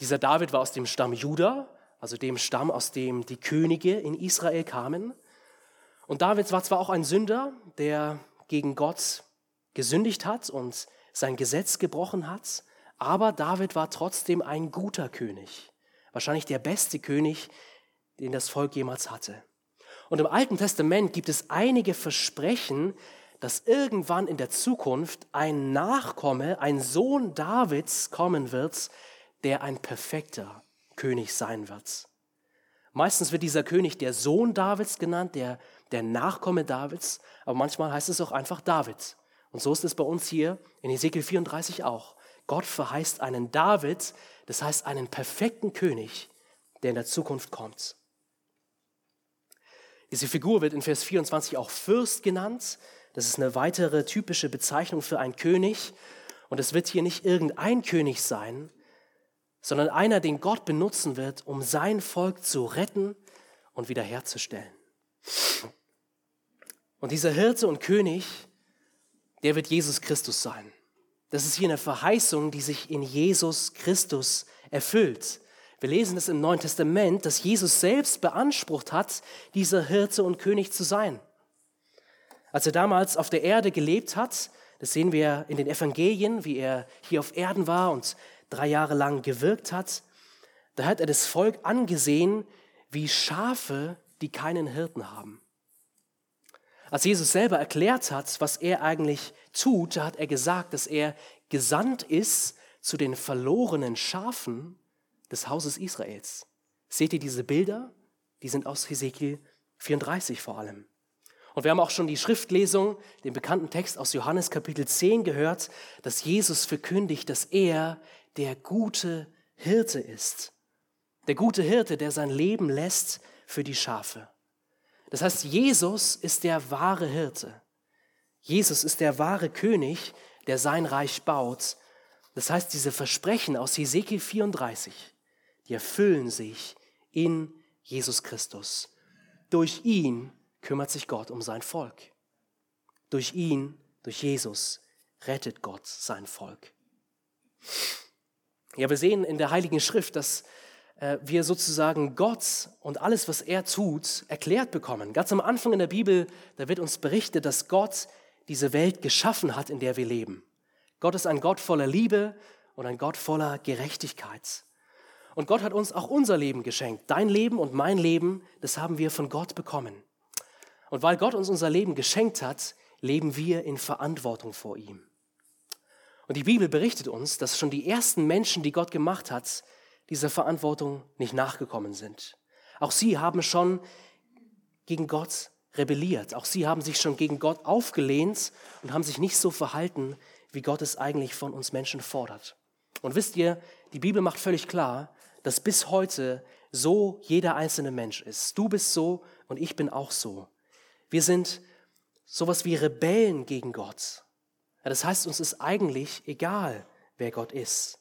Dieser 0.02 0.18
David 0.18 0.52
war 0.52 0.60
aus 0.60 0.74
dem 0.74 0.86
Stamm 0.86 1.14
Juda, 1.14 1.70
also 2.00 2.18
dem 2.18 2.38
Stamm, 2.38 2.72
aus 2.72 2.92
dem 2.92 3.26
die 3.26 3.40
Könige 3.40 4.00
in 4.00 4.14
Israel 4.14 4.64
kamen. 4.64 5.14
Und 6.08 6.22
David 6.22 6.52
war 6.52 6.64
zwar 6.64 6.80
auch 6.80 6.90
ein 6.90 7.04
Sünder, 7.04 7.54
der 7.78 8.20
gegen 8.48 8.76
Gott 8.76 9.24
gesündigt 9.74 10.26
hat 10.26 10.50
und 10.50 10.88
sein 11.14 11.36
Gesetz 11.36 11.78
gebrochen 11.78 12.30
hat, 12.30 12.64
aber 12.98 13.32
David 13.32 13.76
war 13.76 13.90
trotzdem 13.90 14.42
ein 14.42 14.72
guter 14.72 15.10
König, 15.10 15.72
wahrscheinlich 16.12 16.46
der 16.46 16.60
beste 16.60 17.00
König, 17.00 17.50
den 18.20 18.32
das 18.32 18.50
Volk 18.50 18.76
jemals 18.76 19.12
hatte. 19.12 19.44
Und 20.10 20.20
im 20.20 20.28
Alten 20.28 20.58
Testament 20.58 21.14
gibt 21.14 21.30
es 21.30 21.50
einige 21.50 21.94
Versprechen, 21.94 22.94
dass 23.40 23.62
irgendwann 23.66 24.28
in 24.28 24.38
der 24.38 24.50
Zukunft 24.50 25.28
ein 25.32 25.72
Nachkomme, 25.72 26.60
ein 26.60 26.82
Sohn 26.82 27.34
Davids 27.36 28.10
kommen 28.10 28.52
wird, 28.52 28.90
der 29.44 29.62
ein 29.62 29.80
perfekter 29.80 30.64
König 31.00 31.34
sein 31.34 31.70
wird. 31.70 32.10
Meistens 32.92 33.32
wird 33.32 33.44
dieser 33.44 33.64
König 33.64 33.98
der 33.98 34.14
Sohn 34.14 34.54
Davids 34.54 35.00
genannt, 35.00 35.34
der, 35.36 35.58
der 35.92 36.04
Nachkomme 36.04 36.66
Davids, 36.66 37.20
aber 37.46 37.58
manchmal 37.58 37.94
heißt 37.94 38.10
es 38.10 38.20
auch 38.20 38.34
einfach 38.34 38.60
David. 38.60 39.16
Und 39.52 39.62
so 39.62 39.72
ist 39.72 39.86
es 39.86 39.96
bei 39.96 40.04
uns 40.04 40.28
hier 40.28 40.58
in 40.82 40.92
Ezekiel 40.92 41.24
34 41.24 41.84
auch. 41.86 42.16
Gott 42.48 42.66
verheißt 42.66 43.22
einen 43.22 43.52
David, 43.52 44.14
das 44.48 44.62
heißt 44.62 44.86
einen 44.86 45.08
perfekten 45.08 45.72
König, 45.72 46.30
der 46.84 46.90
in 46.90 46.96
der 46.96 47.06
Zukunft 47.06 47.50
kommt. 47.50 47.96
Diese 50.12 50.28
Figur 50.28 50.62
wird 50.62 50.74
in 50.74 50.82
Vers 50.82 51.04
24 51.04 51.56
auch 51.58 51.70
Fürst 51.70 52.24
genannt. 52.24 52.78
Das 53.14 53.26
ist 53.26 53.38
eine 53.38 53.56
weitere 53.56 54.04
typische 54.04 54.50
Bezeichnung 54.50 55.02
für 55.02 55.20
einen 55.20 55.36
König. 55.36 55.94
Und 56.50 56.60
es 56.60 56.74
wird 56.74 56.88
hier 56.88 57.04
nicht 57.04 57.24
irgendein 57.24 57.84
König 57.84 58.22
sein, 58.22 58.72
sondern 59.62 59.90
einer, 59.90 60.20
den 60.20 60.40
Gott 60.40 60.66
benutzen 60.66 61.18
wird, 61.18 61.46
um 61.46 61.62
sein 61.62 62.02
Volk 62.02 62.44
zu 62.44 62.66
retten 62.66 63.16
und 63.74 63.90
wiederherzustellen. 63.90 64.72
Und 67.00 67.12
dieser 67.12 67.32
Hirte 67.32 67.68
und 67.68 67.80
König, 67.80 68.26
der 69.44 69.56
wird 69.56 69.68
Jesus 69.68 70.02
Christus 70.02 70.42
sein. 70.42 70.72
Das 71.30 71.46
ist 71.46 71.56
hier 71.56 71.70
eine 71.70 71.78
Verheißung, 71.78 72.52
die 72.52 72.62
sich 72.62 72.90
in 72.90 73.04
Jesus 73.04 73.74
Christus 73.74 74.46
erfüllt. 74.72 75.40
Wir 75.80 75.90
lesen 75.90 76.18
es 76.18 76.28
im 76.28 76.42
Neuen 76.42 76.60
Testament, 76.60 77.26
dass 77.26 77.44
Jesus 77.44 77.80
selbst 77.80 78.20
beansprucht 78.20 78.92
hat, 78.92 79.22
dieser 79.54 79.84
Hirte 79.84 80.24
und 80.24 80.40
König 80.40 80.74
zu 80.74 80.84
sein. 80.84 81.20
Als 82.52 82.66
er 82.66 82.72
damals 82.72 83.16
auf 83.16 83.30
der 83.30 83.44
Erde 83.44 83.72
gelebt 83.72 84.16
hat, 84.16 84.50
das 84.80 84.94
sehen 84.94 85.12
wir 85.12 85.46
in 85.48 85.58
den 85.58 85.68
Evangelien, 85.68 86.46
wie 86.46 86.58
er 86.58 86.88
hier 87.08 87.20
auf 87.20 87.36
Erden 87.38 87.68
war 87.68 87.92
und 87.92 88.16
drei 88.50 88.68
Jahre 88.68 88.94
lang 88.94 89.22
gewirkt 89.22 89.72
hat, 89.72 90.04
da 90.76 90.86
hat 90.86 91.00
er 91.00 91.06
das 91.06 91.26
Volk 91.26 91.60
angesehen 91.64 92.46
wie 92.90 93.08
Schafe, 93.08 93.98
die 94.22 94.32
keinen 94.32 94.68
Hirten 94.68 95.12
haben. 95.12 95.42
Als 96.92 97.04
Jesus 97.04 97.32
selber 97.32 97.60
erklärt 97.60 98.12
hat, 98.12 98.40
was 98.42 98.58
er 98.58 98.82
eigentlich 98.82 99.34
tut, 99.54 99.96
da 99.96 100.06
hat 100.06 100.16
er 100.16 100.28
gesagt, 100.28 100.74
dass 100.74 100.88
er 100.88 101.16
gesandt 101.50 102.04
ist 102.04 102.58
zu 102.82 102.98
den 102.98 103.16
verlorenen 103.16 103.96
Schafen 103.96 104.80
des 105.32 105.48
Hauses 105.48 105.78
Israels. 105.78 106.48
Seht 106.88 107.14
ihr 107.14 107.20
diese 107.20 107.44
Bilder? 107.44 107.94
Die 108.42 108.50
sind 108.50 108.66
aus 108.66 108.90
Hesekiel 108.90 109.40
34 109.78 110.42
vor 110.42 110.58
allem. 110.58 110.86
Und 111.54 111.64
wir 111.64 111.72
haben 111.72 111.80
auch 111.80 111.90
schon 111.90 112.08
die 112.08 112.18
Schriftlesung, 112.18 112.98
den 113.24 113.34
bekannten 113.34 113.70
Text 113.70 113.98
aus 113.98 114.14
Johannes 114.14 114.50
Kapitel 114.50 114.88
10 114.88 115.24
gehört, 115.24 115.70
dass 116.04 116.24
Jesus 116.24 116.66
verkündigt, 116.66 117.30
dass 117.30 117.46
er 117.46 118.00
der 118.38 118.56
gute 118.56 119.32
Hirte 119.56 120.00
ist. 120.00 120.54
Der 121.28 121.36
gute 121.36 121.62
Hirte, 121.62 121.98
der 121.98 122.12
sein 122.12 122.30
Leben 122.30 122.70
lässt 122.70 123.20
für 123.46 123.64
die 123.64 123.76
Schafe. 123.76 124.30
Das 125.10 125.22
heißt, 125.22 125.44
Jesus 125.44 126.16
ist 126.16 126.44
der 126.44 126.72
wahre 126.72 127.08
Hirte. 127.08 127.62
Jesus 128.42 128.84
ist 128.84 129.00
der 129.00 129.20
wahre 129.20 129.50
König, 129.50 130.14
der 130.48 130.58
sein 130.58 130.86
Reich 130.86 131.24
baut. 131.24 131.78
Das 132.36 132.50
heißt, 132.50 132.74
diese 132.74 132.92
Versprechen 132.92 133.58
aus 133.58 133.78
Hesekiel 133.78 134.20
34, 134.20 134.94
die 135.68 135.74
erfüllen 135.74 136.30
sich 136.30 136.76
in 137.12 137.54
Jesus 137.84 138.24
Christus. 138.24 138.90
Durch 139.50 139.84
ihn 139.84 140.32
kümmert 140.62 140.92
sich 140.92 141.08
Gott 141.08 141.32
um 141.32 141.42
sein 141.42 141.62
Volk. 141.62 142.02
Durch 143.10 143.34
ihn, 143.34 143.80
durch 144.04 144.22
Jesus, 144.22 144.82
rettet 145.26 145.62
Gott 145.62 145.86
sein 145.86 146.28
Volk. 146.28 146.74
Ja, 148.80 148.90
wir 148.90 148.96
sehen 148.96 149.26
in 149.26 149.38
der 149.38 149.52
Heiligen 149.52 149.82
Schrift, 149.82 150.16
dass 150.16 150.46
äh, 151.02 151.18
wir 151.22 151.44
sozusagen 151.44 152.16
Gott 152.16 152.70
und 152.80 153.02
alles, 153.02 153.28
was 153.28 153.42
er 153.42 153.66
tut, 153.66 154.24
erklärt 154.30 154.72
bekommen. 154.72 155.12
Ganz 155.12 155.34
am 155.34 155.42
Anfang 155.42 155.74
in 155.74 155.80
der 155.80 155.88
Bibel, 155.88 156.28
da 156.56 156.70
wird 156.70 156.80
uns 156.80 156.98
berichtet, 156.98 157.44
dass 157.44 157.68
Gott 157.68 158.08
diese 158.48 158.72
Welt 158.72 159.02
geschaffen 159.02 159.58
hat, 159.58 159.70
in 159.70 159.82
der 159.82 159.98
wir 159.98 160.06
leben. 160.06 160.44
Gott 161.02 161.14
ist 161.14 161.28
ein 161.28 161.42
Gott 161.42 161.60
voller 161.60 161.88
Liebe 161.88 162.34
und 162.76 162.86
ein 162.86 162.98
Gott 162.98 163.18
voller 163.18 163.58
Gerechtigkeit. 163.58 164.64
Und 165.36 165.46
Gott 165.46 165.62
hat 165.62 165.74
uns 165.74 165.92
auch 165.92 166.08
unser 166.08 166.38
Leben 166.38 166.64
geschenkt. 166.64 167.04
Dein 167.08 167.28
Leben 167.28 167.60
und 167.60 167.74
mein 167.74 167.98
Leben, 167.98 168.44
das 168.62 168.78
haben 168.78 168.98
wir 168.98 169.12
von 169.12 169.28
Gott 169.28 169.56
bekommen. 169.56 169.94
Und 170.90 171.04
weil 171.04 171.18
Gott 171.18 171.36
uns 171.36 171.50
unser 171.50 171.70
Leben 171.70 171.96
geschenkt 171.96 172.42
hat, 172.42 172.76
leben 173.02 173.36
wir 173.36 173.66
in 173.66 173.78
Verantwortung 173.78 174.54
vor 174.54 174.78
ihm. 174.78 175.09
Und 176.30 176.36
die 176.36 176.44
Bibel 176.44 176.70
berichtet 176.70 177.08
uns, 177.08 177.40
dass 177.40 177.58
schon 177.58 177.72
die 177.72 177.90
ersten 177.90 178.28
Menschen, 178.28 178.62
die 178.62 178.72
Gott 178.72 178.92
gemacht 178.92 179.32
hat, 179.32 179.64
dieser 180.12 180.30
Verantwortung 180.30 181.02
nicht 181.18 181.34
nachgekommen 181.34 181.96
sind. 181.96 182.38
Auch 182.80 182.92
sie 182.92 183.18
haben 183.18 183.42
schon 183.42 183.80
gegen 184.86 185.08
Gott 185.08 185.50
rebelliert. 185.74 186.36
Auch 186.36 186.46
sie 186.46 186.68
haben 186.68 186.82
sich 186.82 187.02
schon 187.02 187.18
gegen 187.18 187.40
Gott 187.40 187.66
aufgelehnt 187.66 188.52
und 188.84 188.94
haben 188.94 189.02
sich 189.02 189.18
nicht 189.18 189.38
so 189.38 189.50
verhalten, 189.50 190.16
wie 190.52 190.62
Gott 190.62 190.84
es 190.84 190.98
eigentlich 190.98 191.34
von 191.34 191.52
uns 191.52 191.74
Menschen 191.74 192.00
fordert. 192.00 192.56
Und 193.02 193.16
wisst 193.16 193.36
ihr, 193.36 193.60
die 193.94 194.00
Bibel 194.00 194.22
macht 194.22 194.40
völlig 194.40 194.68
klar, 194.68 195.12
dass 195.42 195.60
bis 195.60 195.90
heute 195.90 196.46
so 196.72 197.22
jeder 197.24 197.56
einzelne 197.56 197.90
Mensch 197.90 198.22
ist. 198.22 198.56
Du 198.56 198.70
bist 198.70 198.94
so 198.94 199.24
und 199.48 199.58
ich 199.58 199.76
bin 199.76 199.90
auch 199.90 200.12
so. 200.12 200.48
Wir 201.10 201.24
sind 201.24 201.60
sowas 202.24 202.66
wie 202.66 202.76
Rebellen 202.76 203.48
gegen 203.48 203.74
Gott. 203.74 204.24
Das 204.84 205.04
heißt, 205.04 205.28
uns 205.28 205.40
ist 205.40 205.62
eigentlich 205.62 206.24
egal, 206.26 206.86
wer 207.18 207.32
Gott 207.32 207.52
ist. 207.52 208.00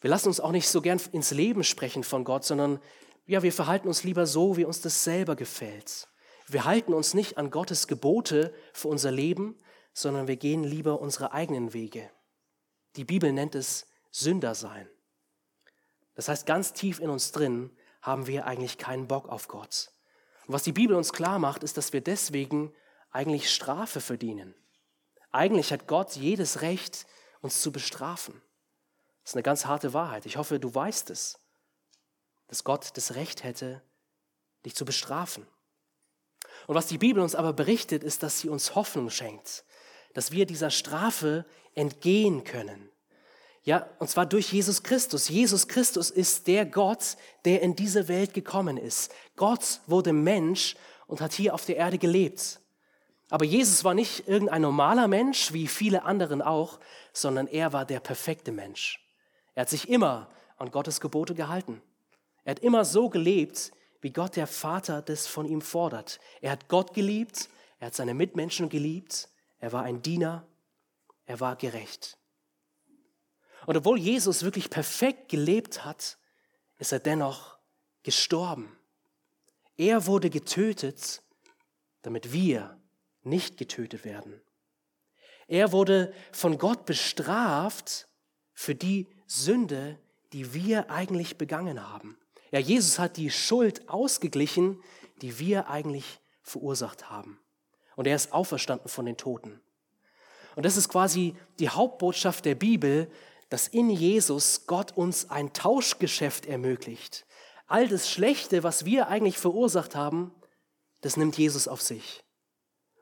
Wir 0.00 0.10
lassen 0.10 0.28
uns 0.28 0.40
auch 0.40 0.50
nicht 0.50 0.68
so 0.68 0.82
gern 0.82 1.00
ins 1.12 1.30
Leben 1.30 1.64
sprechen 1.64 2.04
von 2.04 2.24
Gott, 2.24 2.44
sondern 2.44 2.80
ja, 3.26 3.42
wir 3.42 3.52
verhalten 3.52 3.88
uns 3.88 4.04
lieber 4.04 4.26
so, 4.26 4.56
wie 4.56 4.64
uns 4.64 4.80
das 4.80 5.04
selber 5.04 5.34
gefällt. 5.36 6.08
Wir 6.46 6.64
halten 6.64 6.92
uns 6.92 7.14
nicht 7.14 7.38
an 7.38 7.50
Gottes 7.50 7.86
Gebote 7.86 8.52
für 8.74 8.88
unser 8.88 9.10
Leben, 9.10 9.56
sondern 9.94 10.28
wir 10.28 10.36
gehen 10.36 10.62
lieber 10.62 11.00
unsere 11.00 11.32
eigenen 11.32 11.72
Wege. 11.72 12.10
Die 12.96 13.04
Bibel 13.04 13.32
nennt 13.32 13.54
es 13.54 13.86
Sündersein. 14.10 14.88
Das 16.14 16.28
heißt, 16.28 16.46
ganz 16.46 16.72
tief 16.72 17.00
in 17.00 17.10
uns 17.10 17.32
drin 17.32 17.70
haben 18.02 18.26
wir 18.26 18.46
eigentlich 18.46 18.76
keinen 18.76 19.08
Bock 19.08 19.28
auf 19.28 19.48
Gott. 19.48 19.90
Und 20.46 20.52
was 20.52 20.64
die 20.64 20.72
Bibel 20.72 20.94
uns 20.94 21.12
klar 21.12 21.38
macht, 21.38 21.62
ist, 21.62 21.78
dass 21.78 21.92
wir 21.92 22.02
deswegen 22.02 22.74
eigentlich 23.10 23.50
Strafe 23.50 24.00
verdienen. 24.00 24.54
Eigentlich 25.34 25.72
hat 25.72 25.88
Gott 25.88 26.14
jedes 26.14 26.62
Recht, 26.62 27.06
uns 27.40 27.60
zu 27.60 27.72
bestrafen. 27.72 28.40
Das 29.24 29.32
ist 29.32 29.34
eine 29.34 29.42
ganz 29.42 29.66
harte 29.66 29.92
Wahrheit. 29.92 30.26
Ich 30.26 30.36
hoffe, 30.36 30.60
du 30.60 30.72
weißt 30.72 31.10
es, 31.10 31.40
dass 32.46 32.62
Gott 32.62 32.92
das 32.94 33.16
Recht 33.16 33.42
hätte, 33.42 33.82
dich 34.64 34.76
zu 34.76 34.84
bestrafen. 34.84 35.44
Und 36.68 36.76
was 36.76 36.86
die 36.86 36.98
Bibel 36.98 37.20
uns 37.20 37.34
aber 37.34 37.52
berichtet, 37.52 38.04
ist, 38.04 38.22
dass 38.22 38.38
sie 38.38 38.48
uns 38.48 38.76
Hoffnung 38.76 39.10
schenkt, 39.10 39.64
dass 40.12 40.30
wir 40.30 40.46
dieser 40.46 40.70
Strafe 40.70 41.44
entgehen 41.74 42.44
können. 42.44 42.88
Ja, 43.64 43.90
und 43.98 44.08
zwar 44.08 44.26
durch 44.26 44.52
Jesus 44.52 44.84
Christus. 44.84 45.28
Jesus 45.28 45.66
Christus 45.66 46.10
ist 46.10 46.46
der 46.46 46.64
Gott, 46.64 47.16
der 47.44 47.60
in 47.60 47.74
diese 47.74 48.06
Welt 48.06 48.34
gekommen 48.34 48.76
ist. 48.76 49.12
Gott 49.34 49.80
wurde 49.88 50.12
Mensch 50.12 50.76
und 51.08 51.20
hat 51.20 51.32
hier 51.32 51.54
auf 51.54 51.64
der 51.64 51.76
Erde 51.76 51.98
gelebt. 51.98 52.60
Aber 53.30 53.44
Jesus 53.44 53.84
war 53.84 53.94
nicht 53.94 54.28
irgendein 54.28 54.62
normaler 54.62 55.08
Mensch, 55.08 55.52
wie 55.52 55.66
viele 55.66 56.04
anderen 56.04 56.42
auch, 56.42 56.78
sondern 57.12 57.46
er 57.46 57.72
war 57.72 57.84
der 57.84 58.00
perfekte 58.00 58.52
Mensch. 58.52 59.00
Er 59.54 59.62
hat 59.62 59.70
sich 59.70 59.88
immer 59.88 60.28
an 60.58 60.70
Gottes 60.70 61.00
Gebote 61.00 61.34
gehalten. 61.34 61.82
Er 62.44 62.52
hat 62.52 62.60
immer 62.60 62.84
so 62.84 63.08
gelebt, 63.08 63.72
wie 64.00 64.10
Gott 64.10 64.36
der 64.36 64.46
Vater 64.46 65.00
das 65.00 65.26
von 65.26 65.46
ihm 65.46 65.62
fordert. 65.62 66.20
Er 66.42 66.50
hat 66.52 66.68
Gott 66.68 66.92
geliebt, 66.92 67.48
er 67.78 67.86
hat 67.86 67.94
seine 67.94 68.14
Mitmenschen 68.14 68.68
geliebt, 68.68 69.28
er 69.58 69.72
war 69.72 69.82
ein 69.82 70.02
Diener, 70.02 70.46
er 71.24 71.40
war 71.40 71.56
gerecht. 71.56 72.18
Und 73.66 73.76
obwohl 73.78 73.98
Jesus 73.98 74.42
wirklich 74.42 74.68
perfekt 74.68 75.30
gelebt 75.30 75.84
hat, 75.84 76.18
ist 76.78 76.92
er 76.92 76.98
dennoch 76.98 77.58
gestorben. 78.02 78.76
Er 79.76 80.06
wurde 80.06 80.28
getötet, 80.28 81.22
damit 82.02 82.32
wir 82.32 82.78
nicht 83.24 83.56
getötet 83.56 84.04
werden. 84.04 84.40
Er 85.46 85.72
wurde 85.72 86.12
von 86.32 86.58
Gott 86.58 86.86
bestraft 86.86 88.08
für 88.52 88.74
die 88.74 89.08
Sünde, 89.26 89.98
die 90.32 90.54
wir 90.54 90.90
eigentlich 90.90 91.36
begangen 91.36 91.88
haben. 91.88 92.18
Ja, 92.50 92.58
Jesus 92.58 92.98
hat 92.98 93.16
die 93.16 93.30
Schuld 93.30 93.88
ausgeglichen, 93.88 94.82
die 95.22 95.38
wir 95.38 95.68
eigentlich 95.68 96.20
verursacht 96.42 97.10
haben. 97.10 97.38
Und 97.96 98.06
er 98.06 98.16
ist 98.16 98.32
auferstanden 98.32 98.88
von 98.88 99.06
den 99.06 99.16
Toten. 99.16 99.60
Und 100.56 100.64
das 100.64 100.76
ist 100.76 100.88
quasi 100.88 101.34
die 101.58 101.68
Hauptbotschaft 101.68 102.44
der 102.44 102.54
Bibel, 102.54 103.10
dass 103.48 103.68
in 103.68 103.90
Jesus 103.90 104.66
Gott 104.66 104.96
uns 104.96 105.30
ein 105.30 105.52
Tauschgeschäft 105.52 106.46
ermöglicht. 106.46 107.26
All 107.66 107.88
das 107.88 108.10
Schlechte, 108.10 108.62
was 108.62 108.84
wir 108.84 109.08
eigentlich 109.08 109.38
verursacht 109.38 109.94
haben, 109.94 110.34
das 111.00 111.16
nimmt 111.16 111.38
Jesus 111.38 111.68
auf 111.68 111.82
sich. 111.82 112.23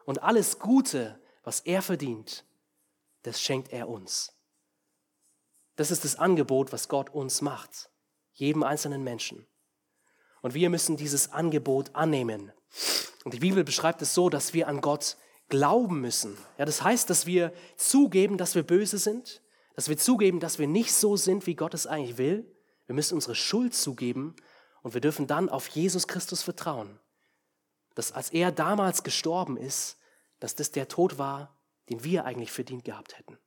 Und 0.04 0.22
alles 0.22 0.58
Gute, 0.58 1.20
was 1.42 1.60
er 1.60 1.82
verdient, 1.82 2.44
das 3.22 3.40
schenkt 3.40 3.72
er 3.72 3.88
uns. 3.88 4.32
Das 5.76 5.90
ist 5.90 6.04
das 6.04 6.16
Angebot, 6.16 6.72
was 6.72 6.88
Gott 6.88 7.10
uns 7.10 7.40
macht, 7.40 7.90
jedem 8.32 8.62
einzelnen 8.62 9.02
Menschen. 9.02 9.46
Und 10.42 10.54
wir 10.54 10.70
müssen 10.70 10.96
dieses 10.96 11.32
Angebot 11.32 11.94
annehmen. 11.94 12.52
Und 13.24 13.32
die 13.34 13.38
Bibel 13.38 13.64
beschreibt 13.64 14.02
es 14.02 14.14
so, 14.14 14.28
dass 14.28 14.52
wir 14.52 14.68
an 14.68 14.80
Gott 14.80 15.16
glauben 15.48 16.00
müssen. 16.00 16.36
Ja, 16.58 16.64
das 16.64 16.82
heißt, 16.82 17.08
dass 17.08 17.26
wir 17.26 17.52
zugeben, 17.76 18.38
dass 18.38 18.54
wir 18.54 18.62
böse 18.62 18.98
sind, 18.98 19.42
dass 19.74 19.88
wir 19.88 19.96
zugeben, 19.96 20.40
dass 20.40 20.58
wir 20.58 20.66
nicht 20.66 20.92
so 20.92 21.16
sind, 21.16 21.46
wie 21.46 21.54
Gott 21.54 21.74
es 21.74 21.86
eigentlich 21.86 22.18
will. 22.18 22.50
Wir 22.86 22.94
müssen 22.94 23.14
unsere 23.14 23.34
Schuld 23.34 23.74
zugeben 23.74 24.34
und 24.82 24.94
wir 24.94 25.00
dürfen 25.00 25.26
dann 25.26 25.48
auf 25.48 25.68
Jesus 25.68 26.08
Christus 26.08 26.42
vertrauen. 26.42 26.98
Dass 27.94 28.12
als 28.12 28.30
er 28.30 28.52
damals 28.52 29.02
gestorben 29.02 29.56
ist, 29.56 29.98
dass 30.40 30.54
das 30.54 30.70
der 30.70 30.88
Tod 30.88 31.18
war, 31.18 31.56
den 31.88 32.04
wir 32.04 32.24
eigentlich 32.24 32.52
verdient 32.52 32.84
gehabt 32.84 33.18
hätten. 33.18 33.38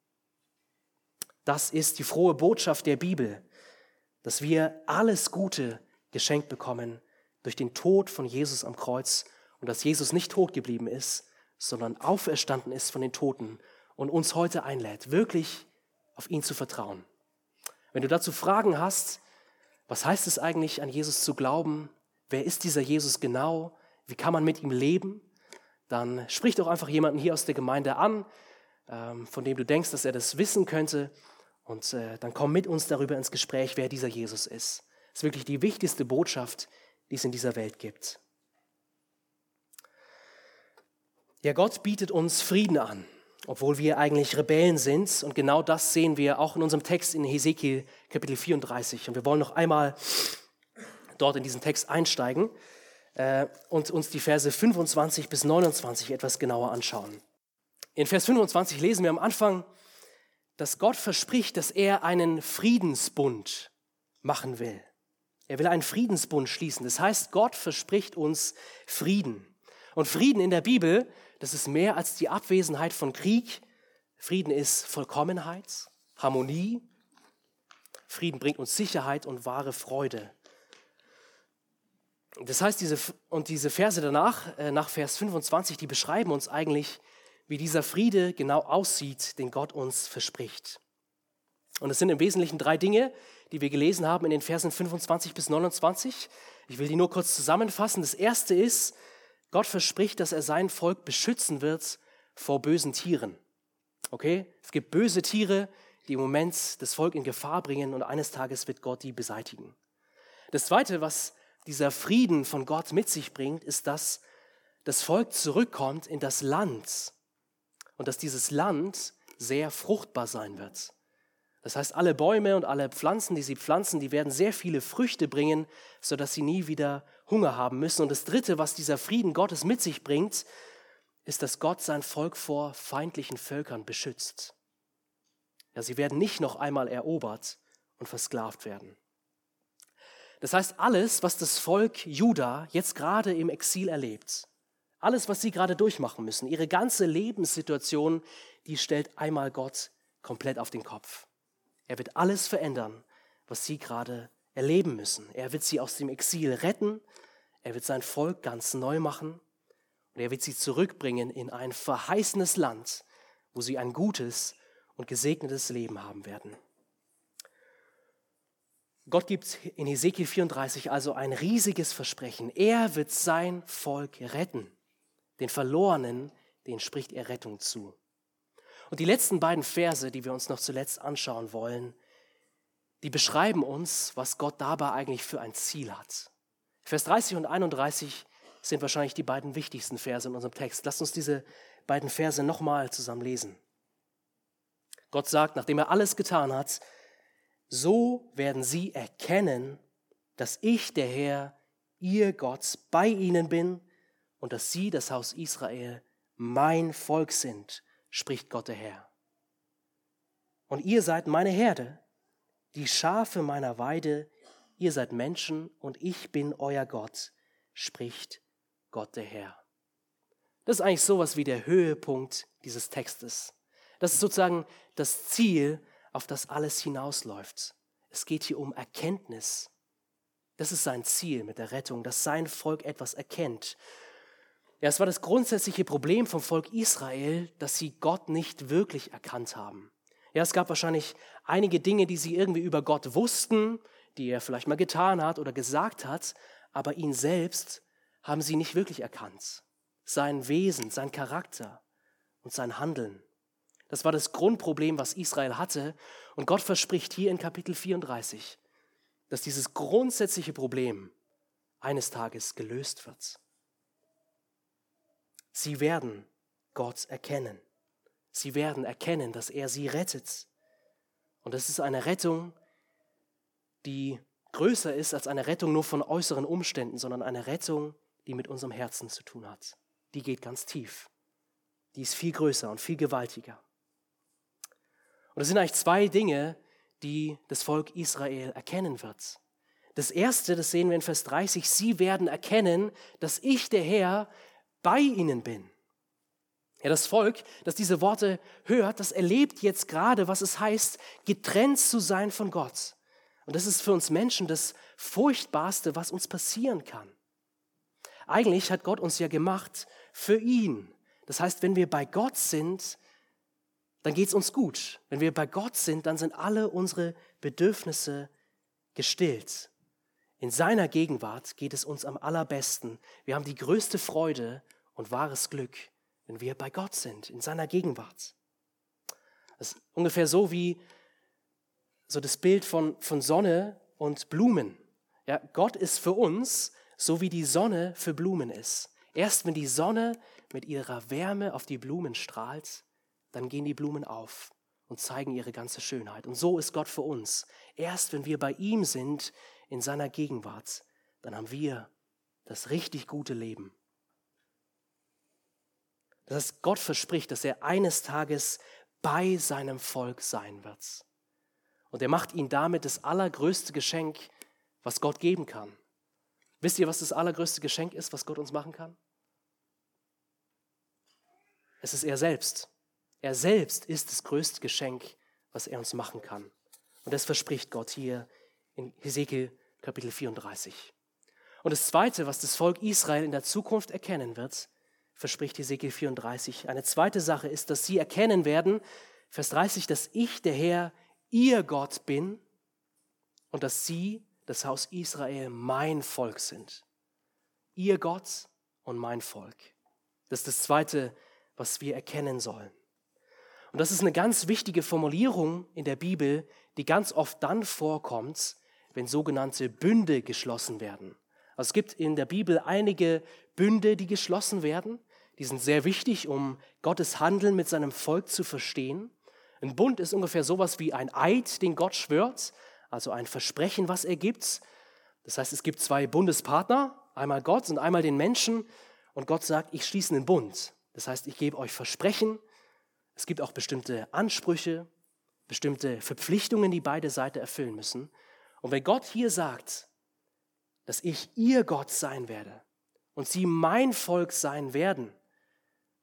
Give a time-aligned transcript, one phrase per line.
[1.44, 3.44] Das ist die frohe Botschaft der Bibel,
[4.24, 5.80] dass wir alles Gute
[6.12, 7.02] geschenkt bekommen
[7.44, 9.26] durch den Tod von Jesus am Kreuz
[9.60, 11.28] und dass Jesus nicht tot geblieben ist,
[11.58, 13.60] sondern auferstanden ist von den Toten
[13.96, 15.68] und uns heute einlädt, wirklich
[16.16, 17.06] auf ihn zu vertrauen.
[17.94, 19.22] Wenn du dazu Fragen hast,
[19.88, 21.90] was heißt es eigentlich, an Jesus zu glauben?
[22.30, 23.78] Wer ist dieser Jesus genau?
[24.08, 25.22] Wie kann man mit ihm leben?
[25.88, 28.26] Dann sprich doch einfach jemanden hier aus der Gemeinde an,
[28.88, 31.12] ähm, von dem du denkst, dass er das wissen könnte.
[31.64, 34.84] Und äh, dann komm mit uns darüber ins Gespräch, wer dieser Jesus ist.
[35.14, 36.68] Das ist wirklich die wichtigste Botschaft,
[37.10, 38.20] die es in dieser Welt gibt.
[41.44, 43.06] Ja, Gott bietet uns Frieden an
[43.48, 45.24] obwohl wir eigentlich Rebellen sind.
[45.24, 49.08] Und genau das sehen wir auch in unserem Text in Hesekiel Kapitel 34.
[49.08, 49.96] Und wir wollen noch einmal
[51.18, 52.50] dort in diesen Text einsteigen
[53.70, 57.22] und uns die Verse 25 bis 29 etwas genauer anschauen.
[57.94, 59.64] In Vers 25 lesen wir am Anfang,
[60.58, 63.72] dass Gott verspricht, dass er einen Friedensbund
[64.22, 64.82] machen will.
[65.48, 66.84] Er will einen Friedensbund schließen.
[66.84, 68.54] Das heißt, Gott verspricht uns
[68.86, 69.48] Frieden.
[69.94, 71.08] Und Frieden in der Bibel
[71.40, 73.62] das ist mehr als die Abwesenheit von Krieg.
[74.18, 76.82] Frieden ist Vollkommenheit, Harmonie.
[78.08, 80.34] Frieden bringt uns Sicherheit und wahre Freude.
[82.42, 82.98] Das heißt, diese,
[83.30, 87.00] und diese Verse danach, äh, nach Vers 25, die beschreiben uns eigentlich,
[87.48, 90.80] wie dieser Friede genau aussieht, den Gott uns verspricht.
[91.80, 93.14] Und es sind im Wesentlichen drei Dinge,
[93.52, 96.30] die wir gelesen haben in den Versen 25 bis 29.
[96.68, 98.02] Ich will die nur kurz zusammenfassen.
[98.02, 98.96] Das erste ist,
[99.52, 102.00] Gott verspricht, dass er sein Volk beschützen wird
[102.34, 103.38] vor bösen Tieren.
[104.12, 104.46] Okay?
[104.64, 105.70] Es gibt böse Tiere,
[106.08, 109.76] die im Moment das Volk in Gefahr bringen und eines Tages wird Gott die beseitigen.
[110.52, 111.35] Das zweite, was
[111.68, 114.22] dieser Frieden von Gott mit sich bringt, ist, dass
[114.84, 117.14] das Volk zurückkommt in das Land
[117.98, 120.94] und dass dieses Land sehr fruchtbar sein wird.
[121.64, 125.28] Das heißt, alle Bäume und alle Pflanzen, die sie pflanzen, die werden sehr viele Früchte
[125.28, 125.66] bringen,
[126.00, 128.04] sodass sie nie wieder Hunger haben müssen.
[128.04, 130.46] Und das Dritte, was dieser Frieden Gottes mit sich bringt,
[131.24, 134.54] ist, dass Gott sein Volk vor feindlichen Völkern beschützt.
[135.74, 137.58] Ja, sie werden nicht noch einmal erobert
[137.98, 138.96] und versklavt werden.
[140.42, 144.48] Das heißt, alles, was das Volk Juda jetzt gerade im Exil erlebt,
[145.00, 148.24] alles, was sie gerade durchmachen müssen, ihre ganze Lebenssituation,
[148.66, 151.28] die stellt einmal Gott komplett auf den Kopf.
[151.88, 153.04] Er wird alles verändern,
[153.48, 155.30] was sie gerade erleben müssen.
[155.34, 157.02] Er wird sie aus dem Exil retten.
[157.62, 159.40] Er wird sein Volk ganz neu machen.
[160.14, 163.04] Und er wird sie zurückbringen in ein verheißenes Land,
[163.54, 164.56] wo sie ein gutes
[164.96, 166.56] und gesegnetes Leben haben werden.
[169.10, 172.50] Gott gibt in Hesekiel 34 also ein riesiges Versprechen.
[172.50, 174.72] Er wird sein Volk retten.
[175.40, 176.32] Den Verlorenen,
[176.66, 177.94] den spricht er Rettung zu.
[178.90, 181.94] Und die letzten beiden Verse, die wir uns noch zuletzt anschauen wollen,
[183.04, 186.32] die beschreiben uns, was Gott dabei eigentlich für ein Ziel hat.
[186.84, 188.26] Vers 30 und 31
[188.62, 190.86] sind wahrscheinlich die beiden wichtigsten Verse in unserem Text.
[190.86, 191.44] Lasst uns diese
[191.86, 193.56] beiden Verse nochmal zusammen lesen.
[195.12, 196.80] Gott sagt, nachdem er alles getan hat,
[197.76, 199.80] so werden sie erkennen,
[200.36, 201.60] dass ich, der Herr,
[202.00, 203.82] ihr Gott, bei ihnen bin
[204.40, 206.02] und dass sie, das Haus Israel,
[206.36, 209.10] mein Volk sind spricht Gott der Herr.
[210.68, 212.00] Und ihr seid meine Herde,
[212.76, 214.32] die Schafe meiner Weide,
[214.78, 217.34] ihr seid Menschen und ich bin euer Gott,
[217.74, 218.42] spricht
[218.92, 219.62] Gott der Herr.
[220.64, 223.54] Das ist eigentlich sowas wie der Höhepunkt dieses Textes.
[224.00, 224.66] Das ist sozusagen
[224.96, 225.86] das Ziel,
[226.16, 227.76] auf das alles hinausläuft.
[228.10, 229.70] Es geht hier um Erkenntnis.
[230.58, 233.78] Das ist sein Ziel mit der Rettung, dass sein Volk etwas erkennt
[234.82, 239.56] ja, es war das grundsätzliche Problem vom Volk Israel, dass sie Gott nicht wirklich erkannt
[239.56, 239.92] haben.
[240.34, 243.80] Ja, es gab wahrscheinlich einige Dinge, die sie irgendwie über Gott wussten,
[244.18, 246.34] die er vielleicht mal getan hat oder gesagt hat,
[246.74, 247.84] aber ihn selbst
[248.22, 249.64] haben sie nicht wirklich erkannt.
[250.04, 251.82] Sein Wesen, sein Charakter
[252.44, 253.24] und sein Handeln.
[253.88, 255.96] Das war das Grundproblem, was Israel hatte.
[256.36, 258.58] Und Gott verspricht hier in Kapitel 34,
[259.30, 261.12] dass dieses grundsätzliche Problem
[261.80, 263.40] eines Tages gelöst wird.
[265.52, 266.26] Sie werden
[266.74, 267.62] Gott erkennen.
[268.32, 270.48] Sie werden erkennen, dass er sie rettet.
[271.44, 272.54] Und das ist eine Rettung,
[273.86, 274.20] die
[274.52, 277.96] größer ist als eine Rettung nur von äußeren Umständen, sondern eine Rettung,
[278.28, 279.78] die mit unserem Herzen zu tun hat.
[280.14, 281.10] Die geht ganz tief.
[281.96, 283.64] Die ist viel größer und viel gewaltiger.
[285.36, 286.56] Und es sind eigentlich zwei Dinge,
[287.04, 289.40] die das Volk Israel erkennen wird.
[289.94, 294.30] Das erste, das sehen wir in Vers 30, sie werden erkennen, dass ich, der Herr,
[294.82, 295.70] bei ihnen bin.
[296.84, 301.80] Ja, das Volk, das diese Worte hört, das erlebt jetzt gerade, was es heißt, getrennt
[301.80, 302.96] zu sein von Gott.
[303.46, 307.10] Und das ist für uns Menschen das Furchtbarste, was uns passieren kann.
[308.28, 310.92] Eigentlich hat Gott uns ja gemacht für ihn.
[311.26, 312.98] Das heißt, wenn wir bei Gott sind,
[314.06, 315.02] dann geht es uns gut.
[315.10, 318.30] Wenn wir bei Gott sind, dann sind alle unsere Bedürfnisse
[318.94, 319.72] gestillt.
[320.38, 323.00] In seiner Gegenwart geht es uns am allerbesten.
[323.24, 324.62] Wir haben die größte Freude
[324.94, 325.76] und wahres Glück,
[326.28, 328.36] wenn wir bei Gott sind, in seiner Gegenwart.
[329.58, 330.80] Das ist ungefähr so wie
[332.08, 334.78] so das Bild von, von Sonne und Blumen.
[335.26, 338.92] Ja, Gott ist für uns so wie die Sonne für Blumen ist.
[339.16, 340.16] Erst wenn die Sonne
[340.54, 342.85] mit ihrer Wärme auf die Blumen strahlt,
[343.36, 344.54] dann gehen die Blumen auf
[344.88, 346.26] und zeigen ihre ganze Schönheit.
[346.26, 347.46] Und so ist Gott für uns.
[347.76, 349.34] Erst wenn wir bei ihm sind,
[349.68, 350.86] in seiner Gegenwart,
[351.22, 351.90] dann haben wir
[352.46, 353.76] das richtig gute Leben.
[356.28, 358.60] Das heißt, Gott verspricht, dass er eines Tages
[359.02, 361.06] bei seinem Volk sein wird.
[361.90, 364.18] Und er macht ihnen damit das allergrößte Geschenk,
[364.82, 365.76] was Gott geben kann.
[366.62, 368.96] Wisst ihr, was das allergrößte Geschenk ist, was Gott uns machen kann?
[371.82, 372.70] Es ist er selbst.
[373.26, 375.18] Er selbst ist das größte Geschenk,
[375.52, 376.44] was er uns machen kann.
[377.06, 378.28] Und das verspricht Gott hier
[378.76, 379.52] in Hesekiel
[379.82, 380.94] Kapitel 34.
[381.64, 384.70] Und das Zweite, was das Volk Israel in der Zukunft erkennen wird,
[385.16, 386.70] verspricht Hesekiel 34.
[386.70, 388.80] Eine zweite Sache ist, dass sie erkennen werden,
[389.32, 390.94] Vers 30, dass ich, der Herr,
[391.32, 392.40] ihr Gott bin
[393.50, 396.86] und dass sie, das Haus Israel, mein Volk sind.
[397.74, 398.48] Ihr Gott
[398.84, 399.58] und mein Volk.
[400.30, 401.12] Das ist das Zweite,
[401.56, 402.70] was wir erkennen sollen.
[403.76, 406.48] Und das ist eine ganz wichtige Formulierung in der Bibel,
[406.78, 408.56] die ganz oft dann vorkommt,
[408.94, 411.18] wenn sogenannte Bünde geschlossen werden.
[411.58, 413.22] Also es gibt in der Bibel einige
[413.58, 414.98] Bünde, die geschlossen werden.
[415.40, 419.12] Die sind sehr wichtig, um Gottes Handeln mit seinem Volk zu verstehen.
[419.60, 422.54] Ein Bund ist ungefähr sowas wie ein Eid, den Gott schwört,
[422.92, 424.62] also ein Versprechen, was er gibt.
[425.26, 428.66] Das heißt, es gibt zwei Bundespartner, einmal Gott und einmal den Menschen.
[429.16, 430.72] Und Gott sagt, ich schließe einen Bund.
[430.94, 432.40] Das heißt, ich gebe euch Versprechen.
[433.16, 434.88] Es gibt auch bestimmte Ansprüche,
[435.48, 438.10] bestimmte Verpflichtungen, die beide Seiten erfüllen müssen.
[438.62, 439.90] Und wenn Gott hier sagt,
[440.86, 442.62] dass ich ihr Gott sein werde
[443.14, 445.14] und sie mein Volk sein werden,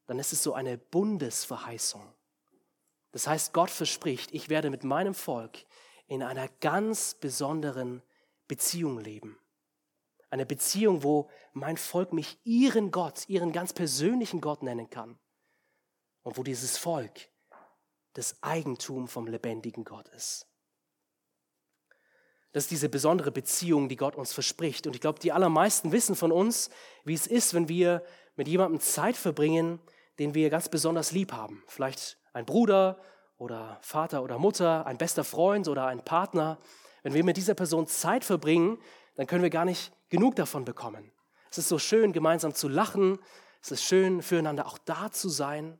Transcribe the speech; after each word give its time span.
dann 0.07 0.19
ist 0.19 0.33
es 0.33 0.43
so 0.43 0.55
eine 0.55 0.79
Bundesverheißung. 0.79 2.03
Das 3.13 3.27
heißt, 3.27 3.53
Gott 3.53 3.71
verspricht, 3.71 4.33
ich 4.33 4.49
werde 4.49 4.71
mit 4.71 4.85
meinem 4.85 5.15
Volk 5.15 5.65
in 6.07 6.23
einer 6.23 6.49
ganz 6.61 7.15
besonderen 7.15 8.03
Beziehung 8.49 8.99
leben. 8.99 9.39
Eine 10.31 10.47
Beziehung, 10.47 11.03
wo 11.03 11.31
mein 11.53 11.77
Volk 11.77 12.13
mich 12.13 12.39
ihren 12.45 12.91
Gott, 12.91 13.29
ihren 13.29 13.53
ganz 13.53 13.75
persönlichen 13.75 14.41
Gott 14.41 14.63
nennen 14.63 14.89
kann. 14.89 15.19
Und 16.23 16.37
wo 16.37 16.43
dieses 16.43 16.79
Volk 16.79 17.29
das 18.14 18.43
Eigentum 18.43 19.09
vom 19.09 19.27
lebendigen 19.27 19.85
Gott 19.85 20.09
ist. 20.09 20.47
Das 22.53 22.64
ist 22.64 22.70
diese 22.70 22.91
besondere 22.91 23.33
Beziehung, 23.33 23.89
die 23.89 23.97
Gott 23.97 24.14
uns 24.14 24.33
verspricht. 24.33 24.87
Und 24.87 24.95
ich 24.95 25.01
glaube, 25.01 25.18
die 25.18 25.33
allermeisten 25.33 25.91
wissen 25.91 26.14
von 26.14 26.31
uns, 26.31 26.68
wie 27.05 27.14
es 27.14 27.27
ist, 27.27 27.55
wenn 27.55 27.68
wir 27.68 28.05
mit 28.37 28.47
jemandem 28.47 28.81
Zeit 28.81 29.16
verbringen, 29.16 29.81
den 30.18 30.35
wir 30.35 30.51
ganz 30.51 30.68
besonders 30.68 31.12
lieb 31.12 31.33
haben. 31.33 31.64
Vielleicht 31.66 32.18
ein 32.35 32.45
Bruder 32.45 33.01
oder 33.39 33.79
Vater 33.81 34.23
oder 34.23 34.39
Mutter, 34.39 34.87
ein 34.87 34.99
bester 34.99 35.25
Freund 35.25 35.66
oder 35.66 35.87
ein 35.87 36.05
Partner. 36.05 36.59
Wenn 37.03 37.14
wir 37.14 37.25
mit 37.25 37.39
dieser 37.39 37.55
Person 37.55 37.87
Zeit 37.87 38.23
verbringen, 38.23 38.79
dann 39.16 39.27
können 39.27 39.43
wir 39.43 39.51
gar 39.51 39.64
nicht 39.64 39.93
genug 40.11 40.37
davon 40.37 40.66
bekommen. 40.66 41.11
Es 41.51 41.57
ist 41.57 41.68
so 41.68 41.79
schön, 41.79 42.12
gemeinsam 42.12 42.55
zu 42.55 42.68
lachen. 42.68 43.18
Es 43.62 43.70
ist 43.70 43.83
schön, 43.83 44.23
füreinander 44.23 44.66
auch 44.66 44.79
da 44.79 45.11
zu 45.11 45.31
sein. 45.31 45.79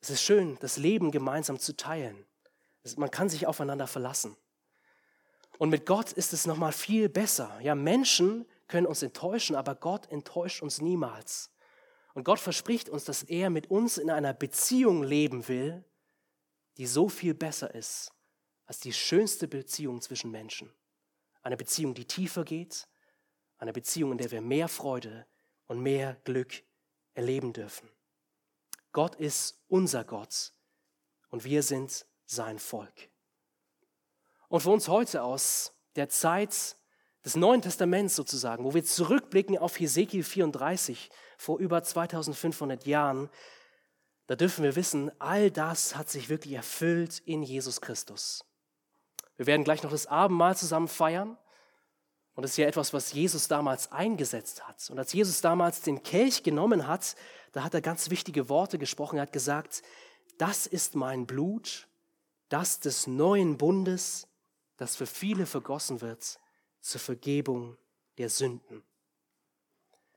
Es 0.00 0.10
ist 0.10 0.22
schön, 0.22 0.56
das 0.60 0.76
Leben 0.76 1.10
gemeinsam 1.10 1.58
zu 1.58 1.76
teilen. 1.76 2.26
Man 2.96 3.10
kann 3.10 3.28
sich 3.28 3.46
aufeinander 3.46 3.86
verlassen. 3.86 4.36
Und 5.58 5.70
mit 5.70 5.86
Gott 5.86 6.12
ist 6.12 6.32
es 6.32 6.46
nochmal 6.46 6.72
viel 6.72 7.08
besser. 7.08 7.58
Ja, 7.60 7.74
Menschen 7.74 8.46
können 8.68 8.86
uns 8.86 9.02
enttäuschen, 9.02 9.56
aber 9.56 9.74
Gott 9.74 10.10
enttäuscht 10.10 10.62
uns 10.62 10.80
niemals. 10.80 11.50
Und 12.14 12.24
Gott 12.24 12.38
verspricht 12.38 12.88
uns, 12.88 13.04
dass 13.04 13.24
er 13.24 13.50
mit 13.50 13.70
uns 13.70 13.98
in 13.98 14.10
einer 14.10 14.32
Beziehung 14.32 15.02
leben 15.02 15.48
will, 15.48 15.84
die 16.76 16.86
so 16.86 17.08
viel 17.08 17.34
besser 17.34 17.74
ist 17.74 18.12
als 18.66 18.80
die 18.80 18.92
schönste 18.92 19.48
Beziehung 19.48 20.00
zwischen 20.02 20.30
Menschen. 20.30 20.70
Eine 21.42 21.56
Beziehung, 21.56 21.94
die 21.94 22.04
tiefer 22.04 22.44
geht, 22.44 22.86
eine 23.56 23.72
Beziehung, 23.72 24.12
in 24.12 24.18
der 24.18 24.30
wir 24.30 24.42
mehr 24.42 24.68
Freude 24.68 25.26
und 25.66 25.80
mehr 25.80 26.16
Glück 26.24 26.62
erleben 27.14 27.52
dürfen. 27.54 27.88
Gott 28.98 29.14
ist 29.14 29.62
unser 29.68 30.02
Gott 30.02 30.52
und 31.30 31.44
wir 31.44 31.62
sind 31.62 32.04
sein 32.26 32.58
Volk. 32.58 33.08
Und 34.48 34.60
für 34.60 34.70
uns 34.70 34.88
heute 34.88 35.22
aus 35.22 35.72
der 35.94 36.08
Zeit 36.08 36.74
des 37.24 37.36
Neuen 37.36 37.62
Testaments 37.62 38.16
sozusagen, 38.16 38.64
wo 38.64 38.74
wir 38.74 38.84
zurückblicken 38.84 39.56
auf 39.56 39.78
Hesekiel 39.78 40.24
34 40.24 41.10
vor 41.36 41.60
über 41.60 41.80
2500 41.80 42.86
Jahren, 42.86 43.30
da 44.26 44.34
dürfen 44.34 44.64
wir 44.64 44.74
wissen, 44.74 45.12
all 45.20 45.52
das 45.52 45.94
hat 45.94 46.08
sich 46.08 46.28
wirklich 46.28 46.54
erfüllt 46.54 47.20
in 47.20 47.44
Jesus 47.44 47.80
Christus. 47.80 48.44
Wir 49.36 49.46
werden 49.46 49.62
gleich 49.62 49.84
noch 49.84 49.92
das 49.92 50.08
Abendmahl 50.08 50.56
zusammen 50.56 50.88
feiern. 50.88 51.38
Und 52.34 52.42
das 52.42 52.50
ist 52.52 52.56
ja 52.56 52.66
etwas, 52.66 52.92
was 52.92 53.12
Jesus 53.12 53.46
damals 53.46 53.92
eingesetzt 53.92 54.66
hat. 54.66 54.90
Und 54.90 54.98
als 54.98 55.12
Jesus 55.12 55.40
damals 55.40 55.82
den 55.82 56.02
Kelch 56.02 56.42
genommen 56.42 56.88
hat, 56.88 57.14
da 57.52 57.64
hat 57.64 57.74
er 57.74 57.80
ganz 57.80 58.10
wichtige 58.10 58.48
Worte 58.48 58.78
gesprochen. 58.78 59.16
Er 59.16 59.22
hat 59.22 59.32
gesagt, 59.32 59.82
das 60.38 60.66
ist 60.66 60.94
mein 60.94 61.26
Blut, 61.26 61.88
das 62.48 62.80
des 62.80 63.06
neuen 63.06 63.58
Bundes, 63.58 64.28
das 64.76 64.96
für 64.96 65.06
viele 65.06 65.46
vergossen 65.46 66.00
wird 66.00 66.38
zur 66.80 67.00
Vergebung 67.00 67.76
der 68.18 68.30
Sünden. 68.30 68.82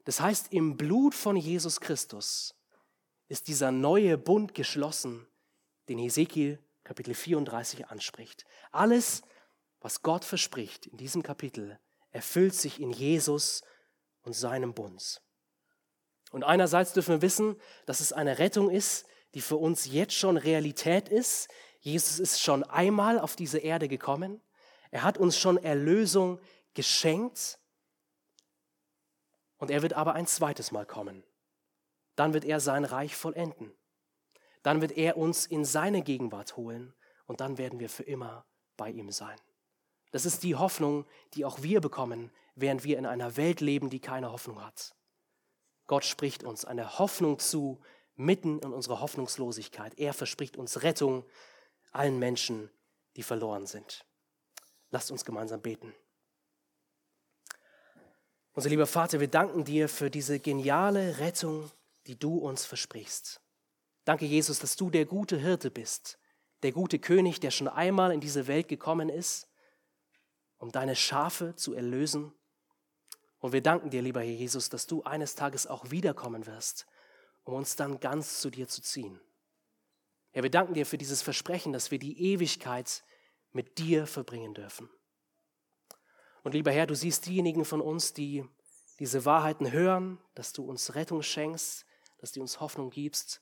Das 0.05 0.19
heißt, 0.19 0.51
im 0.53 0.77
Blut 0.77 1.13
von 1.13 1.35
Jesus 1.35 1.79
Christus 1.79 2.55
ist 3.27 3.47
dieser 3.47 3.71
neue 3.71 4.17
Bund 4.17 4.53
geschlossen, 4.53 5.27
den 5.87 5.97
Hesekiel 5.97 6.59
Kapitel 6.83 7.13
34 7.13 7.87
anspricht. 7.87 8.45
Alles, 8.71 9.21
was 9.79 10.01
Gott 10.01 10.25
verspricht 10.25 10.87
in 10.87 10.97
diesem 10.97 11.23
Kapitel, 11.23 11.79
erfüllt 12.09 12.55
sich 12.55 12.79
in 12.79 12.91
Jesus 12.91 13.61
und 14.23 14.33
seinem 14.33 14.73
Bund. 14.73 15.21
Und 16.31 16.43
einerseits 16.43 16.93
dürfen 16.93 17.15
wir 17.15 17.21
wissen, 17.21 17.59
dass 17.85 17.99
es 17.99 18.13
eine 18.13 18.39
Rettung 18.39 18.69
ist, 18.69 19.05
die 19.33 19.41
für 19.41 19.57
uns 19.57 19.85
jetzt 19.85 20.13
schon 20.15 20.37
Realität 20.37 21.09
ist. 21.09 21.49
Jesus 21.79 22.19
ist 22.19 22.41
schon 22.41 22.63
einmal 22.63 23.19
auf 23.19 23.35
diese 23.35 23.59
Erde 23.59 23.87
gekommen. 23.87 24.41
Er 24.89 25.03
hat 25.03 25.17
uns 25.17 25.37
schon 25.37 25.57
Erlösung 25.57 26.39
geschenkt. 26.73 27.59
Und 29.57 29.69
er 29.69 29.81
wird 29.81 29.93
aber 29.93 30.13
ein 30.13 30.25
zweites 30.25 30.71
Mal 30.71 30.85
kommen. 30.85 31.23
Dann 32.15 32.33
wird 32.33 32.45
er 32.45 32.59
sein 32.59 32.85
Reich 32.85 33.15
vollenden. 33.15 33.71
Dann 34.63 34.81
wird 34.81 34.91
er 34.97 35.17
uns 35.17 35.45
in 35.45 35.65
seine 35.65 36.01
Gegenwart 36.01 36.55
holen 36.55 36.93
und 37.25 37.41
dann 37.41 37.57
werden 37.57 37.79
wir 37.79 37.89
für 37.89 38.03
immer 38.03 38.45
bei 38.77 38.89
ihm 38.89 39.11
sein. 39.11 39.37
Das 40.11 40.25
ist 40.25 40.43
die 40.43 40.55
Hoffnung, 40.55 41.05
die 41.33 41.45
auch 41.45 41.61
wir 41.61 41.81
bekommen, 41.81 42.31
während 42.55 42.83
wir 42.83 42.97
in 42.97 43.05
einer 43.05 43.37
Welt 43.37 43.61
leben, 43.61 43.89
die 43.89 44.01
keine 44.01 44.31
Hoffnung 44.31 44.63
hat. 44.63 44.93
Gott 45.91 46.05
spricht 46.05 46.45
uns 46.45 46.63
eine 46.63 46.99
Hoffnung 46.99 47.37
zu, 47.37 47.81
mitten 48.15 48.59
in 48.59 48.71
unserer 48.71 49.01
Hoffnungslosigkeit. 49.01 49.99
Er 49.99 50.13
verspricht 50.13 50.55
uns 50.55 50.83
Rettung 50.83 51.25
allen 51.91 52.17
Menschen, 52.17 52.71
die 53.17 53.23
verloren 53.23 53.67
sind. 53.67 54.05
Lasst 54.89 55.11
uns 55.11 55.25
gemeinsam 55.25 55.61
beten. 55.61 55.93
Unser 58.53 58.69
lieber 58.69 58.87
Vater, 58.87 59.19
wir 59.19 59.27
danken 59.27 59.65
dir 59.65 59.89
für 59.89 60.09
diese 60.09 60.39
geniale 60.39 61.19
Rettung, 61.19 61.69
die 62.07 62.17
du 62.17 62.37
uns 62.37 62.63
versprichst. 62.63 63.41
Danke, 64.05 64.23
Jesus, 64.25 64.59
dass 64.59 64.77
du 64.77 64.91
der 64.91 65.03
gute 65.03 65.39
Hirte 65.39 65.71
bist, 65.71 66.19
der 66.63 66.71
gute 66.71 66.99
König, 66.99 67.41
der 67.41 67.51
schon 67.51 67.67
einmal 67.67 68.13
in 68.13 68.21
diese 68.21 68.47
Welt 68.47 68.69
gekommen 68.69 69.09
ist, 69.09 69.49
um 70.57 70.71
deine 70.71 70.95
Schafe 70.95 71.53
zu 71.57 71.73
erlösen. 71.73 72.33
Und 73.41 73.53
wir 73.53 73.61
danken 73.61 73.89
dir, 73.89 74.03
lieber 74.03 74.21
Herr 74.21 74.29
Jesus, 74.29 74.69
dass 74.69 74.85
du 74.85 75.01
eines 75.03 75.33
Tages 75.35 75.65
auch 75.65 75.89
wiederkommen 75.89 76.45
wirst, 76.45 76.85
um 77.43 77.55
uns 77.55 77.75
dann 77.75 77.99
ganz 77.99 78.39
zu 78.39 78.51
dir 78.51 78.67
zu 78.67 78.81
ziehen. 78.81 79.19
Herr, 80.29 80.43
wir 80.43 80.51
danken 80.51 80.75
dir 80.75 80.85
für 80.85 80.99
dieses 80.99 81.23
Versprechen, 81.23 81.73
dass 81.73 81.89
wir 81.89 81.97
die 81.97 82.21
Ewigkeit 82.21 83.03
mit 83.51 83.79
dir 83.79 84.05
verbringen 84.05 84.53
dürfen. 84.53 84.89
Und 86.43 86.53
lieber 86.53 86.71
Herr, 86.71 86.85
du 86.85 86.95
siehst 86.95 87.25
diejenigen 87.25 87.65
von 87.65 87.81
uns, 87.81 88.13
die 88.13 88.47
diese 88.99 89.25
Wahrheiten 89.25 89.71
hören, 89.71 90.19
dass 90.35 90.53
du 90.53 90.63
uns 90.63 90.93
Rettung 90.93 91.23
schenkst, 91.23 91.85
dass 92.19 92.31
du 92.31 92.41
uns 92.41 92.59
Hoffnung 92.59 92.91
gibst. 92.91 93.41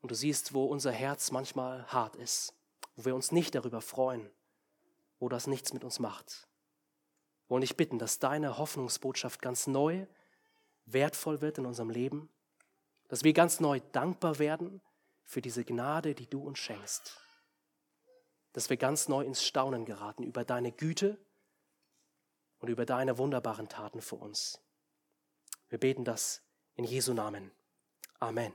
Und 0.00 0.10
du 0.10 0.16
siehst, 0.16 0.52
wo 0.52 0.64
unser 0.64 0.90
Herz 0.90 1.30
manchmal 1.30 1.86
hart 1.86 2.16
ist, 2.16 2.52
wo 2.96 3.04
wir 3.04 3.14
uns 3.14 3.30
nicht 3.30 3.54
darüber 3.54 3.80
freuen, 3.80 4.28
wo 5.20 5.28
das 5.28 5.46
nichts 5.46 5.72
mit 5.72 5.84
uns 5.84 6.00
macht. 6.00 6.48
Wollen 7.48 7.60
dich 7.60 7.76
bitten, 7.76 7.98
dass 7.98 8.18
deine 8.18 8.58
Hoffnungsbotschaft 8.58 9.42
ganz 9.42 9.66
neu, 9.66 10.06
wertvoll 10.86 11.40
wird 11.40 11.58
in 11.58 11.66
unserem 11.66 11.90
Leben, 11.90 12.30
dass 13.08 13.24
wir 13.24 13.32
ganz 13.32 13.60
neu 13.60 13.80
dankbar 13.92 14.38
werden 14.38 14.80
für 15.24 15.40
diese 15.40 15.64
Gnade, 15.64 16.14
die 16.14 16.28
du 16.28 16.42
uns 16.42 16.58
schenkst, 16.58 17.20
dass 18.52 18.70
wir 18.70 18.76
ganz 18.76 19.08
neu 19.08 19.24
ins 19.24 19.44
Staunen 19.44 19.84
geraten 19.84 20.22
über 20.22 20.44
deine 20.44 20.72
Güte, 20.72 21.18
und 22.64 22.70
über 22.70 22.86
deine 22.86 23.18
wunderbaren 23.18 23.68
Taten 23.68 24.00
für 24.00 24.16
uns. 24.16 24.58
Wir 25.68 25.78
beten 25.78 26.02
das 26.02 26.40
in 26.76 26.84
Jesu 26.84 27.12
Namen. 27.12 27.50
Amen. 28.20 28.54